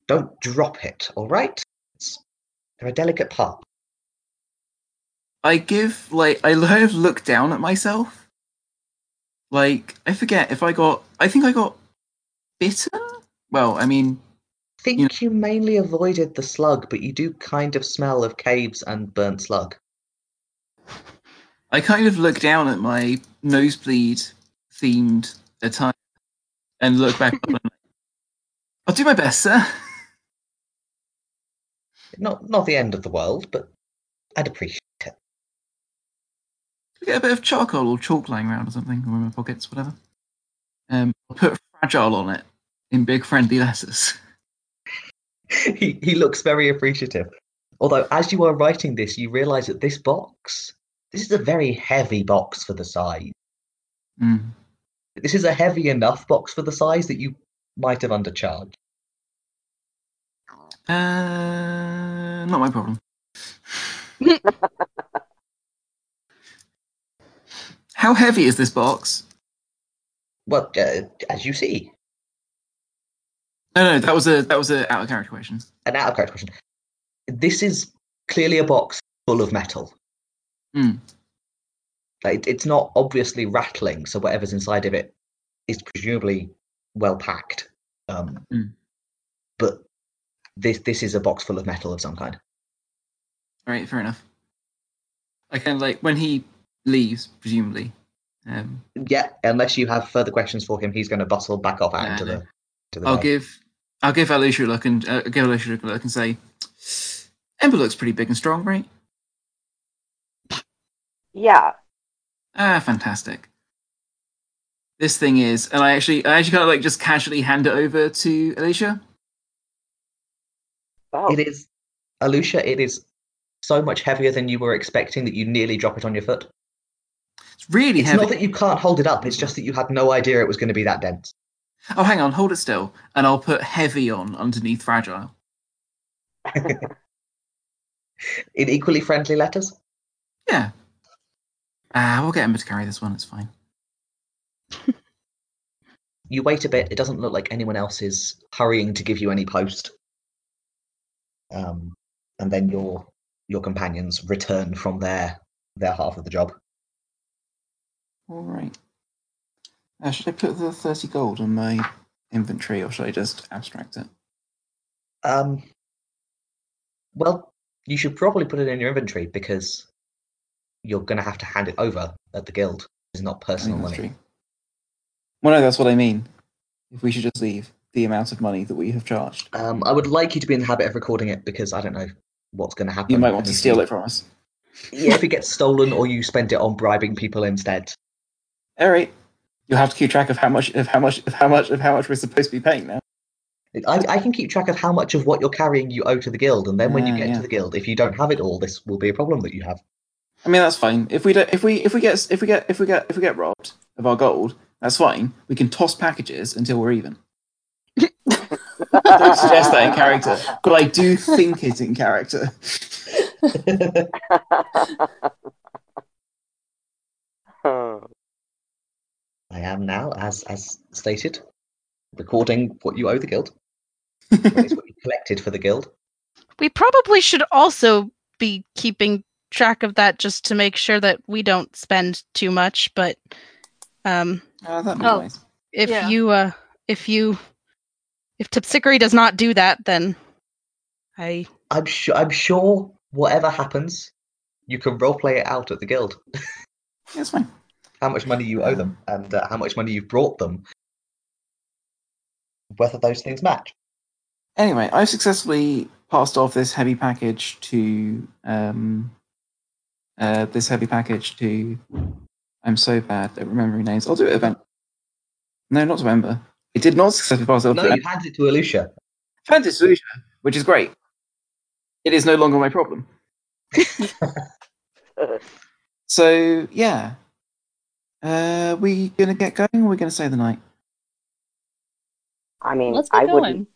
don't 0.09 0.39
drop 0.41 0.85
it, 0.85 1.11
all 1.17 1.29
right? 1.29 1.63
It's, 1.97 2.19
they're 2.81 2.91
a 2.91 2.93
delicate 2.93 3.31
part. 3.31 3.63
I 5.45 5.59
give, 5.59 6.13
like, 6.13 6.41
I 6.45 6.55
kind 6.55 6.85
of 6.85 6.95
look 6.95 7.25
down 7.25 7.53
at 7.53 7.61
myself 7.61 8.19
Like 9.51 9.97
I 10.07 10.15
forget 10.15 10.53
if 10.53 10.63
I 10.63 10.73
got. 10.73 11.05
I 11.21 11.29
think 11.29 11.47
I 11.47 11.53
got 11.53 11.77
bitter. 12.61 12.91
Well, 13.53 13.77
I 13.79 13.87
mean, 13.87 14.21
I 14.81 14.85
think 14.85 15.01
You 15.01 15.09
you 15.21 15.31
mainly 15.31 15.79
avoided 15.79 16.35
the 16.37 16.43
slug, 16.43 16.91
but 16.91 17.01
you 17.03 17.13
do 17.13 17.33
kind 17.35 17.77
of 17.77 17.87
smell 17.87 18.25
of 18.25 18.37
caves 18.37 18.83
and 18.85 19.13
burnt 19.15 19.43
slug. 19.43 19.77
I 21.73 21.81
kind 21.81 22.07
of 22.07 22.19
look 22.19 22.41
down 22.41 22.69
at 22.69 22.79
my 22.79 23.19
nosebleed 23.43 24.23
themed 24.73 25.39
attire 25.63 25.93
and 26.81 26.99
look 26.99 27.19
back 27.19 27.35
up 27.35 27.49
and 27.49 27.61
I'll 28.87 28.95
do 28.95 29.05
my 29.05 29.15
best, 29.15 29.41
sir. 29.41 29.67
Not 32.19 32.51
not 32.51 32.67
the 32.67 32.77
end 32.77 32.95
of 32.95 33.03
the 33.03 33.09
world, 33.09 33.51
but 33.53 33.71
I'd 34.37 34.49
appreciate 34.49 34.81
it. 35.07 35.15
Get 37.05 37.19
a 37.19 37.21
bit 37.21 37.31
of 37.31 37.41
charcoal 37.41 37.89
or 37.89 37.99
chalk 37.99 38.29
lying 38.29 38.49
around 38.49 38.67
or 38.67 38.73
something, 38.73 39.05
or 39.07 39.15
in 39.15 39.23
my 39.23 39.31
pockets, 39.31 39.71
whatever. 39.71 39.95
Um, 40.91 41.13
I'll 41.31 41.37
put 41.37 41.59
fragile 41.79 42.17
on 42.17 42.31
it 42.31 42.43
in 42.91 43.05
big 43.05 43.25
friendly 43.25 43.61
letters. 43.61 44.15
he, 45.77 45.99
he 46.03 46.17
looks 46.17 46.43
very 46.43 46.69
appreciative. 46.69 47.29
Although, 47.81 48.09
as 48.11 48.33
you 48.33 48.43
are 48.45 48.57
writing 48.57 48.97
this, 48.97 49.17
you 49.17 49.31
realize 49.31 49.69
that 49.69 49.81
this 49.81 49.97
box, 49.97 50.75
this 51.13 51.23
is 51.23 51.33
a 51.33 51.39
very 51.39 51.73
heavy 51.73 52.23
box 52.23 52.65
for 52.65 52.73
the 52.75 52.85
size. 52.85 53.33
Mm. 54.23 54.51
This 55.17 55.35
is 55.35 55.45
a 55.45 55.53
heavy 55.53 55.89
enough 55.91 56.27
box 56.29 56.53
for 56.55 56.63
the 56.63 56.73
size 56.73 57.07
that 57.09 57.19
you 57.19 57.35
might 57.77 58.03
have 58.03 58.11
undercharged. 58.11 58.75
Uh, 60.89 62.45
not 62.47 62.59
my 62.61 62.71
problem. 62.71 62.99
How 67.95 68.15
heavy 68.15 68.45
is 68.45 68.57
this 68.57 68.71
box? 68.71 69.25
Well, 70.47 70.71
uh, 70.77 71.03
as 71.29 71.45
you 71.45 71.53
see, 71.53 71.93
No, 73.77 73.85
no, 73.85 73.99
that 74.01 74.15
was 74.15 74.27
a 74.27 74.43
that 74.43 74.59
was 74.59 74.71
a 74.71 74.91
out 74.93 75.03
of 75.03 75.09
character 75.09 75.31
question. 75.31 75.61
an 75.87 75.97
out 75.97 76.09
of 76.11 76.17
character 76.17 76.33
question. 76.33 76.49
This 77.29 77.63
is 77.63 77.93
clearly 78.29 78.59
a 78.59 78.65
box 78.65 78.99
full 79.29 79.43
of 79.43 79.53
metal. 79.53 79.93
Hmm. 80.75 80.93
Like, 82.23 82.47
it's 82.47 82.67
not 82.67 82.93
obviously 82.97 83.47
rattling, 83.47 84.05
so 84.07 84.19
whatever's 84.19 84.53
inside 84.53 84.85
of 84.85 84.95
it 84.95 85.15
is 85.69 85.83
presumably 85.83 86.51
well 86.95 87.17
packed. 87.17 87.71
Um, 88.09 88.45
Hmm. 88.51 88.63
But 89.59 89.83
this 90.57 90.79
this 90.81 91.03
is 91.03 91.15
a 91.15 91.21
box 91.21 91.45
full 91.45 91.59
of 91.59 91.67
metal 91.67 91.93
of 91.93 92.01
some 92.01 92.17
kind. 92.17 92.39
All 93.67 93.75
right, 93.75 93.89
fair 93.89 94.01
enough. 94.01 94.23
I 95.51 95.59
kind 95.59 95.77
of 95.77 95.81
like 95.83 96.01
when 96.01 96.17
he 96.17 96.45
leaves, 96.87 97.29
presumably. 97.41 97.93
Um, 98.47 98.83
Yeah, 99.09 99.29
unless 99.45 99.77
you 99.77 99.87
have 99.87 100.09
further 100.09 100.31
questions 100.31 100.65
for 100.65 100.81
him, 100.81 100.93
he's 100.93 101.09
going 101.09 101.19
to 101.19 101.27
bustle 101.27 101.57
back 101.59 101.81
off 101.81 101.93
out 101.95 102.05
Nah, 102.07 102.13
into 102.13 102.25
no. 102.25 102.39
the. 102.39 102.47
To 102.93 103.01
the 103.01 103.07
I'll 103.07 103.15
dark. 103.15 103.23
give 103.23 103.59
I'll 104.03 104.13
give 104.13 104.29
Alusha 104.29 104.65
a 104.65 104.67
look 104.67 104.85
and 104.87 105.07
uh, 105.09 105.21
give 105.23 105.47
Alusha 105.47 105.83
a 105.83 105.87
look 105.87 106.03
and 106.03 106.11
say, 106.11 106.37
Ember 107.61 107.77
looks 107.77 107.95
pretty 107.95 108.13
big 108.13 108.29
and 108.29 108.37
strong, 108.37 108.65
right? 108.65 108.87
Yeah. 111.33 111.73
Ah, 112.55 112.81
fantastic. 112.81 113.49
This 114.99 115.17
thing 115.17 115.39
is, 115.39 115.69
and 115.69 115.83
I 115.83 115.93
actually, 115.93 116.25
I 116.27 116.39
actually 116.39 116.53
kind 116.53 116.63
of 116.65 116.69
like 116.69 116.83
just 116.83 117.01
casually 117.01 117.41
hand 117.41 117.67
it 117.67 117.73
over 117.73 118.11
to 118.11 118.55
Alusha. 118.57 119.01
Oh, 121.13 121.33
It 121.33 121.47
is, 121.47 121.69
Alusha. 122.23 122.65
It 122.65 122.81
is 122.81 123.05
so 123.63 123.83
much 123.83 124.03
heavier 124.03 124.31
than 124.31 124.49
you 124.49 124.59
were 124.59 124.75
expecting 124.75 125.25
that 125.25 125.35
you 125.35 125.45
nearly 125.47 125.77
drop 125.77 125.97
it 125.97 126.05
on 126.05 126.15
your 126.15 126.23
foot. 126.23 126.49
It's 127.55 127.69
really 127.71 128.01
It's 128.01 128.11
heavy. 128.11 128.23
not 128.23 128.31
that 128.31 128.41
you 128.41 128.51
can't 128.51 128.79
hold 128.79 129.01
it 129.01 129.07
up. 129.07 129.27
It's 129.27 129.37
just 129.37 129.57
that 129.57 129.63
you 129.63 129.73
had 129.73 129.91
no 129.91 130.13
idea 130.13 130.41
it 130.41 130.49
was 130.49 130.57
going 130.57 130.69
to 130.69 130.75
be 130.75 130.85
that 130.85 131.01
dense. 131.01 131.33
Oh, 131.97 132.03
hang 132.03 132.21
on, 132.21 132.33
hold 132.33 132.53
it 132.53 132.57
still, 132.57 132.93
and 133.17 133.27
I'll 133.27 133.39
put 133.39 133.63
heavy 133.63 134.11
on 134.11 134.37
underneath 134.37 134.83
fragile. 134.83 135.35
In 136.55 136.79
equally 138.69 139.01
friendly 139.01 139.37
letters. 139.37 139.73
Yeah. 140.49 140.71
Ah, 141.95 142.21
we'll 142.23 142.33
get 142.33 142.45
Ember 142.45 142.59
to 142.59 142.65
carry 142.65 142.85
this 142.85 143.03
one. 143.03 143.13
It's 143.13 143.25
fine. 143.25 143.49
You 146.33 146.45
wait 146.45 146.65
a 146.65 146.69
bit. 146.69 146.93
It 146.93 146.95
doesn't 146.95 147.21
look 147.21 147.33
like 147.33 147.49
anyone 147.51 147.75
else 147.75 148.01
is 148.03 148.37
hurrying 148.55 148.95
to 148.95 149.03
give 149.03 149.19
you 149.19 149.33
any 149.33 149.45
post. 149.45 149.91
Um, 151.53 151.93
and 152.39 152.53
then 152.53 152.69
your 152.69 153.05
your 153.49 153.61
companions 153.61 154.25
return 154.29 154.77
from 154.77 155.01
their 155.01 155.41
their 155.77 155.93
half 155.93 156.17
of 156.17 156.25
the 156.25 156.31
job. 156.31 156.53
All 158.29 158.43
right. 158.43 158.79
Uh, 160.01 160.13
should 160.13 160.29
I 160.29 160.33
put 160.33 160.57
the 160.57 160.71
thirty 160.71 161.09
gold 161.09 161.41
on 161.41 161.53
my 161.57 161.85
inventory, 162.31 162.85
or 162.85 162.93
should 162.93 163.07
I 163.07 163.11
just 163.11 163.49
abstract 163.51 163.97
it? 163.97 164.07
Um, 165.25 165.65
well, 167.13 167.53
you 167.87 167.97
should 167.97 168.15
probably 168.15 168.45
put 168.45 168.61
it 168.61 168.69
in 168.69 168.79
your 168.79 168.91
inventory 168.91 169.27
because 169.27 169.90
you're 170.83 171.01
going 171.01 171.19
to 171.19 171.23
have 171.25 171.39
to 171.39 171.47
hand 171.47 171.69
it 171.69 171.75
over 171.79 172.15
at 172.35 172.47
the 172.47 172.53
guild. 172.53 172.87
It's 173.15 173.23
not 173.23 173.41
personal 173.41 173.79
that's 173.79 173.91
money. 173.97 174.09
true. 174.09 174.17
Well, 175.43 175.55
no, 175.55 175.61
that's 175.61 175.79
what 175.79 175.89
I 175.89 175.95
mean. 175.95 176.27
If 176.93 177.03
we 177.03 177.11
should 177.11 177.23
just 177.23 177.41
leave 177.41 177.73
the 177.93 178.05
amount 178.05 178.33
of 178.33 178.41
money 178.41 178.65
that 178.65 178.75
we 178.75 178.91
have 178.93 179.05
charged, 179.05 179.49
Um, 179.55 179.83
I 179.85 179.93
would 179.93 180.07
like 180.07 180.35
you 180.35 180.41
to 180.41 180.47
be 180.47 180.55
in 180.55 180.61
the 180.61 180.67
habit 180.67 180.87
of 180.87 180.95
recording 180.95 181.29
it 181.29 181.45
because 181.45 181.73
I 181.73 181.81
don't 181.81 181.93
know 181.93 182.09
what's 182.53 182.75
going 182.75 182.89
to 182.89 182.95
happen. 182.95 183.11
you 183.13 183.19
might 183.19 183.33
want 183.33 183.47
to 183.47 183.55
steal 183.55 183.81
it 183.81 183.89
from 183.89 184.03
us. 184.03 184.25
Yeah, 184.93 185.15
if 185.15 185.25
it 185.25 185.29
gets 185.37 185.49
stolen 185.53 185.93
or 185.93 186.07
you 186.07 186.23
spend 186.23 186.53
it 186.53 186.57
on 186.61 186.77
bribing 186.77 187.15
people 187.17 187.45
instead. 187.45 187.93
All 188.79 188.91
right. 188.91 189.13
You'll 189.69 189.79
have 189.79 189.91
to 189.91 189.97
keep 189.97 190.11
track 190.11 190.31
of 190.31 190.37
how 190.39 190.49
much 190.49 190.71
of 190.75 190.89
how 190.89 190.99
much 190.99 191.19
of 191.27 191.33
how 191.35 191.47
much 191.47 191.71
of 191.71 191.81
how 191.81 191.97
much 191.97 192.09
we're 192.09 192.17
supposed 192.17 192.51
to 192.51 192.57
be 192.57 192.61
paying 192.61 192.87
now. 192.89 192.99
I, 193.87 194.01
I 194.09 194.19
can 194.19 194.33
keep 194.33 194.51
track 194.51 194.67
of 194.69 194.77
how 194.77 194.93
much 194.93 195.15
of 195.15 195.27
what 195.27 195.41
you're 195.41 195.49
carrying 195.51 195.93
you 195.93 196.03
owe 196.05 196.19
to 196.19 196.29
the 196.31 196.39
guild, 196.39 196.67
and 196.67 196.79
then 196.81 196.93
when 196.93 197.07
you 197.07 197.15
Ah, 197.15 197.19
get 197.19 197.29
yeah. 197.29 197.37
to 197.37 197.43
the 197.43 197.47
guild, 197.49 197.77
if 197.77 197.87
you 197.87 197.95
don't 197.95 198.15
have 198.15 198.33
it 198.33 198.41
all, 198.41 198.59
this 198.59 198.85
will 198.85 198.99
be 198.99 199.11
a 199.11 199.15
problem 199.15 199.41
that 199.43 199.55
you 199.55 199.63
have. 199.63 199.81
I 200.45 200.49
mean, 200.49 200.63
that's 200.63 200.77
fine. 200.77 201.07
If 201.11 201.25
we 201.25 201.33
don't, 201.33 201.53
if 201.53 201.63
we 201.63 201.77
if 201.77 201.93
we 201.93 202.01
get 202.01 202.27
if 202.31 202.41
we 202.41 202.47
get 202.47 202.67
if 202.69 202.81
we 202.81 202.87
get 202.87 203.07
if 203.11 203.17
we 203.17 203.21
get 203.21 203.37
robbed 203.37 203.73
of 203.99 204.07
our 204.07 204.17
gold, 204.17 204.55
that's 204.81 204.97
fine. 204.97 205.35
We 205.49 205.55
can 205.55 205.69
toss 205.69 205.95
packages 205.95 206.57
until 206.57 206.81
we're 206.81 206.93
even. 206.93 207.19
I 207.99 209.19
don't 209.19 209.37
suggest 209.37 209.73
that 209.73 209.89
in 209.89 209.95
character, 209.95 210.39
but 210.63 210.73
I 210.73 210.85
do 210.85 211.17
think 211.17 211.63
it 211.63 211.81
in 211.81 211.95
character. 211.95 212.51
I 219.53 219.61
am 219.61 219.85
now, 219.85 220.13
as 220.13 220.43
as 220.45 220.79
stated, 220.93 221.41
recording 222.17 222.79
what 222.83 222.97
you 222.97 223.11
owe 223.11 223.19
the 223.19 223.27
guild. 223.27 223.53
What 224.31 224.87
you 224.87 224.95
collected 225.03 225.41
for 225.41 225.51
the 225.51 225.59
guild. 225.59 225.91
We 226.59 226.69
probably 226.69 227.21
should 227.21 227.43
also 227.51 228.11
be 228.39 228.65
keeping 228.77 229.25
track 229.51 229.83
of 229.83 229.95
that 229.97 230.19
just 230.19 230.45
to 230.47 230.55
make 230.55 230.77
sure 230.77 231.01
that 231.01 231.21
we 231.27 231.43
don't 231.43 231.75
spend 231.77 232.23
too 232.35 232.51
much. 232.51 232.93
But 232.95 233.17
um, 234.05 234.43
that 234.63 234.97
Oh. 235.01 235.29
if 235.73 235.91
Yeah. 235.91 236.09
you 236.09 236.31
uh, 236.31 236.51
if 236.89 237.09
you 237.09 237.39
if 238.39 238.49
Terpsichore 238.51 238.99
does 238.99 239.13
not 239.15 239.37
do 239.37 239.53
that, 239.55 239.85
then 239.85 240.17
I 241.19 241.47
I'm 241.71 241.85
sure. 241.85 242.17
I'm 242.17 242.31
sure. 242.31 242.91
Whatever 243.13 243.51
happens, 243.51 244.13
you 244.67 244.79
can 244.79 244.97
roleplay 244.99 245.39
it 245.39 245.47
out 245.47 245.71
at 245.73 245.81
the 245.81 245.87
guild. 245.87 246.17
Yeah, 247.13 247.23
it's 247.23 247.31
fine. 247.31 247.51
How 248.01 248.09
much 248.09 248.25
money 248.25 248.45
you 248.45 248.63
owe 248.63 248.77
them, 248.77 248.97
and 249.09 249.35
uh, 249.35 249.45
how 249.51 249.57
much 249.57 249.77
money 249.77 249.91
you've 249.91 250.07
brought 250.07 250.39
them. 250.39 250.63
Whether 252.77 252.99
those 252.99 253.23
things 253.23 253.43
match. 253.43 253.75
Anyway, 254.57 254.89
I've 254.93 255.09
successfully 255.09 255.89
passed 256.09 256.39
off 256.39 256.55
this 256.55 256.73
heavy 256.73 256.95
package 256.95 257.59
to 257.61 258.29
um, 258.45 259.11
uh, 260.21 260.45
this 260.47 260.69
heavy 260.69 260.87
package 260.87 261.37
to. 261.39 261.79
I'm 262.63 262.77
so 262.77 263.01
bad 263.01 263.37
at 263.39 263.47
remembering 263.47 263.85
names. 263.85 264.07
I'll 264.07 264.15
do 264.17 264.27
it 264.27 264.35
event. 264.35 264.59
No, 265.71 265.85
not 265.85 265.99
to 265.99 266.09
Ember. 266.09 266.41
It 266.75 266.83
did 266.83 266.97
not 266.97 267.15
successfully 267.15 267.47
pass 267.47 267.65
it 267.65 267.71
off 267.71 267.77
No, 267.77 267.89
to 267.89 267.97
you 267.97 268.03
handed 268.03 268.27
it 268.29 268.35
to 268.37 268.43
Alusha. 268.43 268.91
Fantasy 269.47 269.75
Solution, 269.77 270.07
which 270.43 270.55
is 270.57 270.63
great. 270.63 270.93
It 272.05 272.13
is 272.13 272.25
no 272.27 272.35
longer 272.37 272.59
my 272.59 272.69
problem. 272.69 273.07
So 276.11 276.67
yeah, 276.73 277.15
uh, 278.21 278.77
we 278.81 279.11
gonna 279.11 279.35
get 279.35 279.55
going, 279.55 279.69
or 279.85 279.89
we 279.91 279.97
gonna 279.97 280.11
stay 280.11 280.27
the 280.27 280.37
night? 280.37 280.59
I 282.61 282.75
mean, 282.75 282.95
Let's 282.95 283.09
I 283.13 283.27
get 283.27 283.33
wouldn't. 283.33 283.55
going. 283.55 283.67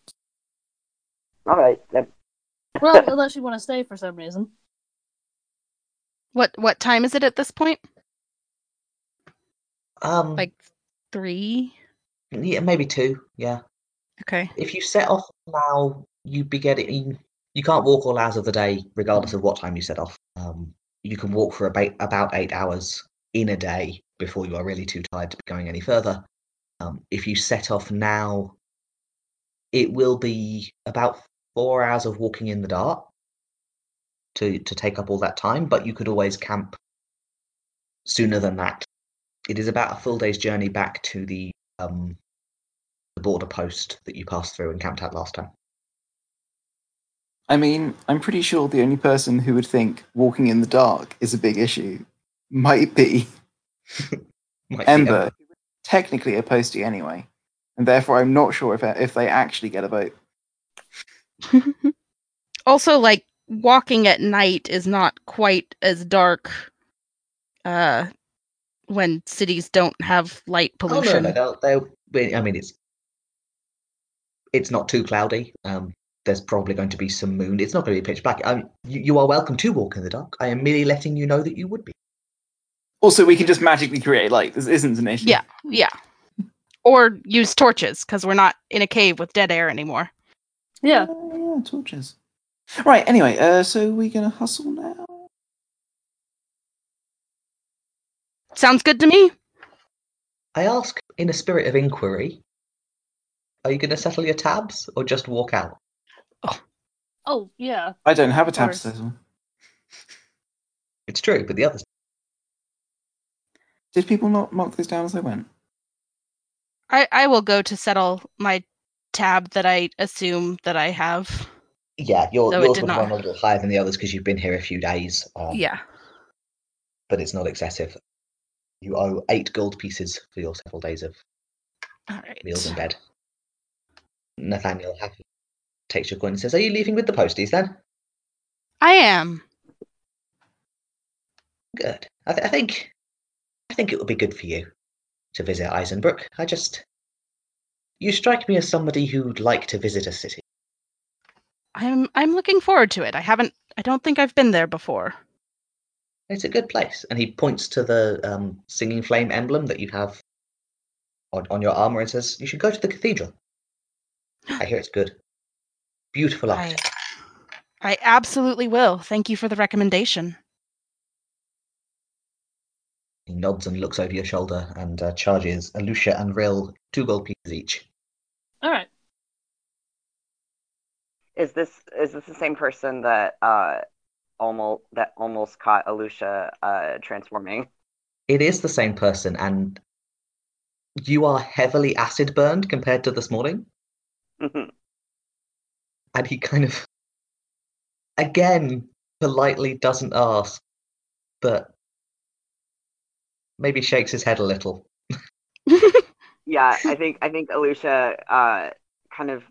All 1.47 1.57
right. 1.57 1.81
Then. 1.93 2.09
Well, 2.83 3.05
unless 3.09 3.37
you 3.37 3.43
want 3.43 3.55
to 3.55 3.61
stay 3.61 3.85
for 3.85 3.97
some 3.97 4.17
reason. 4.17 4.49
What 6.35 6.51
what 6.59 6.79
time 6.79 7.05
is 7.05 7.15
it 7.15 7.25
at 7.25 7.37
this 7.37 7.51
point? 7.51 7.81
Um, 10.03 10.37
Like 10.37 10.53
three. 11.13 11.73
yeah, 12.31 12.61
maybe 12.61 12.85
two. 12.85 13.23
Yeah. 13.37 13.61
Okay. 14.23 14.51
If 14.57 14.75
you 14.75 14.83
set 14.83 15.09
off 15.09 15.25
now, 15.47 16.05
you'd 16.25 16.51
be 16.51 16.59
getting. 16.59 17.19
You 17.55 17.63
can't 17.63 17.85
walk 17.85 18.05
all 18.05 18.19
hours 18.19 18.37
of 18.37 18.45
the 18.45 18.53
day, 18.53 18.83
regardless 18.97 19.33
of 19.33 19.43
what 19.43 19.59
time 19.59 19.77
you 19.77 19.83
set 19.83 19.99
off. 19.99 20.19
Um, 20.37 20.75
you 21.05 21.17
can 21.17 21.33
walk 21.33 21.55
for 21.55 21.67
about 21.67 21.93
about 22.01 22.35
eight 22.35 22.53
hours 22.53 23.03
in 23.33 23.51
a 23.51 23.57
day 23.57 24.01
before 24.19 24.47
you 24.47 24.57
are 24.57 24.65
really 24.65 24.85
too 24.85 25.03
tired 25.13 25.31
to 25.31 25.37
be 25.37 25.43
going 25.47 25.69
any 25.69 25.81
further. 25.81 26.25
Um, 26.81 27.01
if 27.11 27.27
you 27.27 27.37
set 27.37 27.71
off 27.71 27.91
now, 27.91 28.55
it 29.73 29.93
will 29.93 30.17
be 30.17 30.73
about 30.87 31.21
four 31.55 31.85
hours 31.85 32.07
of 32.07 32.19
walking 32.19 32.49
in 32.49 32.61
the 32.61 32.69
dark 32.69 33.07
to 34.37 34.59
to 34.59 34.75
take 34.75 34.99
up 34.99 35.11
all 35.11 35.19
that 35.19 35.37
time. 35.37 35.67
But 35.67 35.87
you 35.87 35.93
could 35.93 36.09
always 36.09 36.37
camp 36.37 36.77
sooner 38.07 38.39
than 38.39 38.57
that. 38.57 38.85
It 39.49 39.59
is 39.59 39.69
about 39.69 39.93
a 39.93 40.01
full 40.01 40.19
day's 40.19 40.39
journey 40.39 40.69
back 40.69 41.03
to 41.05 41.27
the 41.27 41.51
um, 41.79 42.17
the 43.17 43.23
border 43.23 43.47
post 43.47 44.01
that 44.05 44.17
you 44.17 44.25
passed 44.25 44.57
through 44.57 44.71
and 44.71 44.81
camped 44.81 45.03
at 45.03 45.15
last 45.15 45.35
time. 45.35 45.51
I 47.49 47.59
mean, 47.59 47.95
I'm 48.09 48.21
pretty 48.21 48.41
sure 48.41 48.69
the 48.69 48.83
only 48.83 48.97
person 48.97 49.39
who 49.39 49.55
would 49.55 49.67
think 49.67 50.03
walking 50.15 50.47
in 50.47 50.63
the 50.63 50.67
dark 50.67 51.15
is 51.21 51.35
a 51.35 51.39
big 51.39 51.59
issue 51.59 52.05
might 52.51 52.95
be 52.95 53.27
Might 54.71 54.89
Ember, 54.89 55.31
who 55.39 55.45
was 55.49 55.59
technically 55.83 56.37
a 56.37 56.43
postie 56.43 56.85
anyway, 56.85 57.27
and 57.77 57.87
therefore 57.87 58.19
I'm 58.19 58.33
not 58.33 58.55
sure 58.55 58.75
if 58.75 58.83
if 58.83 59.15
they 59.15 59.29
actually 59.29 59.71
get 59.71 59.85
a 59.85 59.89
vote. 59.89 60.17
also, 62.67 62.99
like 62.99 63.25
walking 63.49 64.07
at 64.07 64.21
night 64.21 64.69
is 64.71 64.87
not 64.87 65.19
quite 65.27 65.75
as 65.83 66.05
dark 66.05 66.51
uh 67.65 68.07
when 68.87 69.23
cities 69.27 69.69
don't 69.71 69.99
have 70.03 70.43
light 70.47 70.73
Oh 70.83 70.87
no, 70.89 70.95
pollution. 71.01 71.23
no, 71.23 71.33
they'll, 71.33 71.59
they'll. 72.13 72.37
I 72.37 72.41
mean, 72.43 72.55
it's 72.57 72.75
it's 74.53 74.71
not 74.71 74.89
too 74.89 75.03
cloudy. 75.03 75.53
Um, 75.65 75.93
there's 76.27 76.41
probably 76.41 76.75
going 76.75 76.91
to 76.91 76.97
be 76.97 77.09
some 77.09 77.37
moon. 77.37 77.61
It's 77.61 77.75
not 77.75 77.85
going 77.85 77.97
to 77.97 78.03
be 78.03 78.05
pitch 78.15 78.23
black. 78.23 78.41
Um, 78.45 78.69
you, 78.87 79.01
you 79.01 79.19
are 79.19 79.27
welcome 79.27 79.57
to 79.59 79.73
walk 79.73 79.97
in 79.97 80.05
the 80.05 80.11
dark. 80.11 80.37
I 80.41 80.49
am 80.49 80.63
merely 80.63 80.85
letting 80.85 81.17
you 81.17 81.27
know 81.27 81.43
that 81.43 81.57
you 81.57 81.67
would 81.69 81.85
be. 81.85 81.93
Also, 83.01 83.25
we 83.25 83.37
can 83.37 83.47
just 83.47 83.61
magically 83.61 84.01
create 84.01 84.31
light. 84.31 84.55
This 84.55 84.67
isn't 84.67 84.99
an 84.99 85.09
issue. 85.09 85.29
Yeah, 85.29 85.43
yeah. 85.65 85.91
Or 86.85 87.19
use 87.25 87.55
torches 87.55 88.05
because 88.05 88.25
we're 88.25 88.35
not 88.35 88.57
in 88.71 88.81
a 88.83 88.87
cave 88.87 89.19
with 89.19 89.33
dead 89.33 89.51
air 89.51 89.69
anymore. 89.69 90.11
Yeah. 90.83 91.07
Uh, 91.09 91.37
yeah, 91.37 91.61
torches. 91.65 92.15
Right. 92.85 93.09
Anyway, 93.09 93.39
uh, 93.39 93.63
so 93.63 93.91
we're 93.91 94.11
gonna 94.11 94.31
hustle 94.31 94.71
now. 94.73 95.05
Sounds 98.55 98.83
good 98.83 99.01
to 99.01 99.07
me. 99.07 99.31
I 100.55 100.65
ask 100.67 101.01
in 101.19 101.29
a 101.29 101.33
spirit 101.33 101.67
of 101.67 101.75
inquiry. 101.75 102.41
Are 103.65 103.73
you 103.73 103.79
going 103.79 103.91
to 103.91 103.97
settle 103.97 104.25
your 104.25 104.35
tabs 104.35 104.89
or 104.95 105.05
just 105.05 105.27
walk 105.27 105.55
out? 105.55 105.79
Oh, 107.27 107.51
yeah. 107.57 107.95
I 108.05 108.13
don't 108.13 108.31
have 108.31 108.49
a 108.49 108.53
tab 108.53 108.69
course. 108.69 108.83
settle. 108.83 109.15
It's 111.07 111.21
true, 111.21 111.45
but 111.47 111.57
the 111.57 111.65
others. 111.65 111.83
Did 113.95 114.07
people 114.07 114.29
not 114.29 114.53
mark 114.53 114.77
this 114.77 114.87
down 114.87 115.07
as 115.07 115.13
they 115.13 115.21
went? 115.21 115.47
I 116.91 117.09
I 117.11 117.27
will 117.27 117.41
go 117.41 117.63
to 117.63 117.77
settle 117.77 118.21
my 118.39 118.63
tab 119.13 119.51
that 119.51 119.65
I 119.65 119.89
assume 119.99 120.59
that 120.65 120.77
I 120.77 120.91
have. 120.91 121.49
Yeah, 121.97 122.29
your, 122.33 122.53
it 122.55 122.63
yours 122.63 122.81
would 122.81 122.89
not. 122.89 122.99
run 122.99 123.13
a 123.13 123.17
little 123.17 123.35
higher 123.35 123.59
than 123.59 123.69
the 123.69 123.79
others 123.79 123.97
because 123.97 124.13
you've 124.13 124.25
been 124.25 124.37
here 124.37 124.55
a 124.55 124.61
few 124.61 124.81
days. 124.81 125.29
Um, 125.37 125.55
Yeah. 125.55 125.79
but 127.09 127.21
it's 127.21 127.35
not 127.35 127.47
excessive. 127.47 127.97
You 128.81 128.97
owe 128.97 129.23
eight 129.31 129.53
gold 129.53 129.79
pieces 129.79 130.21
for 130.33 130.41
your 130.41 130.55
several 130.55 130.81
days 130.81 131.03
of 131.03 131.15
right. 132.11 132.41
meals 132.45 132.67
in 132.67 132.75
bed. 132.75 132.97
Nathaniel 134.37 134.97
happy 135.01 135.23
takes 135.89 136.11
your 136.11 136.19
coin 136.19 136.33
and 136.33 136.41
says, 136.41 136.55
"Are 136.55 136.59
you 136.59 136.71
leaving 136.73 136.95
with 136.97 137.07
the 137.07 137.13
posties 137.13 137.51
then?" 137.51 137.77
I 138.81 138.93
am. 138.95 139.43
Good. 141.77 142.07
I, 142.27 142.33
th- 142.33 142.45
I 142.45 142.49
think, 142.49 142.93
I 143.71 143.75
think 143.75 143.93
it 143.93 143.99
would 143.99 144.09
be 144.09 144.15
good 144.15 144.37
for 144.37 144.47
you 144.47 144.67
to 145.35 145.43
visit 145.43 145.71
Eisenbrook. 145.71 146.27
I 146.39 146.45
just, 146.45 146.85
you 148.01 148.13
strike 148.13 148.49
me 148.49 148.57
as 148.57 148.69
somebody 148.69 149.07
who'd 149.07 149.41
like 149.41 149.67
to 149.69 149.79
visit 149.79 150.07
a 150.07 150.13
city. 150.13 150.41
I'm 151.75 152.09
I'm 152.15 152.35
looking 152.35 152.61
forward 152.61 152.91
to 152.93 153.03
it. 153.03 153.15
I 153.15 153.21
haven't 153.21 153.53
I 153.77 153.83
don't 153.83 154.03
think 154.03 154.19
I've 154.19 154.35
been 154.35 154.53
there 154.53 154.67
before. 154.67 155.15
It's 156.29 156.45
a 156.45 156.49
good 156.49 156.69
place. 156.69 157.05
And 157.11 157.19
he 157.19 157.33
points 157.33 157.69
to 157.69 157.83
the 157.83 158.21
um, 158.25 158.61
singing 158.67 159.03
flame 159.03 159.31
emblem 159.31 159.67
that 159.67 159.81
you 159.81 159.91
have 159.91 160.23
on, 161.33 161.47
on 161.51 161.61
your 161.61 161.73
armor 161.73 162.01
and 162.01 162.09
says, 162.09 162.41
"You 162.41 162.47
should 162.47 162.61
go 162.61 162.71
to 162.71 162.81
the 162.81 162.89
cathedral. 162.89 163.33
I 164.49 164.65
hear 164.65 164.79
it's 164.79 164.89
good. 164.89 165.17
Beautiful 166.13 166.51
I 166.51 166.71
art." 166.71 166.91
I 167.83 167.99
absolutely 168.01 168.69
will. 168.69 168.99
Thank 168.99 169.29
you 169.29 169.37
for 169.37 169.49
the 169.49 169.57
recommendation. 169.57 170.37
He 173.27 173.35
nods 173.35 173.67
and 173.67 173.79
looks 173.79 173.99
over 173.99 174.13
your 174.13 174.25
shoulder 174.25 174.73
and 174.77 175.03
uh, 175.03 175.13
charges 175.13 175.71
Alusha 175.73 176.19
and 176.19 176.35
Rill 176.37 176.75
two 176.93 177.05
gold 177.05 177.27
pieces 177.27 177.53
each. 177.53 177.89
All 178.63 178.71
right. 178.71 178.87
Is 181.37 181.53
this 181.53 181.71
is 181.99 182.13
this 182.13 182.25
the 182.27 182.35
same 182.35 182.55
person 182.57 183.03
that 183.03 183.35
uh 183.43 183.81
almost 184.41 184.85
that 184.93 185.13
almost 185.17 185.59
caught 185.59 185.87
Alusha 185.87 186.51
uh 186.63 186.99
transforming? 187.03 187.69
It 188.29 188.43
is 188.43 188.61
the 188.61 188.69
same 188.69 188.93
person, 188.95 189.35
and 189.37 189.81
you 191.05 191.25
are 191.25 191.39
heavily 191.39 191.95
acid 191.97 192.35
burned 192.35 192.69
compared 192.69 193.05
to 193.05 193.11
this 193.13 193.31
morning. 193.31 193.67
Mhm. 194.39 194.71
And 196.15 196.27
he 196.27 196.39
kind 196.39 196.65
of, 196.65 196.87
again, 198.19 198.89
politely 199.21 199.75
doesn't 199.75 200.15
ask, 200.15 200.61
but 201.43 201.75
maybe 203.59 203.81
shakes 203.81 204.13
his 204.13 204.23
head 204.23 204.39
a 204.39 204.45
little. 204.45 204.87
yeah, 206.47 206.79
I 206.85 206.95
think 206.95 207.19
I 207.23 207.29
think 207.31 207.51
Alusha 207.51 208.17
uh 208.29 208.71
kind 209.17 209.31
of 209.31 209.43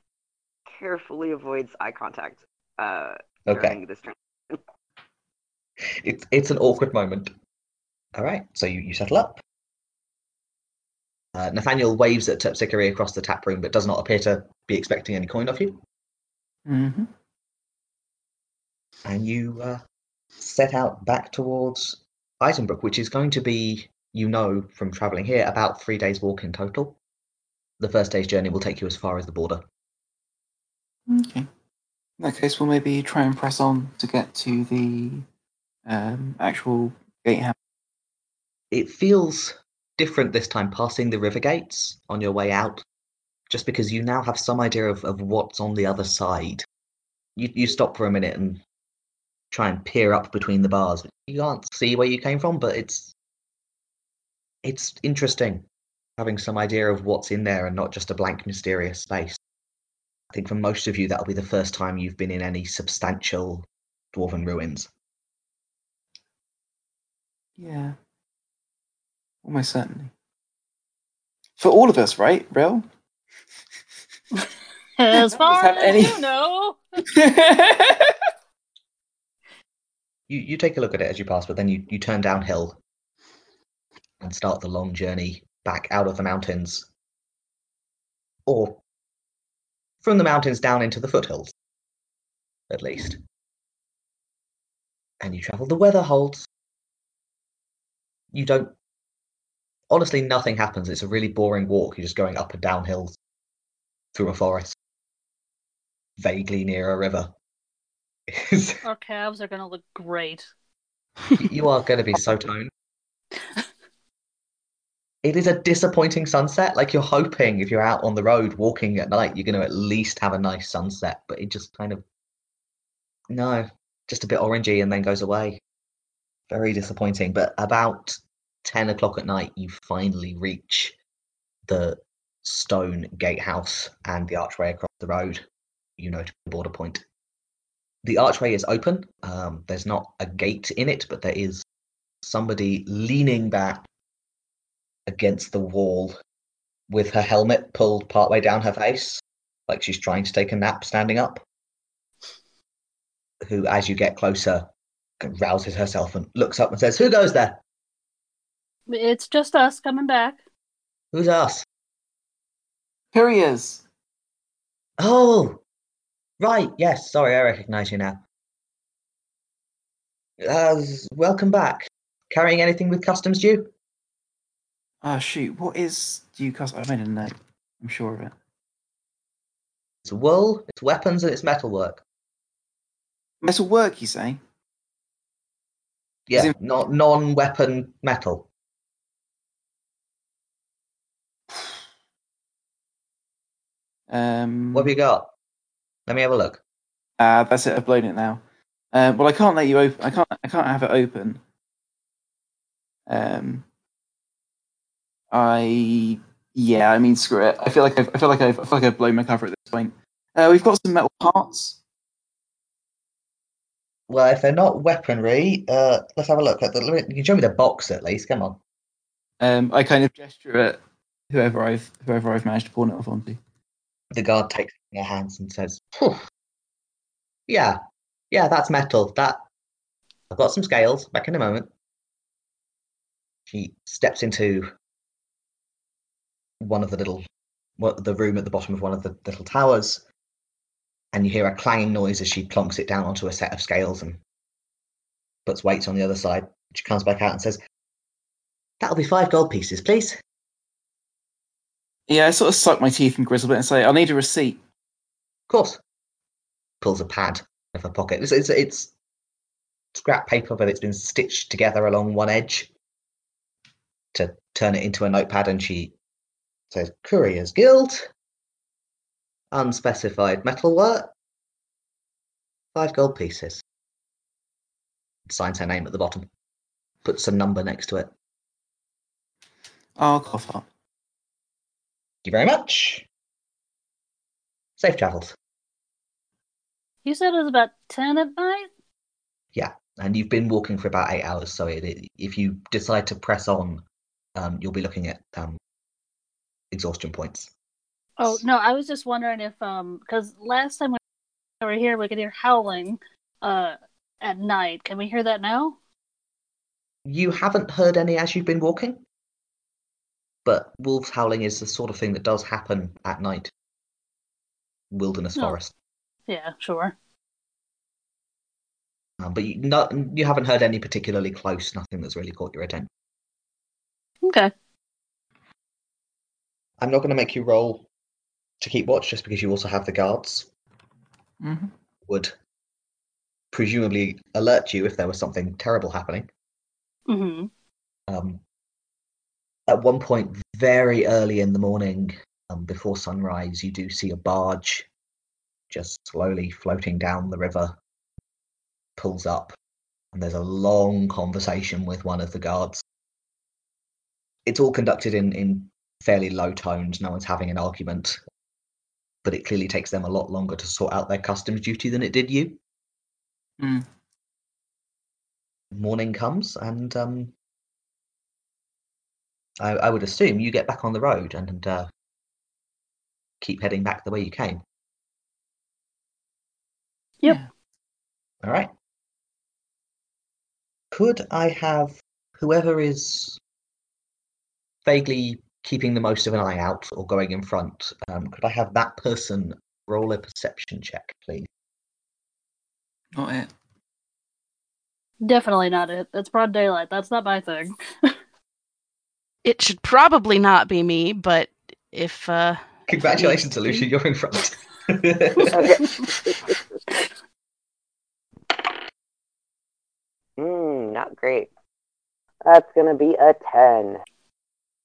carefully 0.84 1.32
avoids 1.32 1.72
eye 1.80 1.92
contact 1.92 2.40
uh 2.80 3.14
Okay, 3.48 3.68
during 3.68 3.86
this 3.88 4.00
turn. 4.02 4.14
it's 6.04 6.26
it's 6.32 6.52
an 6.52 6.58
awkward 6.60 6.94
moment. 6.94 7.30
All 8.16 8.24
right, 8.24 8.46
so 8.54 8.66
you, 8.66 8.80
you 8.80 8.94
settle 8.94 9.18
up. 9.18 9.40
Uh, 11.34 11.50
Nathaniel 11.54 11.98
waves 11.98 12.30
at 12.30 12.40
Terpsichore 12.40 12.92
across 12.92 13.14
the 13.14 13.22
tap 13.22 13.46
room, 13.48 13.60
but 13.60 13.72
does 13.72 13.88
not 13.88 14.00
appear 14.00 14.20
to 14.20 14.44
be 14.68 14.78
expecting 14.78 15.16
any 15.16 15.26
coin 15.26 15.50
off 15.50 15.60
you. 15.60 15.82
Mm-hmm. 16.70 17.04
and 19.06 19.26
you 19.26 19.60
uh, 19.62 19.80
set 20.30 20.74
out 20.74 21.04
back 21.06 21.32
towards 21.32 22.06
Eisenbrook, 22.42 22.84
which 22.84 23.00
is 23.00 23.10
going 23.10 23.30
to 23.32 23.42
be, 23.42 23.90
you 24.14 24.30
know, 24.30 24.64
from 24.74 24.92
traveling 24.92 25.26
here, 25.26 25.46
about 25.46 25.82
three 25.82 25.98
days' 25.98 26.22
walk 26.22 26.44
in 26.46 26.54
total. 26.54 26.96
The 27.80 27.90
first 27.90 28.12
day's 28.14 28.28
journey 28.28 28.50
will 28.50 28.62
take 28.62 28.80
you 28.80 28.88
as 28.88 28.96
far 28.96 29.18
as 29.18 29.26
the 29.26 29.34
border. 29.34 29.60
Okay. 31.12 31.42
In 31.42 31.48
that 32.20 32.36
case, 32.36 32.60
we'll 32.60 32.70
maybe 32.70 33.02
try 33.04 33.24
and 33.24 33.36
press 33.36 33.60
on 33.60 33.90
to 33.98 34.08
get 34.08 34.34
to 34.36 34.64
the 34.66 35.12
um, 35.86 36.36
actual 36.40 36.94
gatehouse. 37.26 37.56
It 38.72 38.90
feels 38.90 39.56
different 39.98 40.32
this 40.32 40.48
time, 40.48 40.72
passing 40.72 41.10
the 41.10 41.20
river 41.20 41.40
gates 41.40 41.98
on 42.10 42.22
your 42.22 42.32
way 42.32 42.52
out, 42.52 42.82
just 43.50 43.66
because 43.66 43.92
you 43.92 44.02
now 44.02 44.22
have 44.22 44.40
some 44.40 44.60
idea 44.60 44.86
of, 44.86 45.04
of 45.04 45.22
what's 45.22 45.60
on 45.60 45.74
the 45.74 45.86
other 45.86 46.04
side. 46.04 46.64
You, 47.36 47.50
you 47.54 47.68
stop 47.68 47.98
for 47.98 48.06
a 48.06 48.12
minute 48.12 48.38
and 48.38 48.62
try 49.52 49.70
and 49.70 49.84
peer 49.86 50.14
up 50.14 50.32
between 50.32 50.62
the 50.62 50.70
bars. 50.70 51.06
You 51.28 51.40
can't 51.42 51.66
see 51.74 51.96
where 51.96 52.08
you 52.08 52.20
came 52.20 52.40
from, 52.40 52.60
but 52.60 52.76
it's 52.76 53.14
it's 54.64 54.96
interesting 55.04 55.64
having 56.18 56.38
some 56.38 56.58
idea 56.58 56.90
of 56.90 57.06
what's 57.06 57.32
in 57.32 57.44
there 57.44 57.66
and 57.66 57.76
not 57.76 57.92
just 57.92 58.12
a 58.12 58.16
blank, 58.16 58.46
mysterious 58.46 59.02
space. 59.02 59.36
I 60.34 60.36
think 60.36 60.48
for 60.48 60.56
most 60.56 60.88
of 60.88 60.98
you, 60.98 61.08
that'll 61.08 61.26
be 61.26 61.34
the 61.34 61.44
first 61.44 61.76
time 61.76 62.00
you've 62.00 62.18
been 62.18 62.32
in 62.32 62.42
any 62.42 62.66
substantial 62.66 63.64
dwarven 64.16 64.48
ruins. 64.48 64.90
Yeah. 67.56 67.92
Almost 69.44 69.74
certainly. 69.74 70.10
For 71.58 71.70
all 71.70 71.88
of 71.88 72.00
us, 72.00 72.18
right, 72.18 72.48
Rel? 72.52 72.84
As 74.98 75.36
far 75.36 75.62
have 75.62 75.78
as 75.78 75.84
any- 75.84 76.02
you 76.02 76.20
know. 76.20 76.78
You 80.30 80.40
you 80.40 80.58
take 80.58 80.78
a 80.78 80.82
look 80.82 80.96
at 80.96 81.02
it 81.02 81.12
as 81.12 81.20
you 81.20 81.26
pass, 81.26 81.46
but 81.46 81.58
then 81.58 81.68
you, 81.68 81.84
you 81.90 82.00
turn 82.00 82.22
downhill 82.22 82.80
and 84.22 84.34
start 84.34 84.62
the 84.62 84.70
long 84.70 84.94
journey 84.94 85.44
back 85.66 85.88
out 85.92 86.08
of 86.08 86.16
the 86.18 86.24
mountains. 86.24 86.90
Or 88.48 88.82
from 90.04 90.18
the 90.18 90.24
mountains 90.24 90.60
down 90.60 90.82
into 90.82 91.00
the 91.00 91.08
foothills, 91.08 91.52
at 92.72 92.82
least. 92.82 93.18
And 95.22 95.34
you 95.34 95.42
travel. 95.42 95.66
The 95.66 95.76
weather 95.76 96.02
holds. 96.02 96.46
You 98.32 98.46
don't. 98.46 98.70
Honestly, 99.90 100.22
nothing 100.22 100.58
happens. 100.58 100.90
It's 100.90 101.04
a 101.04 101.08
really 101.08 101.30
boring 101.30 101.68
walk. 101.68 101.98
You're 101.98 102.04
just 102.04 102.16
going 102.16 102.38
up 102.38 102.54
and 102.54 102.62
down 102.62 102.84
hills 102.84 103.16
through 104.16 104.30
a 104.30 104.34
forest, 104.34 104.76
vaguely 106.18 106.64
near 106.66 106.92
a 106.92 106.98
river. 106.98 107.32
Our 108.84 108.96
calves 108.98 109.42
are 109.42 109.48
gonna 109.48 109.68
look 109.68 109.84
great. 109.94 110.46
you 111.52 111.70
are 111.70 111.82
going 111.82 112.00
to 112.00 112.04
be 112.04 112.16
so 112.16 112.36
toned. 112.36 112.70
it 115.24 115.38
is 115.38 115.48
a 115.48 115.60
disappointing 115.60 116.26
sunset. 116.26 116.76
Like 116.76 116.92
you're 116.92 117.02
hoping 117.02 117.62
if 117.62 117.72
you're 117.72 117.82
out 117.82 118.04
on 118.04 118.14
the 118.14 118.24
road 118.24 118.56
walking 118.56 119.00
at 119.00 119.10
night, 119.10 119.36
you're 119.36 119.46
going 119.46 119.60
to 119.60 119.66
at 119.66 119.74
least 119.74 120.20
have 120.20 120.34
a 120.34 120.40
nice 120.40 120.70
sunset, 120.70 121.22
but 121.28 121.40
it 121.40 121.50
just 121.50 121.76
kind 121.78 121.94
of 121.94 122.04
no, 123.30 123.68
just 124.10 124.26
a 124.26 124.28
bit 124.28 124.40
orangey 124.40 124.84
and 124.84 124.92
then 124.92 125.02
goes 125.02 125.22
away. 125.22 125.60
Very 126.50 126.74
disappointing. 126.74 127.32
But 127.32 127.54
about 127.58 128.16
ten 128.66 128.90
o'clock 128.90 129.18
at 129.18 129.26
night, 129.26 129.54
you 129.56 129.70
finally 129.70 130.36
reach 130.36 130.94
the 131.68 131.98
stone 132.44 133.08
gatehouse 133.18 133.90
and 134.06 134.28
the 134.28 134.36
archway 134.36 134.72
across 134.72 134.92
the 135.00 135.08
road. 135.08 135.40
You 135.98 136.12
know 136.12 136.24
to 136.24 136.34
the 136.46 136.52
border 136.52 136.70
point. 136.70 137.06
The 138.04 138.18
archway 138.18 138.54
is 138.54 138.66
open. 138.68 139.06
Um, 139.22 139.64
there's 139.68 139.86
not 139.86 140.12
a 140.20 140.26
gate 140.26 140.72
in 140.72 140.90
it, 140.90 141.06
but 141.10 141.22
there 141.22 141.32
is 141.32 141.64
somebody 142.22 142.84
leaning 142.88 143.50
back 143.50 143.86
against 145.08 145.52
the 145.52 145.60
wall 145.60 146.14
with 146.90 147.12
her 147.12 147.22
helmet 147.22 147.74
pulled 147.74 148.10
partway 148.10 148.42
down 148.42 148.62
her 148.62 148.74
face, 148.74 149.20
like 149.68 149.82
she's 149.82 150.00
trying 150.00 150.24
to 150.24 150.34
take 150.34 150.52
a 150.52 150.56
nap 150.56 150.84
standing 150.84 151.18
up. 151.18 151.40
Who, 153.48 153.66
as 153.68 153.90
you 153.90 153.96
get 153.96 154.16
closer, 154.16 154.68
rouses 155.42 155.76
herself 155.76 156.16
and 156.16 156.28
looks 156.36 156.60
up 156.60 156.72
and 156.72 156.80
says, 156.80 156.98
Who 156.98 157.10
goes 157.10 157.34
there? 157.34 157.60
It's 158.88 159.28
just 159.28 159.56
us 159.56 159.80
coming 159.80 160.08
back. 160.08 160.36
Who's 161.12 161.28
us? 161.28 161.64
Here 163.12 163.30
he 163.30 163.40
is. 163.40 163.88
Oh, 165.00 165.60
right. 166.40 166.70
Yes. 166.78 167.12
Sorry, 167.12 167.36
I 167.36 167.42
recognize 167.44 167.92
you 167.92 167.98
now. 167.98 168.20
Uh, 170.48 170.82
welcome 171.14 171.52
back. 171.52 171.88
Carrying 172.32 172.62
anything 172.62 172.90
with 172.90 173.06
customs 173.06 173.40
due? 173.40 173.68
Ah, 175.04 175.20
shoot. 175.20 175.60
What 175.60 175.76
is 175.76 176.22
due 176.36 176.52
cost? 176.52 176.76
I 176.76 176.84
made 176.88 177.06
a 177.06 177.10
note. 177.10 177.34
I'm 177.82 177.90
sure 177.90 178.14
of 178.14 178.22
it. 178.22 178.32
It's 180.04 180.14
wool, 180.14 180.64
it's 180.70 180.82
weapons, 180.82 181.24
and 181.24 181.32
it's 181.34 181.44
metalwork. 181.44 182.06
Metal 183.42 183.68
work, 183.68 184.02
you 184.02 184.08
say? 184.08 184.38
Yeah, 186.28 186.46
in- 186.46 186.56
not 186.60 186.92
non-weapon 186.92 187.94
metal. 188.02 188.50
Um, 194.10 194.74
What 194.74 194.82
have 194.82 194.90
you 194.90 194.96
got? 194.96 195.30
Let 196.08 196.16
me 196.16 196.22
have 196.22 196.32
a 196.32 196.36
look. 196.38 196.64
Ah, 197.20 197.44
that's 197.44 197.68
it. 197.68 197.76
I've 197.78 197.86
blown 197.86 198.06
it 198.06 198.14
now. 198.14 198.42
Uh, 198.92 199.14
well, 199.18 199.28
I 199.28 199.32
can't 199.32 199.56
let 199.56 199.68
you 199.68 199.80
open. 199.80 200.02
I 200.04 200.10
can't. 200.10 200.28
I 200.44 200.48
can't 200.48 200.68
have 200.68 200.84
it 200.84 200.92
open. 200.92 201.40
Um. 203.08 203.64
I 205.34 206.20
yeah. 206.54 206.92
I 206.92 207.00
mean, 207.00 207.16
screw 207.18 207.46
it. 207.46 207.58
I 207.60 207.70
feel 207.70 207.84
like 207.84 208.00
I've, 208.00 208.10
I 208.16 208.20
feel 208.20 208.30
like 208.30 208.40
I've, 208.42 208.60
I 208.60 208.64
feel 208.64 208.78
like 208.78 208.84
I've 208.84 208.98
blown 208.98 209.16
my 209.16 209.24
cover 209.24 209.48
at 209.48 209.50
this 209.52 209.72
point. 209.72 209.92
Uh, 210.36 210.48
we've 210.52 210.64
got 210.64 210.80
some 210.86 210.94
metal 210.94 211.12
parts. 211.20 211.82
Well, 214.08 214.32
if 214.32 214.42
they're 214.42 214.52
not 214.52 214.84
weaponry, 214.84 215.66
uh, 215.68 216.00
let's 216.16 216.30
have 216.30 216.38
a 216.38 216.44
look 216.44 216.62
at 216.62 216.74
the. 216.74 216.82
let 216.82 216.94
me- 216.94 217.04
You 217.10 217.16
can 217.16 217.24
show 217.24 217.36
me 217.36 217.42
the 217.42 217.50
box 217.50 217.90
at 217.90 218.04
least. 218.04 218.28
Come 218.28 218.44
on. 218.44 218.56
Um, 219.40 219.72
I 219.74 219.84
kind 219.84 220.04
of 220.04 220.14
gesture 220.14 220.58
at 220.58 220.80
whoever 221.32 221.64
I've 221.64 221.92
whoever 222.06 222.32
I've 222.32 222.46
managed 222.46 222.68
to 222.68 222.72
pawn 222.72 222.92
it 222.92 222.96
off 222.96 223.08
onto. 223.08 223.36
The 224.12 224.22
guard 224.22 224.50
takes 224.52 224.74
it 224.74 224.80
their 224.96 225.04
hands 225.04 225.40
and 225.40 225.52
says, 225.52 225.82
"Phew. 225.98 226.16
"Yeah, 227.48 227.80
yeah, 228.30 228.48
that's 228.48 228.70
metal. 228.70 229.12
That 229.14 229.38
I've 230.30 230.38
got 230.38 230.52
some 230.52 230.64
scales. 230.64 231.10
Back 231.10 231.28
in 231.28 231.36
a 231.36 231.40
moment." 231.40 231.72
She 233.46 233.74
steps 233.86 234.22
into 234.24 234.72
one 236.68 236.84
of 236.84 236.90
the 236.92 236.98
little, 236.98 237.24
what 237.78 238.04
the 238.04 238.16
room 238.16 238.38
at 238.38 238.46
the 238.46 238.52
bottom 238.52 238.74
of 238.74 238.82
one 238.82 238.94
of 238.94 239.04
the 239.04 239.16
little 239.26 239.46
towers, 239.46 240.06
and 241.14 241.26
you 241.26 241.32
hear 241.32 241.48
a 241.48 241.56
clanging 241.56 241.94
noise 241.94 242.22
as 242.22 242.28
she 242.28 242.46
plonks 242.46 242.80
it 242.80 242.88
down 242.88 243.06
onto 243.06 243.28
a 243.28 243.32
set 243.32 243.54
of 243.54 243.62
scales 243.62 244.02
and 244.02 244.18
puts 245.46 245.64
weights 245.64 245.88
on 245.88 245.96
the 245.96 246.02
other 246.02 246.16
side. 246.16 246.48
She 246.76 246.84
comes 246.84 247.04
back 247.04 247.22
out 247.22 247.34
and 247.34 247.42
says, 247.42 247.60
"That'll 248.80 248.96
be 248.96 249.04
five 249.04 249.30
gold 249.30 249.52
pieces, 249.52 249.82
please." 249.82 250.18
Yeah, 252.08 252.28
I 252.28 252.32
sort 252.32 252.50
of 252.50 252.56
suck 252.56 252.82
my 252.82 252.90
teeth 252.90 253.18
and 253.18 253.26
gristle 253.26 253.48
a 253.48 253.54
bit 253.54 253.58
and 253.58 253.66
say, 253.66 253.84
"I'll 253.84 253.94
need 253.94 254.10
a 254.10 254.16
receipt." 254.16 254.56
Of 254.56 255.48
course. 255.50 255.80
Pulls 256.82 257.00
a 257.00 257.06
pad 257.06 257.40
out 257.40 257.48
of 257.76 257.84
her 257.84 257.90
pocket. 257.90 258.22
It's, 258.22 258.32
it's, 258.32 258.50
it's 258.50 258.94
scrap 259.94 260.28
paper, 260.28 260.56
but 260.56 260.68
it's 260.68 260.80
been 260.80 260.94
stitched 260.94 261.52
together 261.52 261.86
along 261.86 262.14
one 262.14 262.30
edge 262.30 262.72
to 264.16 264.36
turn 264.54 264.76
it 264.76 264.84
into 264.84 265.06
a 265.06 265.10
notepad. 265.10 265.48
And 265.48 265.62
she 265.62 265.94
says, 266.74 266.92
Courier's 267.04 267.52
Guild, 267.52 267.92
unspecified 269.52 270.44
metalwork, 270.44 271.12
five 272.74 272.94
gold 272.94 273.16
pieces. 273.16 273.62
Signs 275.30 275.60
her 275.60 275.66
name 275.68 275.86
at 275.86 275.92
the 275.94 276.00
bottom, 276.00 276.30
puts 277.06 277.28
a 277.28 277.32
number 277.32 277.64
next 277.64 277.88
to 277.88 277.98
it. 277.98 278.10
I'll 279.98 280.20
cough 280.20 280.50
up. 280.56 280.66
Thank 282.24 282.26
you 282.26 282.32
very 282.32 282.46
much. 282.46 283.06
Safe 284.76 284.98
travels. 284.98 285.36
You 287.04 287.14
said 287.14 287.34
it 287.34 287.38
was 287.38 287.48
about 287.48 287.70
10 287.90 288.18
at 288.18 288.30
night? 288.36 288.68
Yeah, 289.54 289.74
and 290.00 290.16
you've 290.18 290.30
been 290.30 290.48
walking 290.50 290.78
for 290.80 290.88
about 290.88 291.12
eight 291.14 291.24
hours, 291.24 291.54
so 291.54 291.68
it, 291.68 291.84
it- 291.84 292.08
if 292.18 292.38
you 292.38 292.58
decide 292.72 293.06
to 293.08 293.16
press 293.16 293.48
on, 293.48 293.84
um, 294.36 294.58
you'll 294.62 294.72
be 294.72 294.82
looking 294.82 295.08
at 295.08 295.22
um, 295.38 295.58
exhaustion 296.74 297.12
points. 297.12 297.50
Oh, 298.18 298.38
no, 298.44 298.58
I 298.58 298.74
was 298.74 298.88
just 298.88 299.06
wondering 299.06 299.40
if, 299.42 299.60
um, 299.62 299.98
because 300.00 300.36
last 300.40 300.78
time 300.78 300.92
we 300.92 300.98
were 301.66 301.74
here, 301.74 301.98
we 301.98 302.08
could 302.08 302.18
hear 302.20 302.32
howling 302.36 303.00
uh, 303.42 303.76
at 304.22 304.38
night. 304.38 304.84
Can 304.84 304.98
we 304.98 305.10
hear 305.10 305.24
that 305.24 305.42
now? 305.42 305.78
You 307.06 307.32
haven't 307.32 307.72
heard 307.72 307.96
any 307.96 308.18
as 308.18 308.36
you've 308.36 308.44
been 308.44 308.60
walking, 308.60 309.06
but 310.46 310.72
wolves 310.78 311.10
howling 311.10 311.42
is 311.44 311.60
the 311.60 311.68
sort 311.68 311.90
of 311.90 311.98
thing 311.98 312.14
that 312.14 312.24
does 312.24 312.44
happen 312.44 312.96
at 313.04 313.22
night. 313.22 313.50
Wilderness 314.92 315.36
Oh. 315.38 315.42
forest, 315.42 315.74
Yeah, 316.28 316.54
sure. 316.60 316.98
um, 319.24 319.34
but 319.34 319.44
you, 319.44 319.56
not, 319.58 319.94
you 320.18 320.26
haven't 320.26 320.46
heard 320.46 320.62
any 320.64 320.80
particularly 320.80 321.32
close. 321.32 321.76
Nothing 321.76 322.02
that's 322.02 322.16
really 322.16 322.32
caught 322.32 322.54
your 322.54 322.64
attention. 322.64 322.88
Okay. 324.22 324.52
I'm 326.80 326.92
not 326.92 327.00
going 327.00 327.10
to 327.10 327.16
make 327.16 327.36
you 327.36 327.44
roll 327.44 327.90
to 328.62 328.70
keep 328.70 328.86
watch, 328.88 329.10
just 329.10 329.24
because 329.24 329.42
you 329.42 329.50
also 329.50 329.68
have 329.68 329.86
the 329.86 329.92
guards. 329.92 330.52
hmm 331.42 331.68
Would 332.08 332.32
presumably 333.52 334.20
alert 334.36 334.74
you 334.74 334.86
if 334.86 334.98
there 334.98 335.08
was 335.08 335.18
something 335.18 335.56
terrible 335.56 335.92
happening. 335.92 336.30
hmm 337.06 337.46
Um, 338.08 338.40
at 339.68 339.82
one 339.82 340.00
point, 340.00 340.38
very 340.58 341.06
early 341.06 341.40
in 341.40 341.54
the 341.54 341.60
morning, 341.60 342.16
um, 342.50 342.66
before 342.66 342.98
sunrise, 342.98 343.64
you 343.64 343.72
do 343.72 343.90
see 343.90 344.12
a 344.12 344.16
barge 344.18 344.86
just 345.70 346.00
slowly 346.08 346.52
floating 346.52 346.98
down 346.98 347.30
the 347.30 347.38
river, 347.38 347.76
pulls 348.98 349.26
up, 349.26 349.54
and 350.14 350.22
there's 350.22 350.34
a 350.34 350.40
long 350.40 351.08
conversation 351.08 351.86
with 351.86 352.06
one 352.06 352.22
of 352.22 352.32
the 352.32 352.40
guards. 352.40 352.82
It's 354.46 354.60
all 354.60 354.72
conducted 354.72 355.14
in, 355.14 355.32
in 355.32 355.70
fairly 356.04 356.30
low 356.30 356.52
tones, 356.52 357.00
no 357.00 357.10
one's 357.10 357.24
having 357.24 357.50
an 357.50 357.58
argument, 357.58 358.20
but 359.24 359.34
it 359.34 359.46
clearly 359.46 359.68
takes 359.68 359.90
them 359.90 360.04
a 360.04 360.10
lot 360.10 360.30
longer 360.30 360.56
to 360.56 360.68
sort 360.68 360.94
out 360.94 361.08
their 361.08 361.18
customs 361.18 361.62
duty 361.62 361.90
than 361.90 362.04
it 362.04 362.12
did 362.12 362.30
you. 362.30 362.58
Mm. 363.62 363.86
Morning 365.72 366.12
comes, 366.12 366.58
and 366.58 366.96
um, 366.98 367.34
I, 369.62 369.72
I 369.72 369.90
would 369.90 370.04
assume 370.04 370.40
you 370.40 370.52
get 370.52 370.68
back 370.68 370.84
on 370.84 370.94
the 370.94 371.02
road 371.02 371.36
and 371.36 371.66
uh, 371.66 371.88
keep 373.40 373.62
heading 373.62 373.84
back 373.84 374.04
the 374.04 374.12
way 374.12 374.22
you 374.22 374.32
came. 374.32 374.62
Yep. 377.22 377.38
Yeah. 377.38 377.48
All 378.44 378.52
right. 378.52 378.70
Could 380.92 381.26
I 381.32 381.50
have 381.50 381.98
whoever 382.40 382.80
is 382.80 383.40
vaguely 384.86 385.40
keeping 385.64 385.94
the 385.94 386.02
most 386.02 386.28
of 386.28 386.34
an 386.34 386.40
eye 386.40 386.60
out 386.60 386.88
or 386.94 387.06
going 387.06 387.32
in 387.32 387.42
front? 387.42 387.94
Um, 388.08 388.28
could 388.28 388.46
I 388.46 388.50
have 388.50 388.74
that 388.74 388.98
person 388.98 389.54
roll 389.88 390.12
a 390.14 390.18
perception 390.18 390.82
check, 390.82 391.04
please? 391.24 391.46
Not 393.16 393.34
it. 393.34 393.54
Definitely 395.26 395.70
not 395.70 395.90
it. 395.90 396.08
It's 396.14 396.30
broad 396.30 396.52
daylight. 396.52 396.90
That's 396.90 397.12
not 397.12 397.24
my 397.24 397.42
thing. 397.42 397.76
It 399.44 399.62
should 399.62 399.82
probably 399.82 400.40
not 400.40 400.70
be 400.70 400.84
me, 400.84 401.12
but 401.12 401.50
if 401.92 402.30
uh 402.30 402.56
Congratulations, 402.88 403.54
to 403.56 403.60
Alusha, 403.60 403.90
you're 403.90 404.06
in 404.08 404.16
front. 404.16 404.58
Okay. 404.90 405.76
Hmm, 410.36 410.94
not 410.94 411.16
great. 411.16 411.50
That's 412.44 412.66
gonna 412.74 412.96
be 412.96 413.16
a 413.20 413.36
ten. 413.52 413.98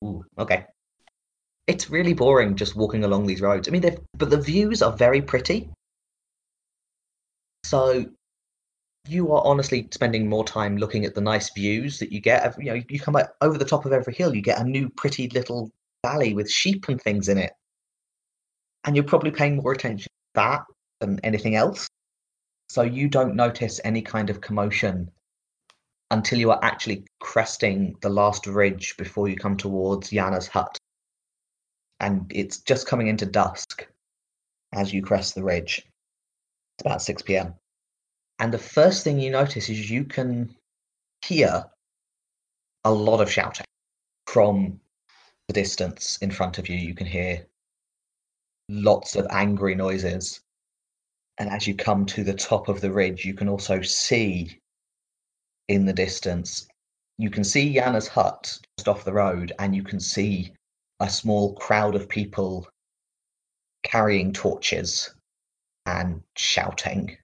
Ooh, 0.04 0.24
okay. 0.38 0.66
It's 1.66 1.90
really 1.90 2.14
boring 2.14 2.56
just 2.56 2.76
walking 2.76 3.04
along 3.04 3.26
these 3.26 3.40
roads. 3.40 3.68
I 3.68 3.70
mean, 3.70 3.82
they've 3.82 3.98
but 4.14 4.30
the 4.30 4.40
views 4.40 4.82
are 4.82 4.96
very 4.96 5.20
pretty. 5.20 5.70
So 7.64 8.06
you 9.06 9.32
are 9.32 9.44
honestly 9.44 9.88
spending 9.92 10.28
more 10.28 10.44
time 10.44 10.76
looking 10.76 11.04
at 11.04 11.14
the 11.14 11.20
nice 11.20 11.50
views 11.50 11.98
that 11.98 12.12
you 12.12 12.20
get. 12.20 12.56
You 12.58 12.72
know, 12.72 12.82
you 12.88 13.00
come 13.00 13.16
out 13.16 13.30
over 13.40 13.58
the 13.58 13.64
top 13.64 13.86
of 13.86 13.92
every 13.92 14.14
hill, 14.14 14.34
you 14.34 14.42
get 14.42 14.60
a 14.60 14.64
new 14.64 14.88
pretty 14.90 15.28
little 15.28 15.70
valley 16.04 16.34
with 16.34 16.50
sheep 16.50 16.88
and 16.88 17.00
things 17.00 17.28
in 17.28 17.38
it, 17.38 17.52
and 18.84 18.96
you're 18.96 19.04
probably 19.04 19.30
paying 19.30 19.56
more 19.56 19.72
attention 19.72 20.04
to 20.04 20.10
that 20.34 20.62
than 21.00 21.20
anything 21.22 21.54
else. 21.54 21.88
So 22.68 22.82
you 22.82 23.08
don't 23.08 23.34
notice 23.34 23.80
any 23.84 24.02
kind 24.02 24.30
of 24.30 24.40
commotion 24.40 25.10
until 26.10 26.38
you 26.38 26.50
are 26.50 26.62
actually 26.62 27.04
cresting 27.20 27.96
the 28.00 28.08
last 28.08 28.46
ridge 28.46 28.96
before 28.96 29.28
you 29.28 29.36
come 29.36 29.56
towards 29.56 30.12
Yana's 30.12 30.48
hut. 30.48 30.78
And 32.00 32.30
it's 32.34 32.58
just 32.58 32.86
coming 32.86 33.08
into 33.08 33.26
dusk 33.26 33.86
as 34.72 34.92
you 34.92 35.02
crest 35.02 35.34
the 35.34 35.42
ridge. 35.42 35.86
It's 36.76 36.86
about 36.86 37.02
6 37.02 37.22
p.m. 37.22 37.54
And 38.38 38.52
the 38.52 38.58
first 38.58 39.04
thing 39.04 39.18
you 39.18 39.30
notice 39.30 39.68
is 39.68 39.90
you 39.90 40.04
can 40.04 40.54
hear 41.24 41.64
a 42.84 42.92
lot 42.92 43.20
of 43.20 43.30
shouting 43.30 43.66
from 44.26 44.80
the 45.48 45.54
distance 45.54 46.18
in 46.18 46.30
front 46.30 46.58
of 46.58 46.68
you. 46.68 46.76
You 46.76 46.94
can 46.94 47.06
hear 47.06 47.46
lots 48.68 49.16
of 49.16 49.26
angry 49.30 49.74
noises. 49.74 50.40
And 51.38 51.50
as 51.50 51.66
you 51.66 51.74
come 51.74 52.06
to 52.06 52.22
the 52.22 52.34
top 52.34 52.68
of 52.68 52.80
the 52.80 52.92
ridge, 52.92 53.24
you 53.24 53.34
can 53.34 53.48
also 53.48 53.82
see 53.82 54.60
in 55.68 55.84
the 55.84 55.92
distance, 55.92 56.66
you 57.18 57.30
can 57.30 57.44
see 57.44 57.74
Yana's 57.74 58.08
hut 58.08 58.58
just 58.76 58.88
off 58.88 59.04
the 59.04 59.12
road, 59.12 59.52
and 59.58 59.74
you 59.74 59.82
can 59.82 60.00
see 60.00 60.52
a 61.00 61.08
small 61.08 61.54
crowd 61.54 61.94
of 61.94 62.08
people 62.08 62.66
carrying 63.82 64.32
torches 64.32 65.14
and 65.86 66.22
shouting. 66.36 67.16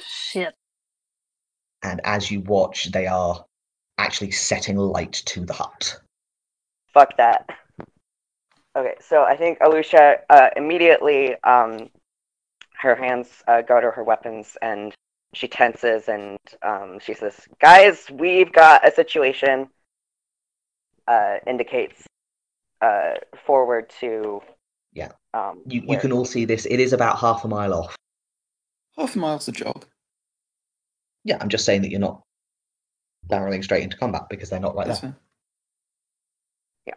Shit. 0.00 0.54
And 1.82 2.00
as 2.04 2.30
you 2.30 2.40
watch, 2.40 2.90
they 2.92 3.06
are 3.06 3.44
actually 3.98 4.30
setting 4.30 4.76
light 4.76 5.12
to 5.26 5.44
the 5.44 5.52
hut. 5.52 6.00
Fuck 6.92 7.16
that. 7.16 7.48
Okay, 8.76 8.94
so 9.00 9.22
I 9.22 9.36
think 9.36 9.58
Alusha 9.60 10.18
uh, 10.30 10.50
immediately, 10.56 11.36
um, 11.44 11.90
her 12.76 12.94
hands 12.94 13.42
uh, 13.46 13.62
go 13.62 13.80
to 13.80 13.90
her 13.90 14.02
weapons 14.02 14.56
and 14.62 14.92
she 15.34 15.48
tenses 15.48 16.08
and 16.08 16.38
um, 16.62 16.98
she 17.00 17.14
says, 17.14 17.34
"Guys, 17.60 18.06
we've 18.10 18.52
got 18.52 18.86
a 18.86 18.90
situation." 18.92 19.68
Uh, 21.06 21.36
indicates 21.46 22.02
uh, 22.80 23.12
forward 23.46 23.90
to 24.00 24.40
Yeah. 24.94 25.12
Um, 25.34 25.60
You, 25.66 25.82
you 25.82 25.86
where- 25.88 26.00
can 26.00 26.12
all 26.12 26.24
see 26.24 26.46
this. 26.46 26.64
It 26.64 26.80
is 26.80 26.94
about 26.94 27.18
half 27.18 27.44
a 27.44 27.48
mile 27.48 27.74
off. 27.74 27.94
Half 28.96 29.14
a 29.14 29.18
mile's 29.18 29.46
a 29.48 29.52
jog. 29.52 29.84
Yeah, 31.24 31.36
I'm 31.42 31.50
just 31.50 31.66
saying 31.66 31.82
that 31.82 31.90
you're 31.90 32.00
not 32.00 32.22
barreling 33.28 33.62
straight 33.62 33.82
into 33.82 33.98
combat 33.98 34.22
because 34.30 34.48
they're 34.48 34.60
not 34.60 34.74
right 34.76 34.86
That's 34.86 35.00
there. 35.00 35.10
fair. 35.10 35.20
Yeah. 36.86 36.94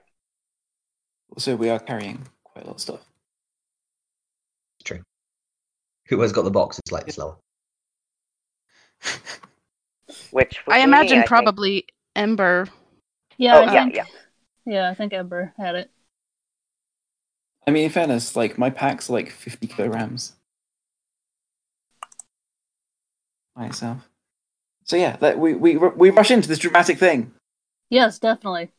Also, 1.35 1.57
we 1.57 1.69
are 1.69 1.79
carrying 1.79 2.25
quite 2.45 2.63
a 2.63 2.67
lot 2.67 2.75
of 2.75 2.81
stuff. 2.81 3.01
It's 4.79 4.87
true. 4.87 5.01
Who 6.07 6.21
has 6.21 6.31
got 6.31 6.43
the 6.43 6.51
box 6.51 6.77
is 6.77 6.83
slightly 6.87 7.11
slower. 7.11 7.35
Which 10.31 10.65
would 10.65 10.75
I 10.75 10.79
be 10.81 10.93
me, 10.93 11.07
imagine 11.07 11.23
think. 11.35 11.51
probably 11.53 11.87
Ember. 12.15 12.67
Yeah, 13.37 13.55
Oh, 13.55 13.61
I 13.61 13.67
yeah, 13.73 13.83
think, 13.83 13.95
yeah. 13.95 14.05
yeah, 14.65 14.89
I 14.89 14.93
think 14.95 15.13
Ember 15.13 15.53
had 15.57 15.75
it. 15.75 15.91
I 17.67 17.71
mean, 17.71 17.83
in 17.85 17.91
fairness, 17.91 18.35
like 18.35 18.57
my 18.57 18.69
pack's 18.71 19.09
like 19.09 19.29
50 19.29 19.67
kilograms 19.67 20.33
by 23.55 23.65
itself. 23.67 24.09
So 24.85 24.97
yeah, 24.97 25.17
that, 25.17 25.39
we, 25.39 25.53
we 25.55 25.77
we 25.77 26.09
rush 26.11 26.31
into 26.31 26.47
this 26.47 26.59
dramatic 26.59 26.97
thing. 26.97 27.33
Yes, 27.89 28.19
definitely. 28.19 28.71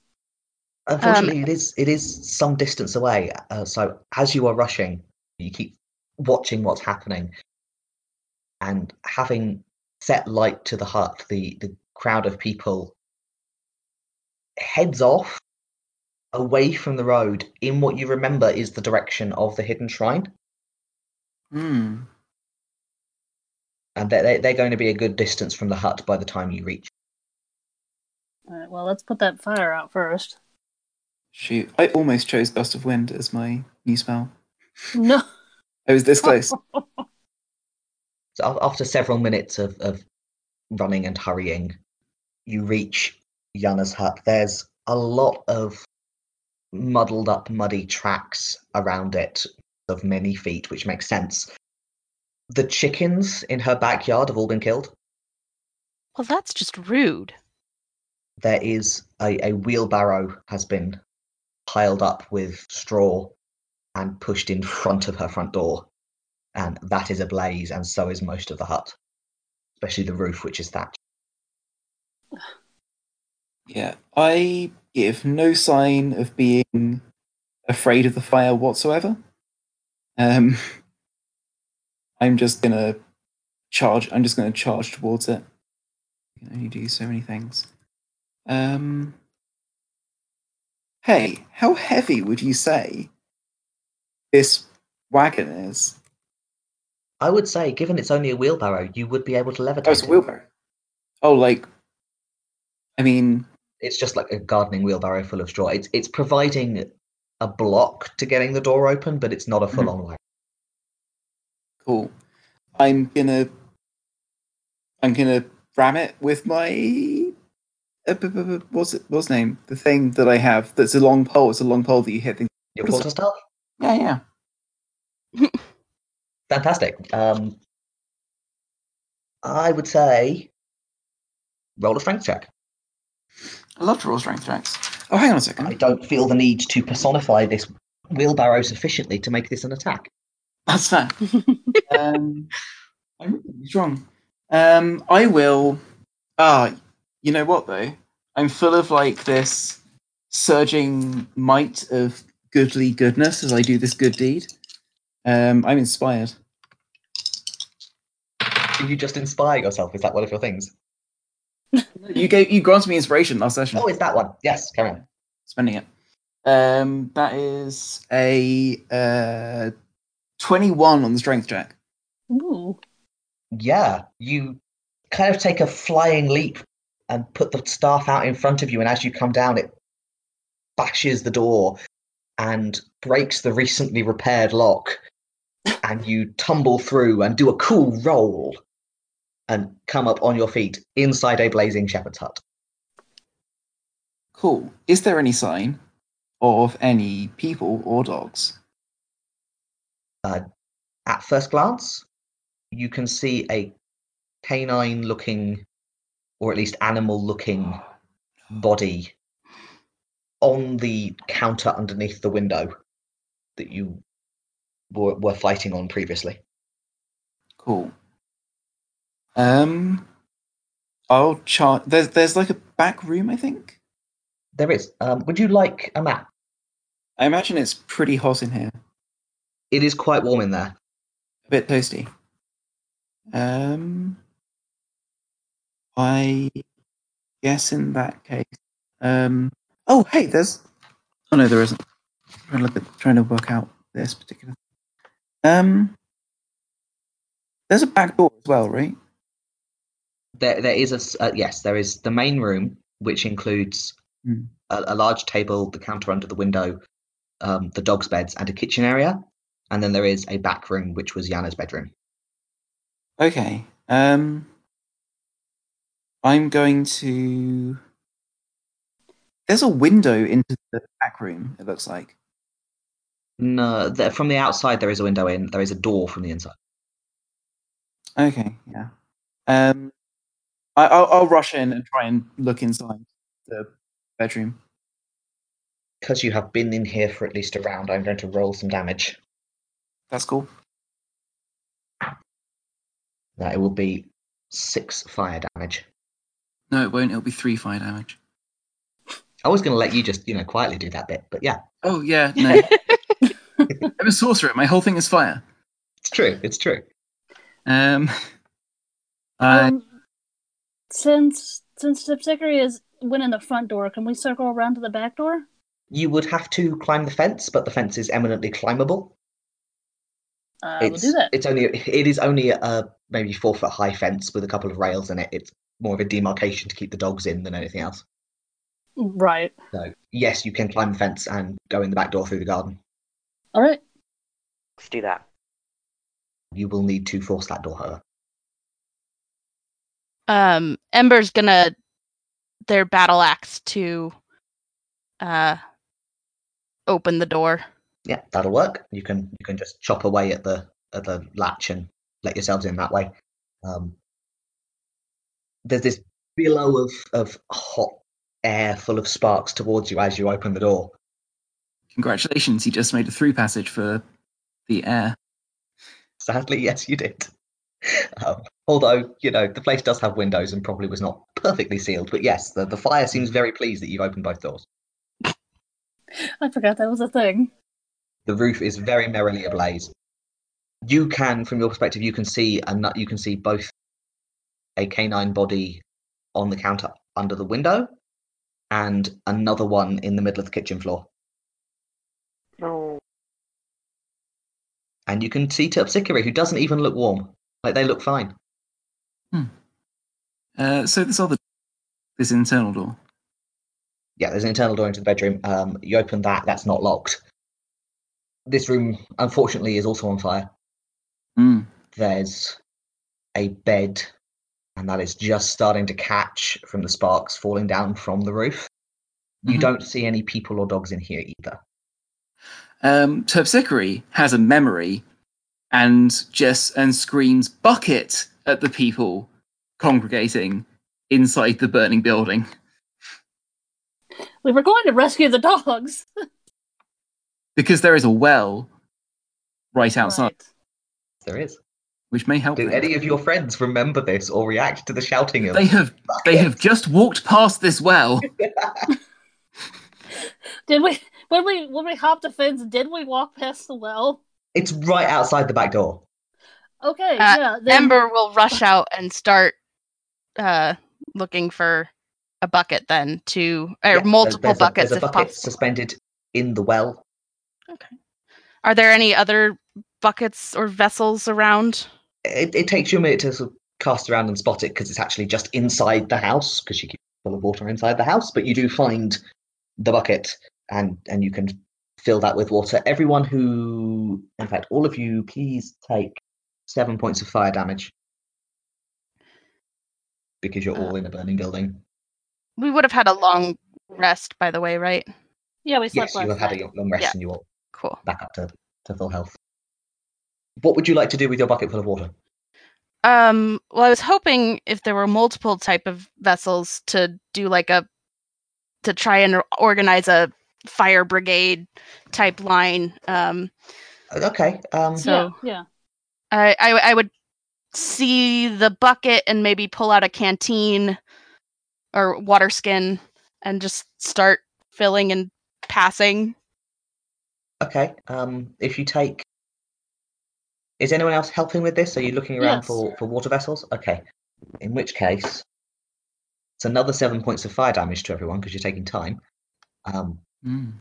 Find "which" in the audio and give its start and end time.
50.70-50.86, 70.42-70.58, 253.00-253.26, 260.94-261.14, 442.10-442.26, 534.72-534.94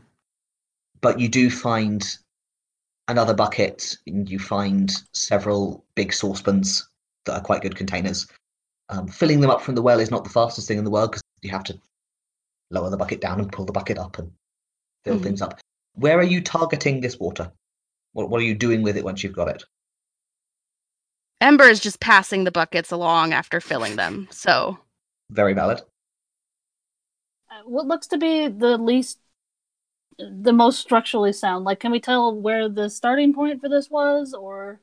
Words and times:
but 1.00 1.18
you 1.18 1.28
do 1.28 1.50
find 1.50 2.04
another 3.08 3.34
bucket, 3.34 3.96
and 4.06 4.28
you 4.30 4.38
find 4.38 4.92
several 5.12 5.84
big 5.94 6.12
saucepans 6.12 6.88
that 7.24 7.34
are 7.34 7.40
quite 7.42 7.62
good 7.62 7.74
containers. 7.76 8.26
Um, 8.88 9.08
filling 9.08 9.40
them 9.40 9.50
up 9.50 9.60
from 9.62 9.74
the 9.74 9.82
well 9.82 10.00
is 10.00 10.10
not 10.10 10.24
the 10.24 10.30
fastest 10.30 10.68
thing 10.68 10.78
in 10.78 10.84
the 10.84 10.90
world 10.90 11.10
because 11.10 11.22
you 11.42 11.50
have 11.50 11.64
to 11.64 11.78
lower 12.70 12.90
the 12.90 12.96
bucket 12.96 13.20
down 13.20 13.40
and 13.40 13.50
pull 13.52 13.64
the 13.64 13.72
bucket 13.72 13.98
up 13.98 14.18
and 14.18 14.30
fill 15.04 15.18
Mhm. 15.18 15.22
things 15.22 15.42
up. 15.42 15.58
Where 15.94 16.18
are 16.18 16.22
you 16.24 16.40
targeting 16.40 17.00
this 17.00 17.18
water? 17.18 17.52
What, 18.12 18.30
what 18.30 18.40
are 18.40 18.44
you 18.44 18.54
doing 18.54 18.82
with 18.82 18.96
it 18.96 19.04
once 19.04 19.22
you've 19.24 19.34
got 19.34 19.48
it? 19.48 19.64
Ember 21.40 21.64
is 21.68 21.80
just 21.80 22.00
passing 22.00 22.44
the 22.44 22.50
buckets 22.50 22.90
along 22.92 23.32
after 23.32 23.60
filling 23.60 23.96
them. 23.96 24.28
So 24.30 24.78
Very 25.30 25.52
valid. 25.54 25.82
Uh, 27.50 27.62
What 27.64 27.86
looks 27.86 28.06
to 28.08 28.18
be 28.18 28.48
the 28.48 28.76
least, 28.78 29.18
the 30.18 30.52
most 30.52 30.80
structurally 30.80 31.32
sound? 31.32 31.64
Like, 31.64 31.80
can 31.80 31.92
we 31.92 32.00
tell 32.00 32.34
where 32.34 32.68
the 32.68 32.90
starting 32.90 33.34
point 33.34 33.60
for 33.60 33.68
this 33.68 33.90
was, 33.90 34.34
or 34.34 34.80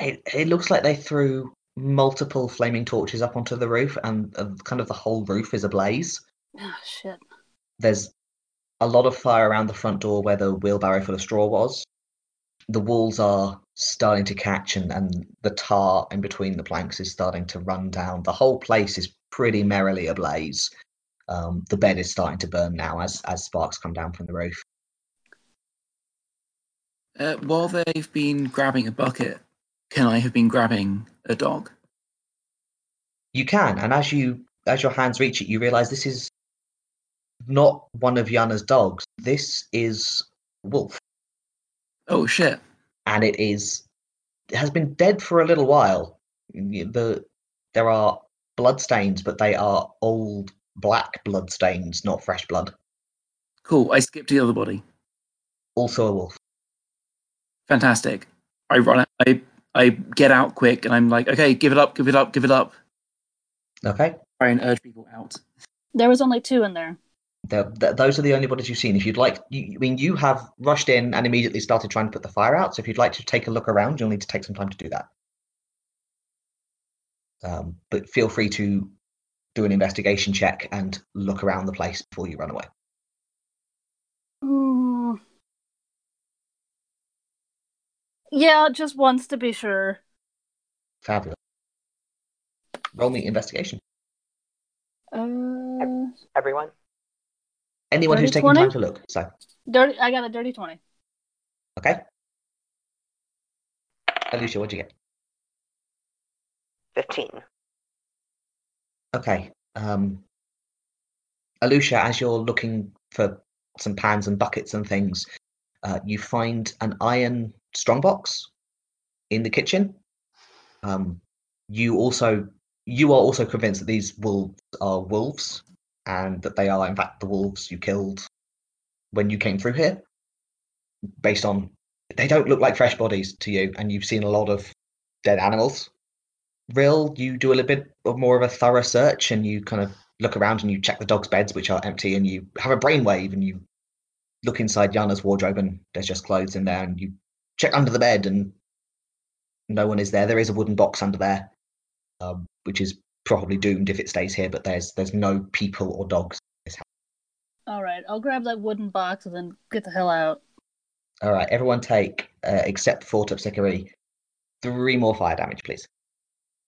It, 0.00 0.22
it 0.32 0.48
looks 0.48 0.70
like 0.70 0.82
they 0.82 0.96
threw 0.96 1.52
multiple 1.76 2.48
flaming 2.48 2.84
torches 2.84 3.22
up 3.22 3.36
onto 3.36 3.56
the 3.56 3.68
roof, 3.68 3.96
and 4.04 4.34
uh, 4.38 4.50
kind 4.64 4.80
of 4.80 4.88
the 4.88 4.94
whole 4.94 5.24
roof 5.24 5.54
is 5.54 5.64
ablaze. 5.64 6.20
ah, 6.58 6.78
shit? 6.84 7.18
There's 7.78 8.12
a 8.80 8.86
lot 8.86 9.06
of 9.06 9.16
fire 9.16 9.48
around 9.48 9.66
the 9.66 9.74
front 9.74 10.00
door 10.00 10.22
where 10.22 10.36
the 10.36 10.54
wheelbarrow 10.54 11.02
full 11.02 11.14
of 11.14 11.20
straw 11.20 11.46
was. 11.46 11.84
The 12.68 12.80
walls 12.80 13.18
are 13.18 13.60
starting 13.74 14.24
to 14.26 14.34
catch, 14.34 14.76
and, 14.76 14.92
and 14.92 15.26
the 15.42 15.50
tar 15.50 16.06
in 16.10 16.20
between 16.20 16.56
the 16.56 16.64
planks 16.64 17.00
is 17.00 17.10
starting 17.12 17.46
to 17.46 17.60
run 17.60 17.90
down. 17.90 18.22
The 18.22 18.32
whole 18.32 18.58
place 18.58 18.98
is 18.98 19.14
pretty 19.30 19.62
merrily 19.62 20.06
ablaze. 20.06 20.70
Um, 21.28 21.64
the 21.70 21.76
bed 21.76 21.98
is 21.98 22.10
starting 22.10 22.38
to 22.38 22.48
burn 22.48 22.74
now 22.74 23.00
as 23.00 23.22
as 23.26 23.44
sparks 23.44 23.78
come 23.78 23.92
down 23.92 24.12
from 24.12 24.26
the 24.26 24.34
roof. 24.34 24.62
Uh, 27.18 27.36
while 27.36 27.68
they've 27.68 28.12
been 28.12 28.44
grabbing 28.44 28.88
a 28.88 28.92
bucket, 28.92 29.38
can 29.90 30.06
I 30.06 30.18
have 30.18 30.32
been 30.32 30.48
grabbing 30.48 31.06
a 31.26 31.34
dog? 31.34 31.70
You 33.32 33.44
can, 33.44 33.78
and 33.78 33.92
as 33.92 34.12
you 34.12 34.44
as 34.66 34.82
your 34.82 34.92
hands 34.92 35.20
reach 35.20 35.40
it, 35.40 35.48
you 35.48 35.60
realize 35.60 35.90
this 35.90 36.06
is 36.06 36.28
not 37.46 37.86
one 38.00 38.16
of 38.18 38.30
Yana's 38.30 38.62
dogs. 38.62 39.04
This 39.18 39.66
is 39.72 40.22
Wolf, 40.62 40.98
Oh 42.08 42.26
shit! 42.26 42.60
and 43.06 43.22
it 43.24 43.38
is 43.38 43.84
it 44.50 44.56
has 44.56 44.70
been 44.70 44.94
dead 44.94 45.22
for 45.22 45.40
a 45.40 45.46
little 45.46 45.66
while. 45.66 46.20
The 46.52 47.24
there 47.72 47.90
are 47.90 48.20
blood 48.56 48.80
stains, 48.80 49.22
but 49.22 49.38
they 49.38 49.54
are 49.54 49.90
old 50.02 50.52
black 50.76 51.22
blood 51.24 51.50
stains, 51.50 52.04
not 52.04 52.24
fresh 52.24 52.46
blood. 52.46 52.74
Cool. 53.62 53.92
I 53.92 54.00
skipped 54.00 54.28
the 54.28 54.40
other 54.40 54.52
body. 54.52 54.82
Also 55.74 56.06
a 56.06 56.12
wolf. 56.12 56.36
Fantastic. 57.68 58.26
I 58.70 58.78
run. 58.78 59.00
out- 59.00 59.08
I 59.26 59.40
I 59.76 59.88
get 59.88 60.30
out 60.30 60.54
quick, 60.54 60.84
and 60.84 60.94
I'm 60.94 61.08
like, 61.08 61.26
okay, 61.26 61.52
give 61.52 61.72
it 61.72 61.78
up, 61.78 61.96
give 61.96 62.06
it 62.06 62.14
up, 62.14 62.32
give 62.32 62.44
it 62.44 62.50
up. 62.52 62.72
Okay, 63.84 64.14
Try 64.40 64.50
and 64.50 64.60
urge 64.62 64.80
people 64.82 65.06
out. 65.12 65.34
There 65.94 66.08
was 66.08 66.20
only 66.20 66.40
two 66.40 66.62
in 66.62 66.74
there. 66.74 66.96
They're- 67.48 67.72
those 67.92 68.18
are 68.18 68.22
the 68.22 68.34
only 68.34 68.46
bodies 68.46 68.68
you've 68.68 68.78
seen. 68.78 68.94
If 68.94 69.04
you'd 69.04 69.16
like, 69.16 69.38
you, 69.50 69.74
I 69.74 69.78
mean, 69.78 69.98
you 69.98 70.14
have 70.14 70.48
rushed 70.58 70.88
in 70.88 71.12
and 71.12 71.26
immediately 71.26 71.58
started 71.60 71.90
trying 71.90 72.06
to 72.06 72.12
put 72.12 72.22
the 72.22 72.28
fire 72.28 72.54
out. 72.54 72.74
So 72.76 72.80
if 72.80 72.88
you'd 72.88 72.98
like 72.98 73.12
to 73.14 73.24
take 73.24 73.48
a 73.48 73.50
look 73.50 73.68
around, 73.68 73.98
you'll 73.98 74.08
need 74.10 74.20
to 74.20 74.26
take 74.28 74.44
some 74.44 74.54
time 74.54 74.68
to 74.68 74.76
do 74.76 74.88
that. 74.90 75.08
Um, 77.42 77.76
but 77.90 78.08
feel 78.08 78.28
free 78.28 78.48
to 78.50 78.88
do 79.54 79.64
an 79.64 79.72
investigation 79.72 80.32
check 80.32 80.68
and 80.72 81.00
look 81.14 81.44
around 81.44 81.66
the 81.66 81.72
place 81.72 82.02
before 82.02 82.28
you 82.28 82.36
run 82.36 82.50
away. 82.50 82.64
Mm. 84.44 85.16
Yeah, 88.30 88.68
just 88.70 88.96
once 88.96 89.26
to 89.28 89.36
be 89.38 89.52
sure. 89.52 90.00
Fabulous. 91.02 91.36
Roll 92.94 93.10
me 93.10 93.24
investigation. 93.24 93.78
Uh, 95.12 96.06
Everyone? 96.36 96.70
Anyone 97.92 98.18
who's 98.18 98.30
taking 98.32 98.50
20? 98.50 98.60
time 98.60 98.70
to 98.70 98.78
look. 98.80 99.00
So, 99.08 99.30
dirty. 99.70 99.98
I 99.98 100.10
got 100.10 100.24
a 100.24 100.28
dirty 100.28 100.52
twenty. 100.52 100.80
okay. 101.78 102.00
Alusha, 104.32 104.58
what'd 104.58 104.72
you 104.72 104.82
get? 104.82 104.92
15. 106.94 107.42
Okay. 109.14 109.52
Um, 109.76 110.24
Alusha, 111.62 112.02
as 112.02 112.20
you're 112.20 112.38
looking 112.38 112.90
for 113.12 113.40
some 113.78 113.94
pans 113.94 114.26
and 114.26 114.38
buckets 114.38 114.74
and 114.74 114.86
things, 114.86 115.24
uh, 115.84 116.00
you 116.04 116.18
find 116.18 116.72
an 116.80 116.96
iron 117.00 117.52
strongbox 117.74 118.50
in 119.30 119.42
the 119.42 119.50
kitchen. 119.50 119.94
Um, 120.82 121.20
you 121.68 121.96
also 121.96 122.48
you 122.86 123.12
are 123.12 123.18
also 123.18 123.46
convinced 123.46 123.80
that 123.80 123.86
these 123.86 124.18
wolves 124.18 124.60
are 124.80 125.00
wolves, 125.00 125.62
and 126.06 126.42
that 126.42 126.56
they 126.56 126.68
are 126.68 126.86
in 126.86 126.96
fact 126.96 127.20
the 127.20 127.26
wolves 127.26 127.70
you 127.70 127.78
killed 127.78 128.26
when 129.12 129.30
you 129.30 129.38
came 129.38 129.58
through 129.58 129.72
here. 129.72 130.02
Based 131.22 131.44
on 131.44 131.70
they 132.16 132.26
don't 132.26 132.48
look 132.48 132.60
like 132.60 132.76
fresh 132.76 132.96
bodies 132.98 133.36
to 133.38 133.50
you, 133.50 133.72
and 133.78 133.92
you've 133.92 134.04
seen 134.04 134.24
a 134.24 134.28
lot 134.28 134.48
of 134.48 134.70
dead 135.22 135.38
animals. 135.38 135.90
Rill, 136.72 137.14
you 137.16 137.36
do 137.36 137.48
a 137.48 137.54
little 137.54 137.66
bit 137.66 137.92
of 138.04 138.18
more 138.18 138.36
of 138.36 138.42
a 138.42 138.48
thorough 138.48 138.82
search 138.82 139.30
and 139.30 139.46
you 139.46 139.62
kind 139.62 139.82
of 139.82 139.92
look 140.20 140.36
around 140.36 140.62
and 140.62 140.70
you 140.70 140.80
check 140.80 140.98
the 140.98 141.04
dogs' 141.04 141.28
beds, 141.28 141.54
which 141.54 141.70
are 141.70 141.80
empty, 141.84 142.14
and 142.14 142.26
you 142.26 142.46
have 142.58 142.72
a 142.72 142.76
brainwave 142.76 143.32
and 143.32 143.44
you 143.44 143.60
look 144.44 144.60
inside 144.60 144.92
Yana's 144.92 145.24
wardrobe 145.24 145.58
and 145.58 145.80
there's 145.92 146.06
just 146.06 146.24
clothes 146.24 146.56
in 146.56 146.64
there, 146.64 146.82
and 146.82 147.00
you 147.00 147.12
check 147.58 147.74
under 147.74 147.90
the 147.90 147.98
bed 147.98 148.26
and 148.26 148.52
no 149.68 149.86
one 149.86 149.98
is 149.98 150.10
there. 150.10 150.26
There 150.26 150.38
is 150.38 150.48
a 150.48 150.54
wooden 150.54 150.74
box 150.74 151.02
under 151.02 151.18
there, 151.18 151.50
um, 152.20 152.46
which 152.64 152.80
is 152.80 152.98
probably 153.24 153.56
doomed 153.56 153.90
if 153.90 153.98
it 153.98 154.08
stays 154.08 154.34
here, 154.34 154.50
but 154.50 154.64
there's 154.64 154.92
there's 154.92 155.14
no 155.14 155.46
people 155.52 155.92
or 155.92 156.06
dogs. 156.06 156.38
in 156.38 156.70
this 156.70 156.76
house. 156.76 156.84
All 157.66 157.82
right, 157.82 158.04
I'll 158.08 158.20
grab 158.20 158.44
that 158.44 158.60
wooden 158.60 158.90
box 158.90 159.26
and 159.26 159.34
then 159.34 159.56
get 159.70 159.84
the 159.84 159.90
hell 159.90 160.10
out. 160.10 160.42
All 161.22 161.32
right, 161.32 161.48
everyone 161.50 161.80
take, 161.80 162.28
uh, 162.46 162.62
except 162.64 163.04
for 163.04 163.24
Terpsichore, 163.24 163.88
three 164.62 164.96
more 164.96 165.14
fire 165.14 165.36
damage, 165.36 165.62
please. 165.64 165.86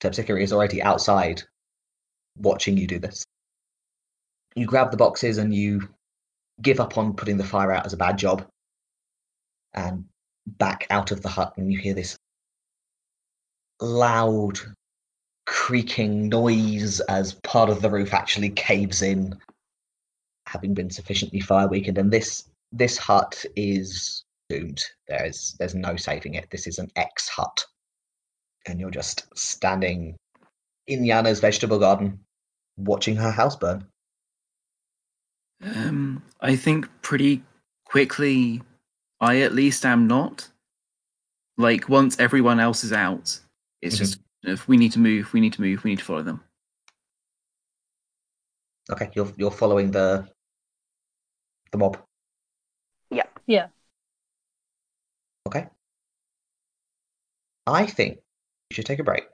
Terpsichore 0.01 0.41
is 0.41 0.53
already 0.53 0.83
outside 0.83 1.43
watching 2.37 2.77
you 2.77 2.87
do 2.87 2.99
this. 2.99 3.25
You 4.55 4.67
grab 4.67 4.91
the 4.91 4.97
boxes 4.97 5.39
and 5.39 5.55
you 5.55 5.89
give 6.63 6.81
up 6.81 6.97
on 6.97 7.15
putting 7.15 7.37
the 7.37 7.45
fire 7.45 7.73
out 7.73 7.87
as 7.87 7.93
a 7.93 7.99
bad 7.99 8.19
job 8.19 8.47
and 9.75 10.05
back 10.47 10.87
out 10.91 11.11
of 11.11 11.23
the 11.23 11.29
hut 11.29 11.55
and 11.57 11.73
you 11.73 11.79
hear 11.79 11.95
this 11.95 12.17
loud 13.81 14.59
creaking 15.45 16.29
noise 16.29 17.01
as 17.01 17.35
part 17.35 17.69
of 17.69 17.83
the 17.83 17.91
roof 17.91 18.15
actually 18.15 18.51
caves 18.51 19.03
in 19.03 19.35
having 20.47 20.73
been 20.73 20.91
sufficiently 20.91 21.41
fire 21.41 21.69
weakened 21.69 21.99
and 21.99 22.11
this 22.11 22.49
this 22.73 22.97
hut 22.97 23.45
is 23.55 24.25
doomed. 24.49 24.83
There's 25.09 25.57
there's 25.59 25.75
no 25.75 25.97
saving 25.97 26.35
it. 26.35 26.49
This 26.51 26.67
is 26.67 26.79
an 26.79 26.91
X 26.97 27.29
hut, 27.29 27.65
and 28.67 28.81
you're 28.81 28.91
just 28.91 29.25
standing 29.35 30.17
in 30.87 31.05
Yana's 31.05 31.41
vegetable 31.41 31.79
garden, 31.79 32.21
watching 32.77 33.17
her 33.17 33.31
house 33.31 33.57
burn. 33.57 33.87
Um, 35.63 36.23
I 36.41 36.57
think 36.57 36.89
pretty 37.03 37.43
quickly, 37.85 38.63
I 39.21 39.41
at 39.41 39.55
least 39.55 39.85
am 39.85 40.07
not. 40.07 40.51
Like 41.57 41.89
once 41.89 42.19
everyone 42.19 42.61
else 42.61 42.85
is 42.85 42.93
out, 42.93 43.41
it's 43.81 43.97
Mhm. 43.97 43.99
just 43.99 44.21
if 44.43 44.69
we 44.69 44.77
need 44.77 44.93
to 44.93 44.99
move, 44.99 45.33
we 45.33 45.41
need 45.41 45.55
to 45.55 45.63
move, 45.63 45.83
we 45.83 45.91
need 45.91 45.99
to 45.99 46.05
follow 46.05 46.23
them. 46.23 46.45
Okay, 48.91 49.11
you're 49.15 49.33
you're 49.37 49.51
following 49.51 49.91
the 49.91 50.29
the 51.73 51.79
mob. 51.79 51.99
Yeah. 53.11 53.27
Yeah. 53.47 53.69
Okay. 55.47 55.69
I 57.67 57.87
think 57.87 58.19
we 58.19 58.23
should 58.73 58.87
take 58.87 58.99
a 58.99 59.05
break. 59.05 59.25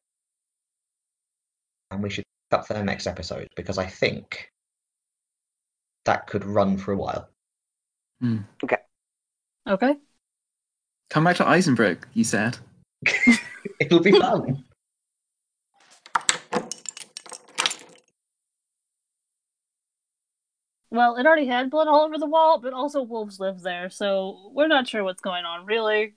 And 1.91 2.03
we 2.03 2.11
should 2.11 2.25
pick 2.51 2.59
up 2.59 2.67
for 2.67 2.75
the 2.75 2.83
next 2.83 3.07
episode 3.07 3.49
because 3.57 3.79
I 3.79 3.87
think 3.87 4.51
that 6.05 6.27
could 6.27 6.45
run 6.45 6.77
for 6.77 6.93
a 6.93 6.97
while. 6.97 7.29
Hmm. 8.21 8.39
Okay. 8.63 8.79
Okay. 9.69 9.97
Come 11.11 11.25
back 11.25 11.37
to 11.37 11.45
Eisenbrook, 11.45 12.05
you 12.15 12.25
said. 12.25 12.59
It'll 13.81 14.01
be 14.01 14.13
fun. 14.13 14.65
Well, 20.91 21.17
it 21.17 21.25
already 21.25 21.47
had 21.47 21.71
blood 21.71 21.89
all 21.89 22.03
over 22.03 22.19
the 22.19 22.27
wall, 22.27 22.61
but 22.61 22.75
also 22.75 23.03
wolves 23.03 23.41
live 23.41 23.63
there, 23.63 23.89
so 23.89 24.51
we're 24.53 24.69
not 24.69 24.87
sure 24.87 25.03
what's 25.03 25.23
going 25.23 25.47
on, 25.47 25.65
really. 25.65 26.17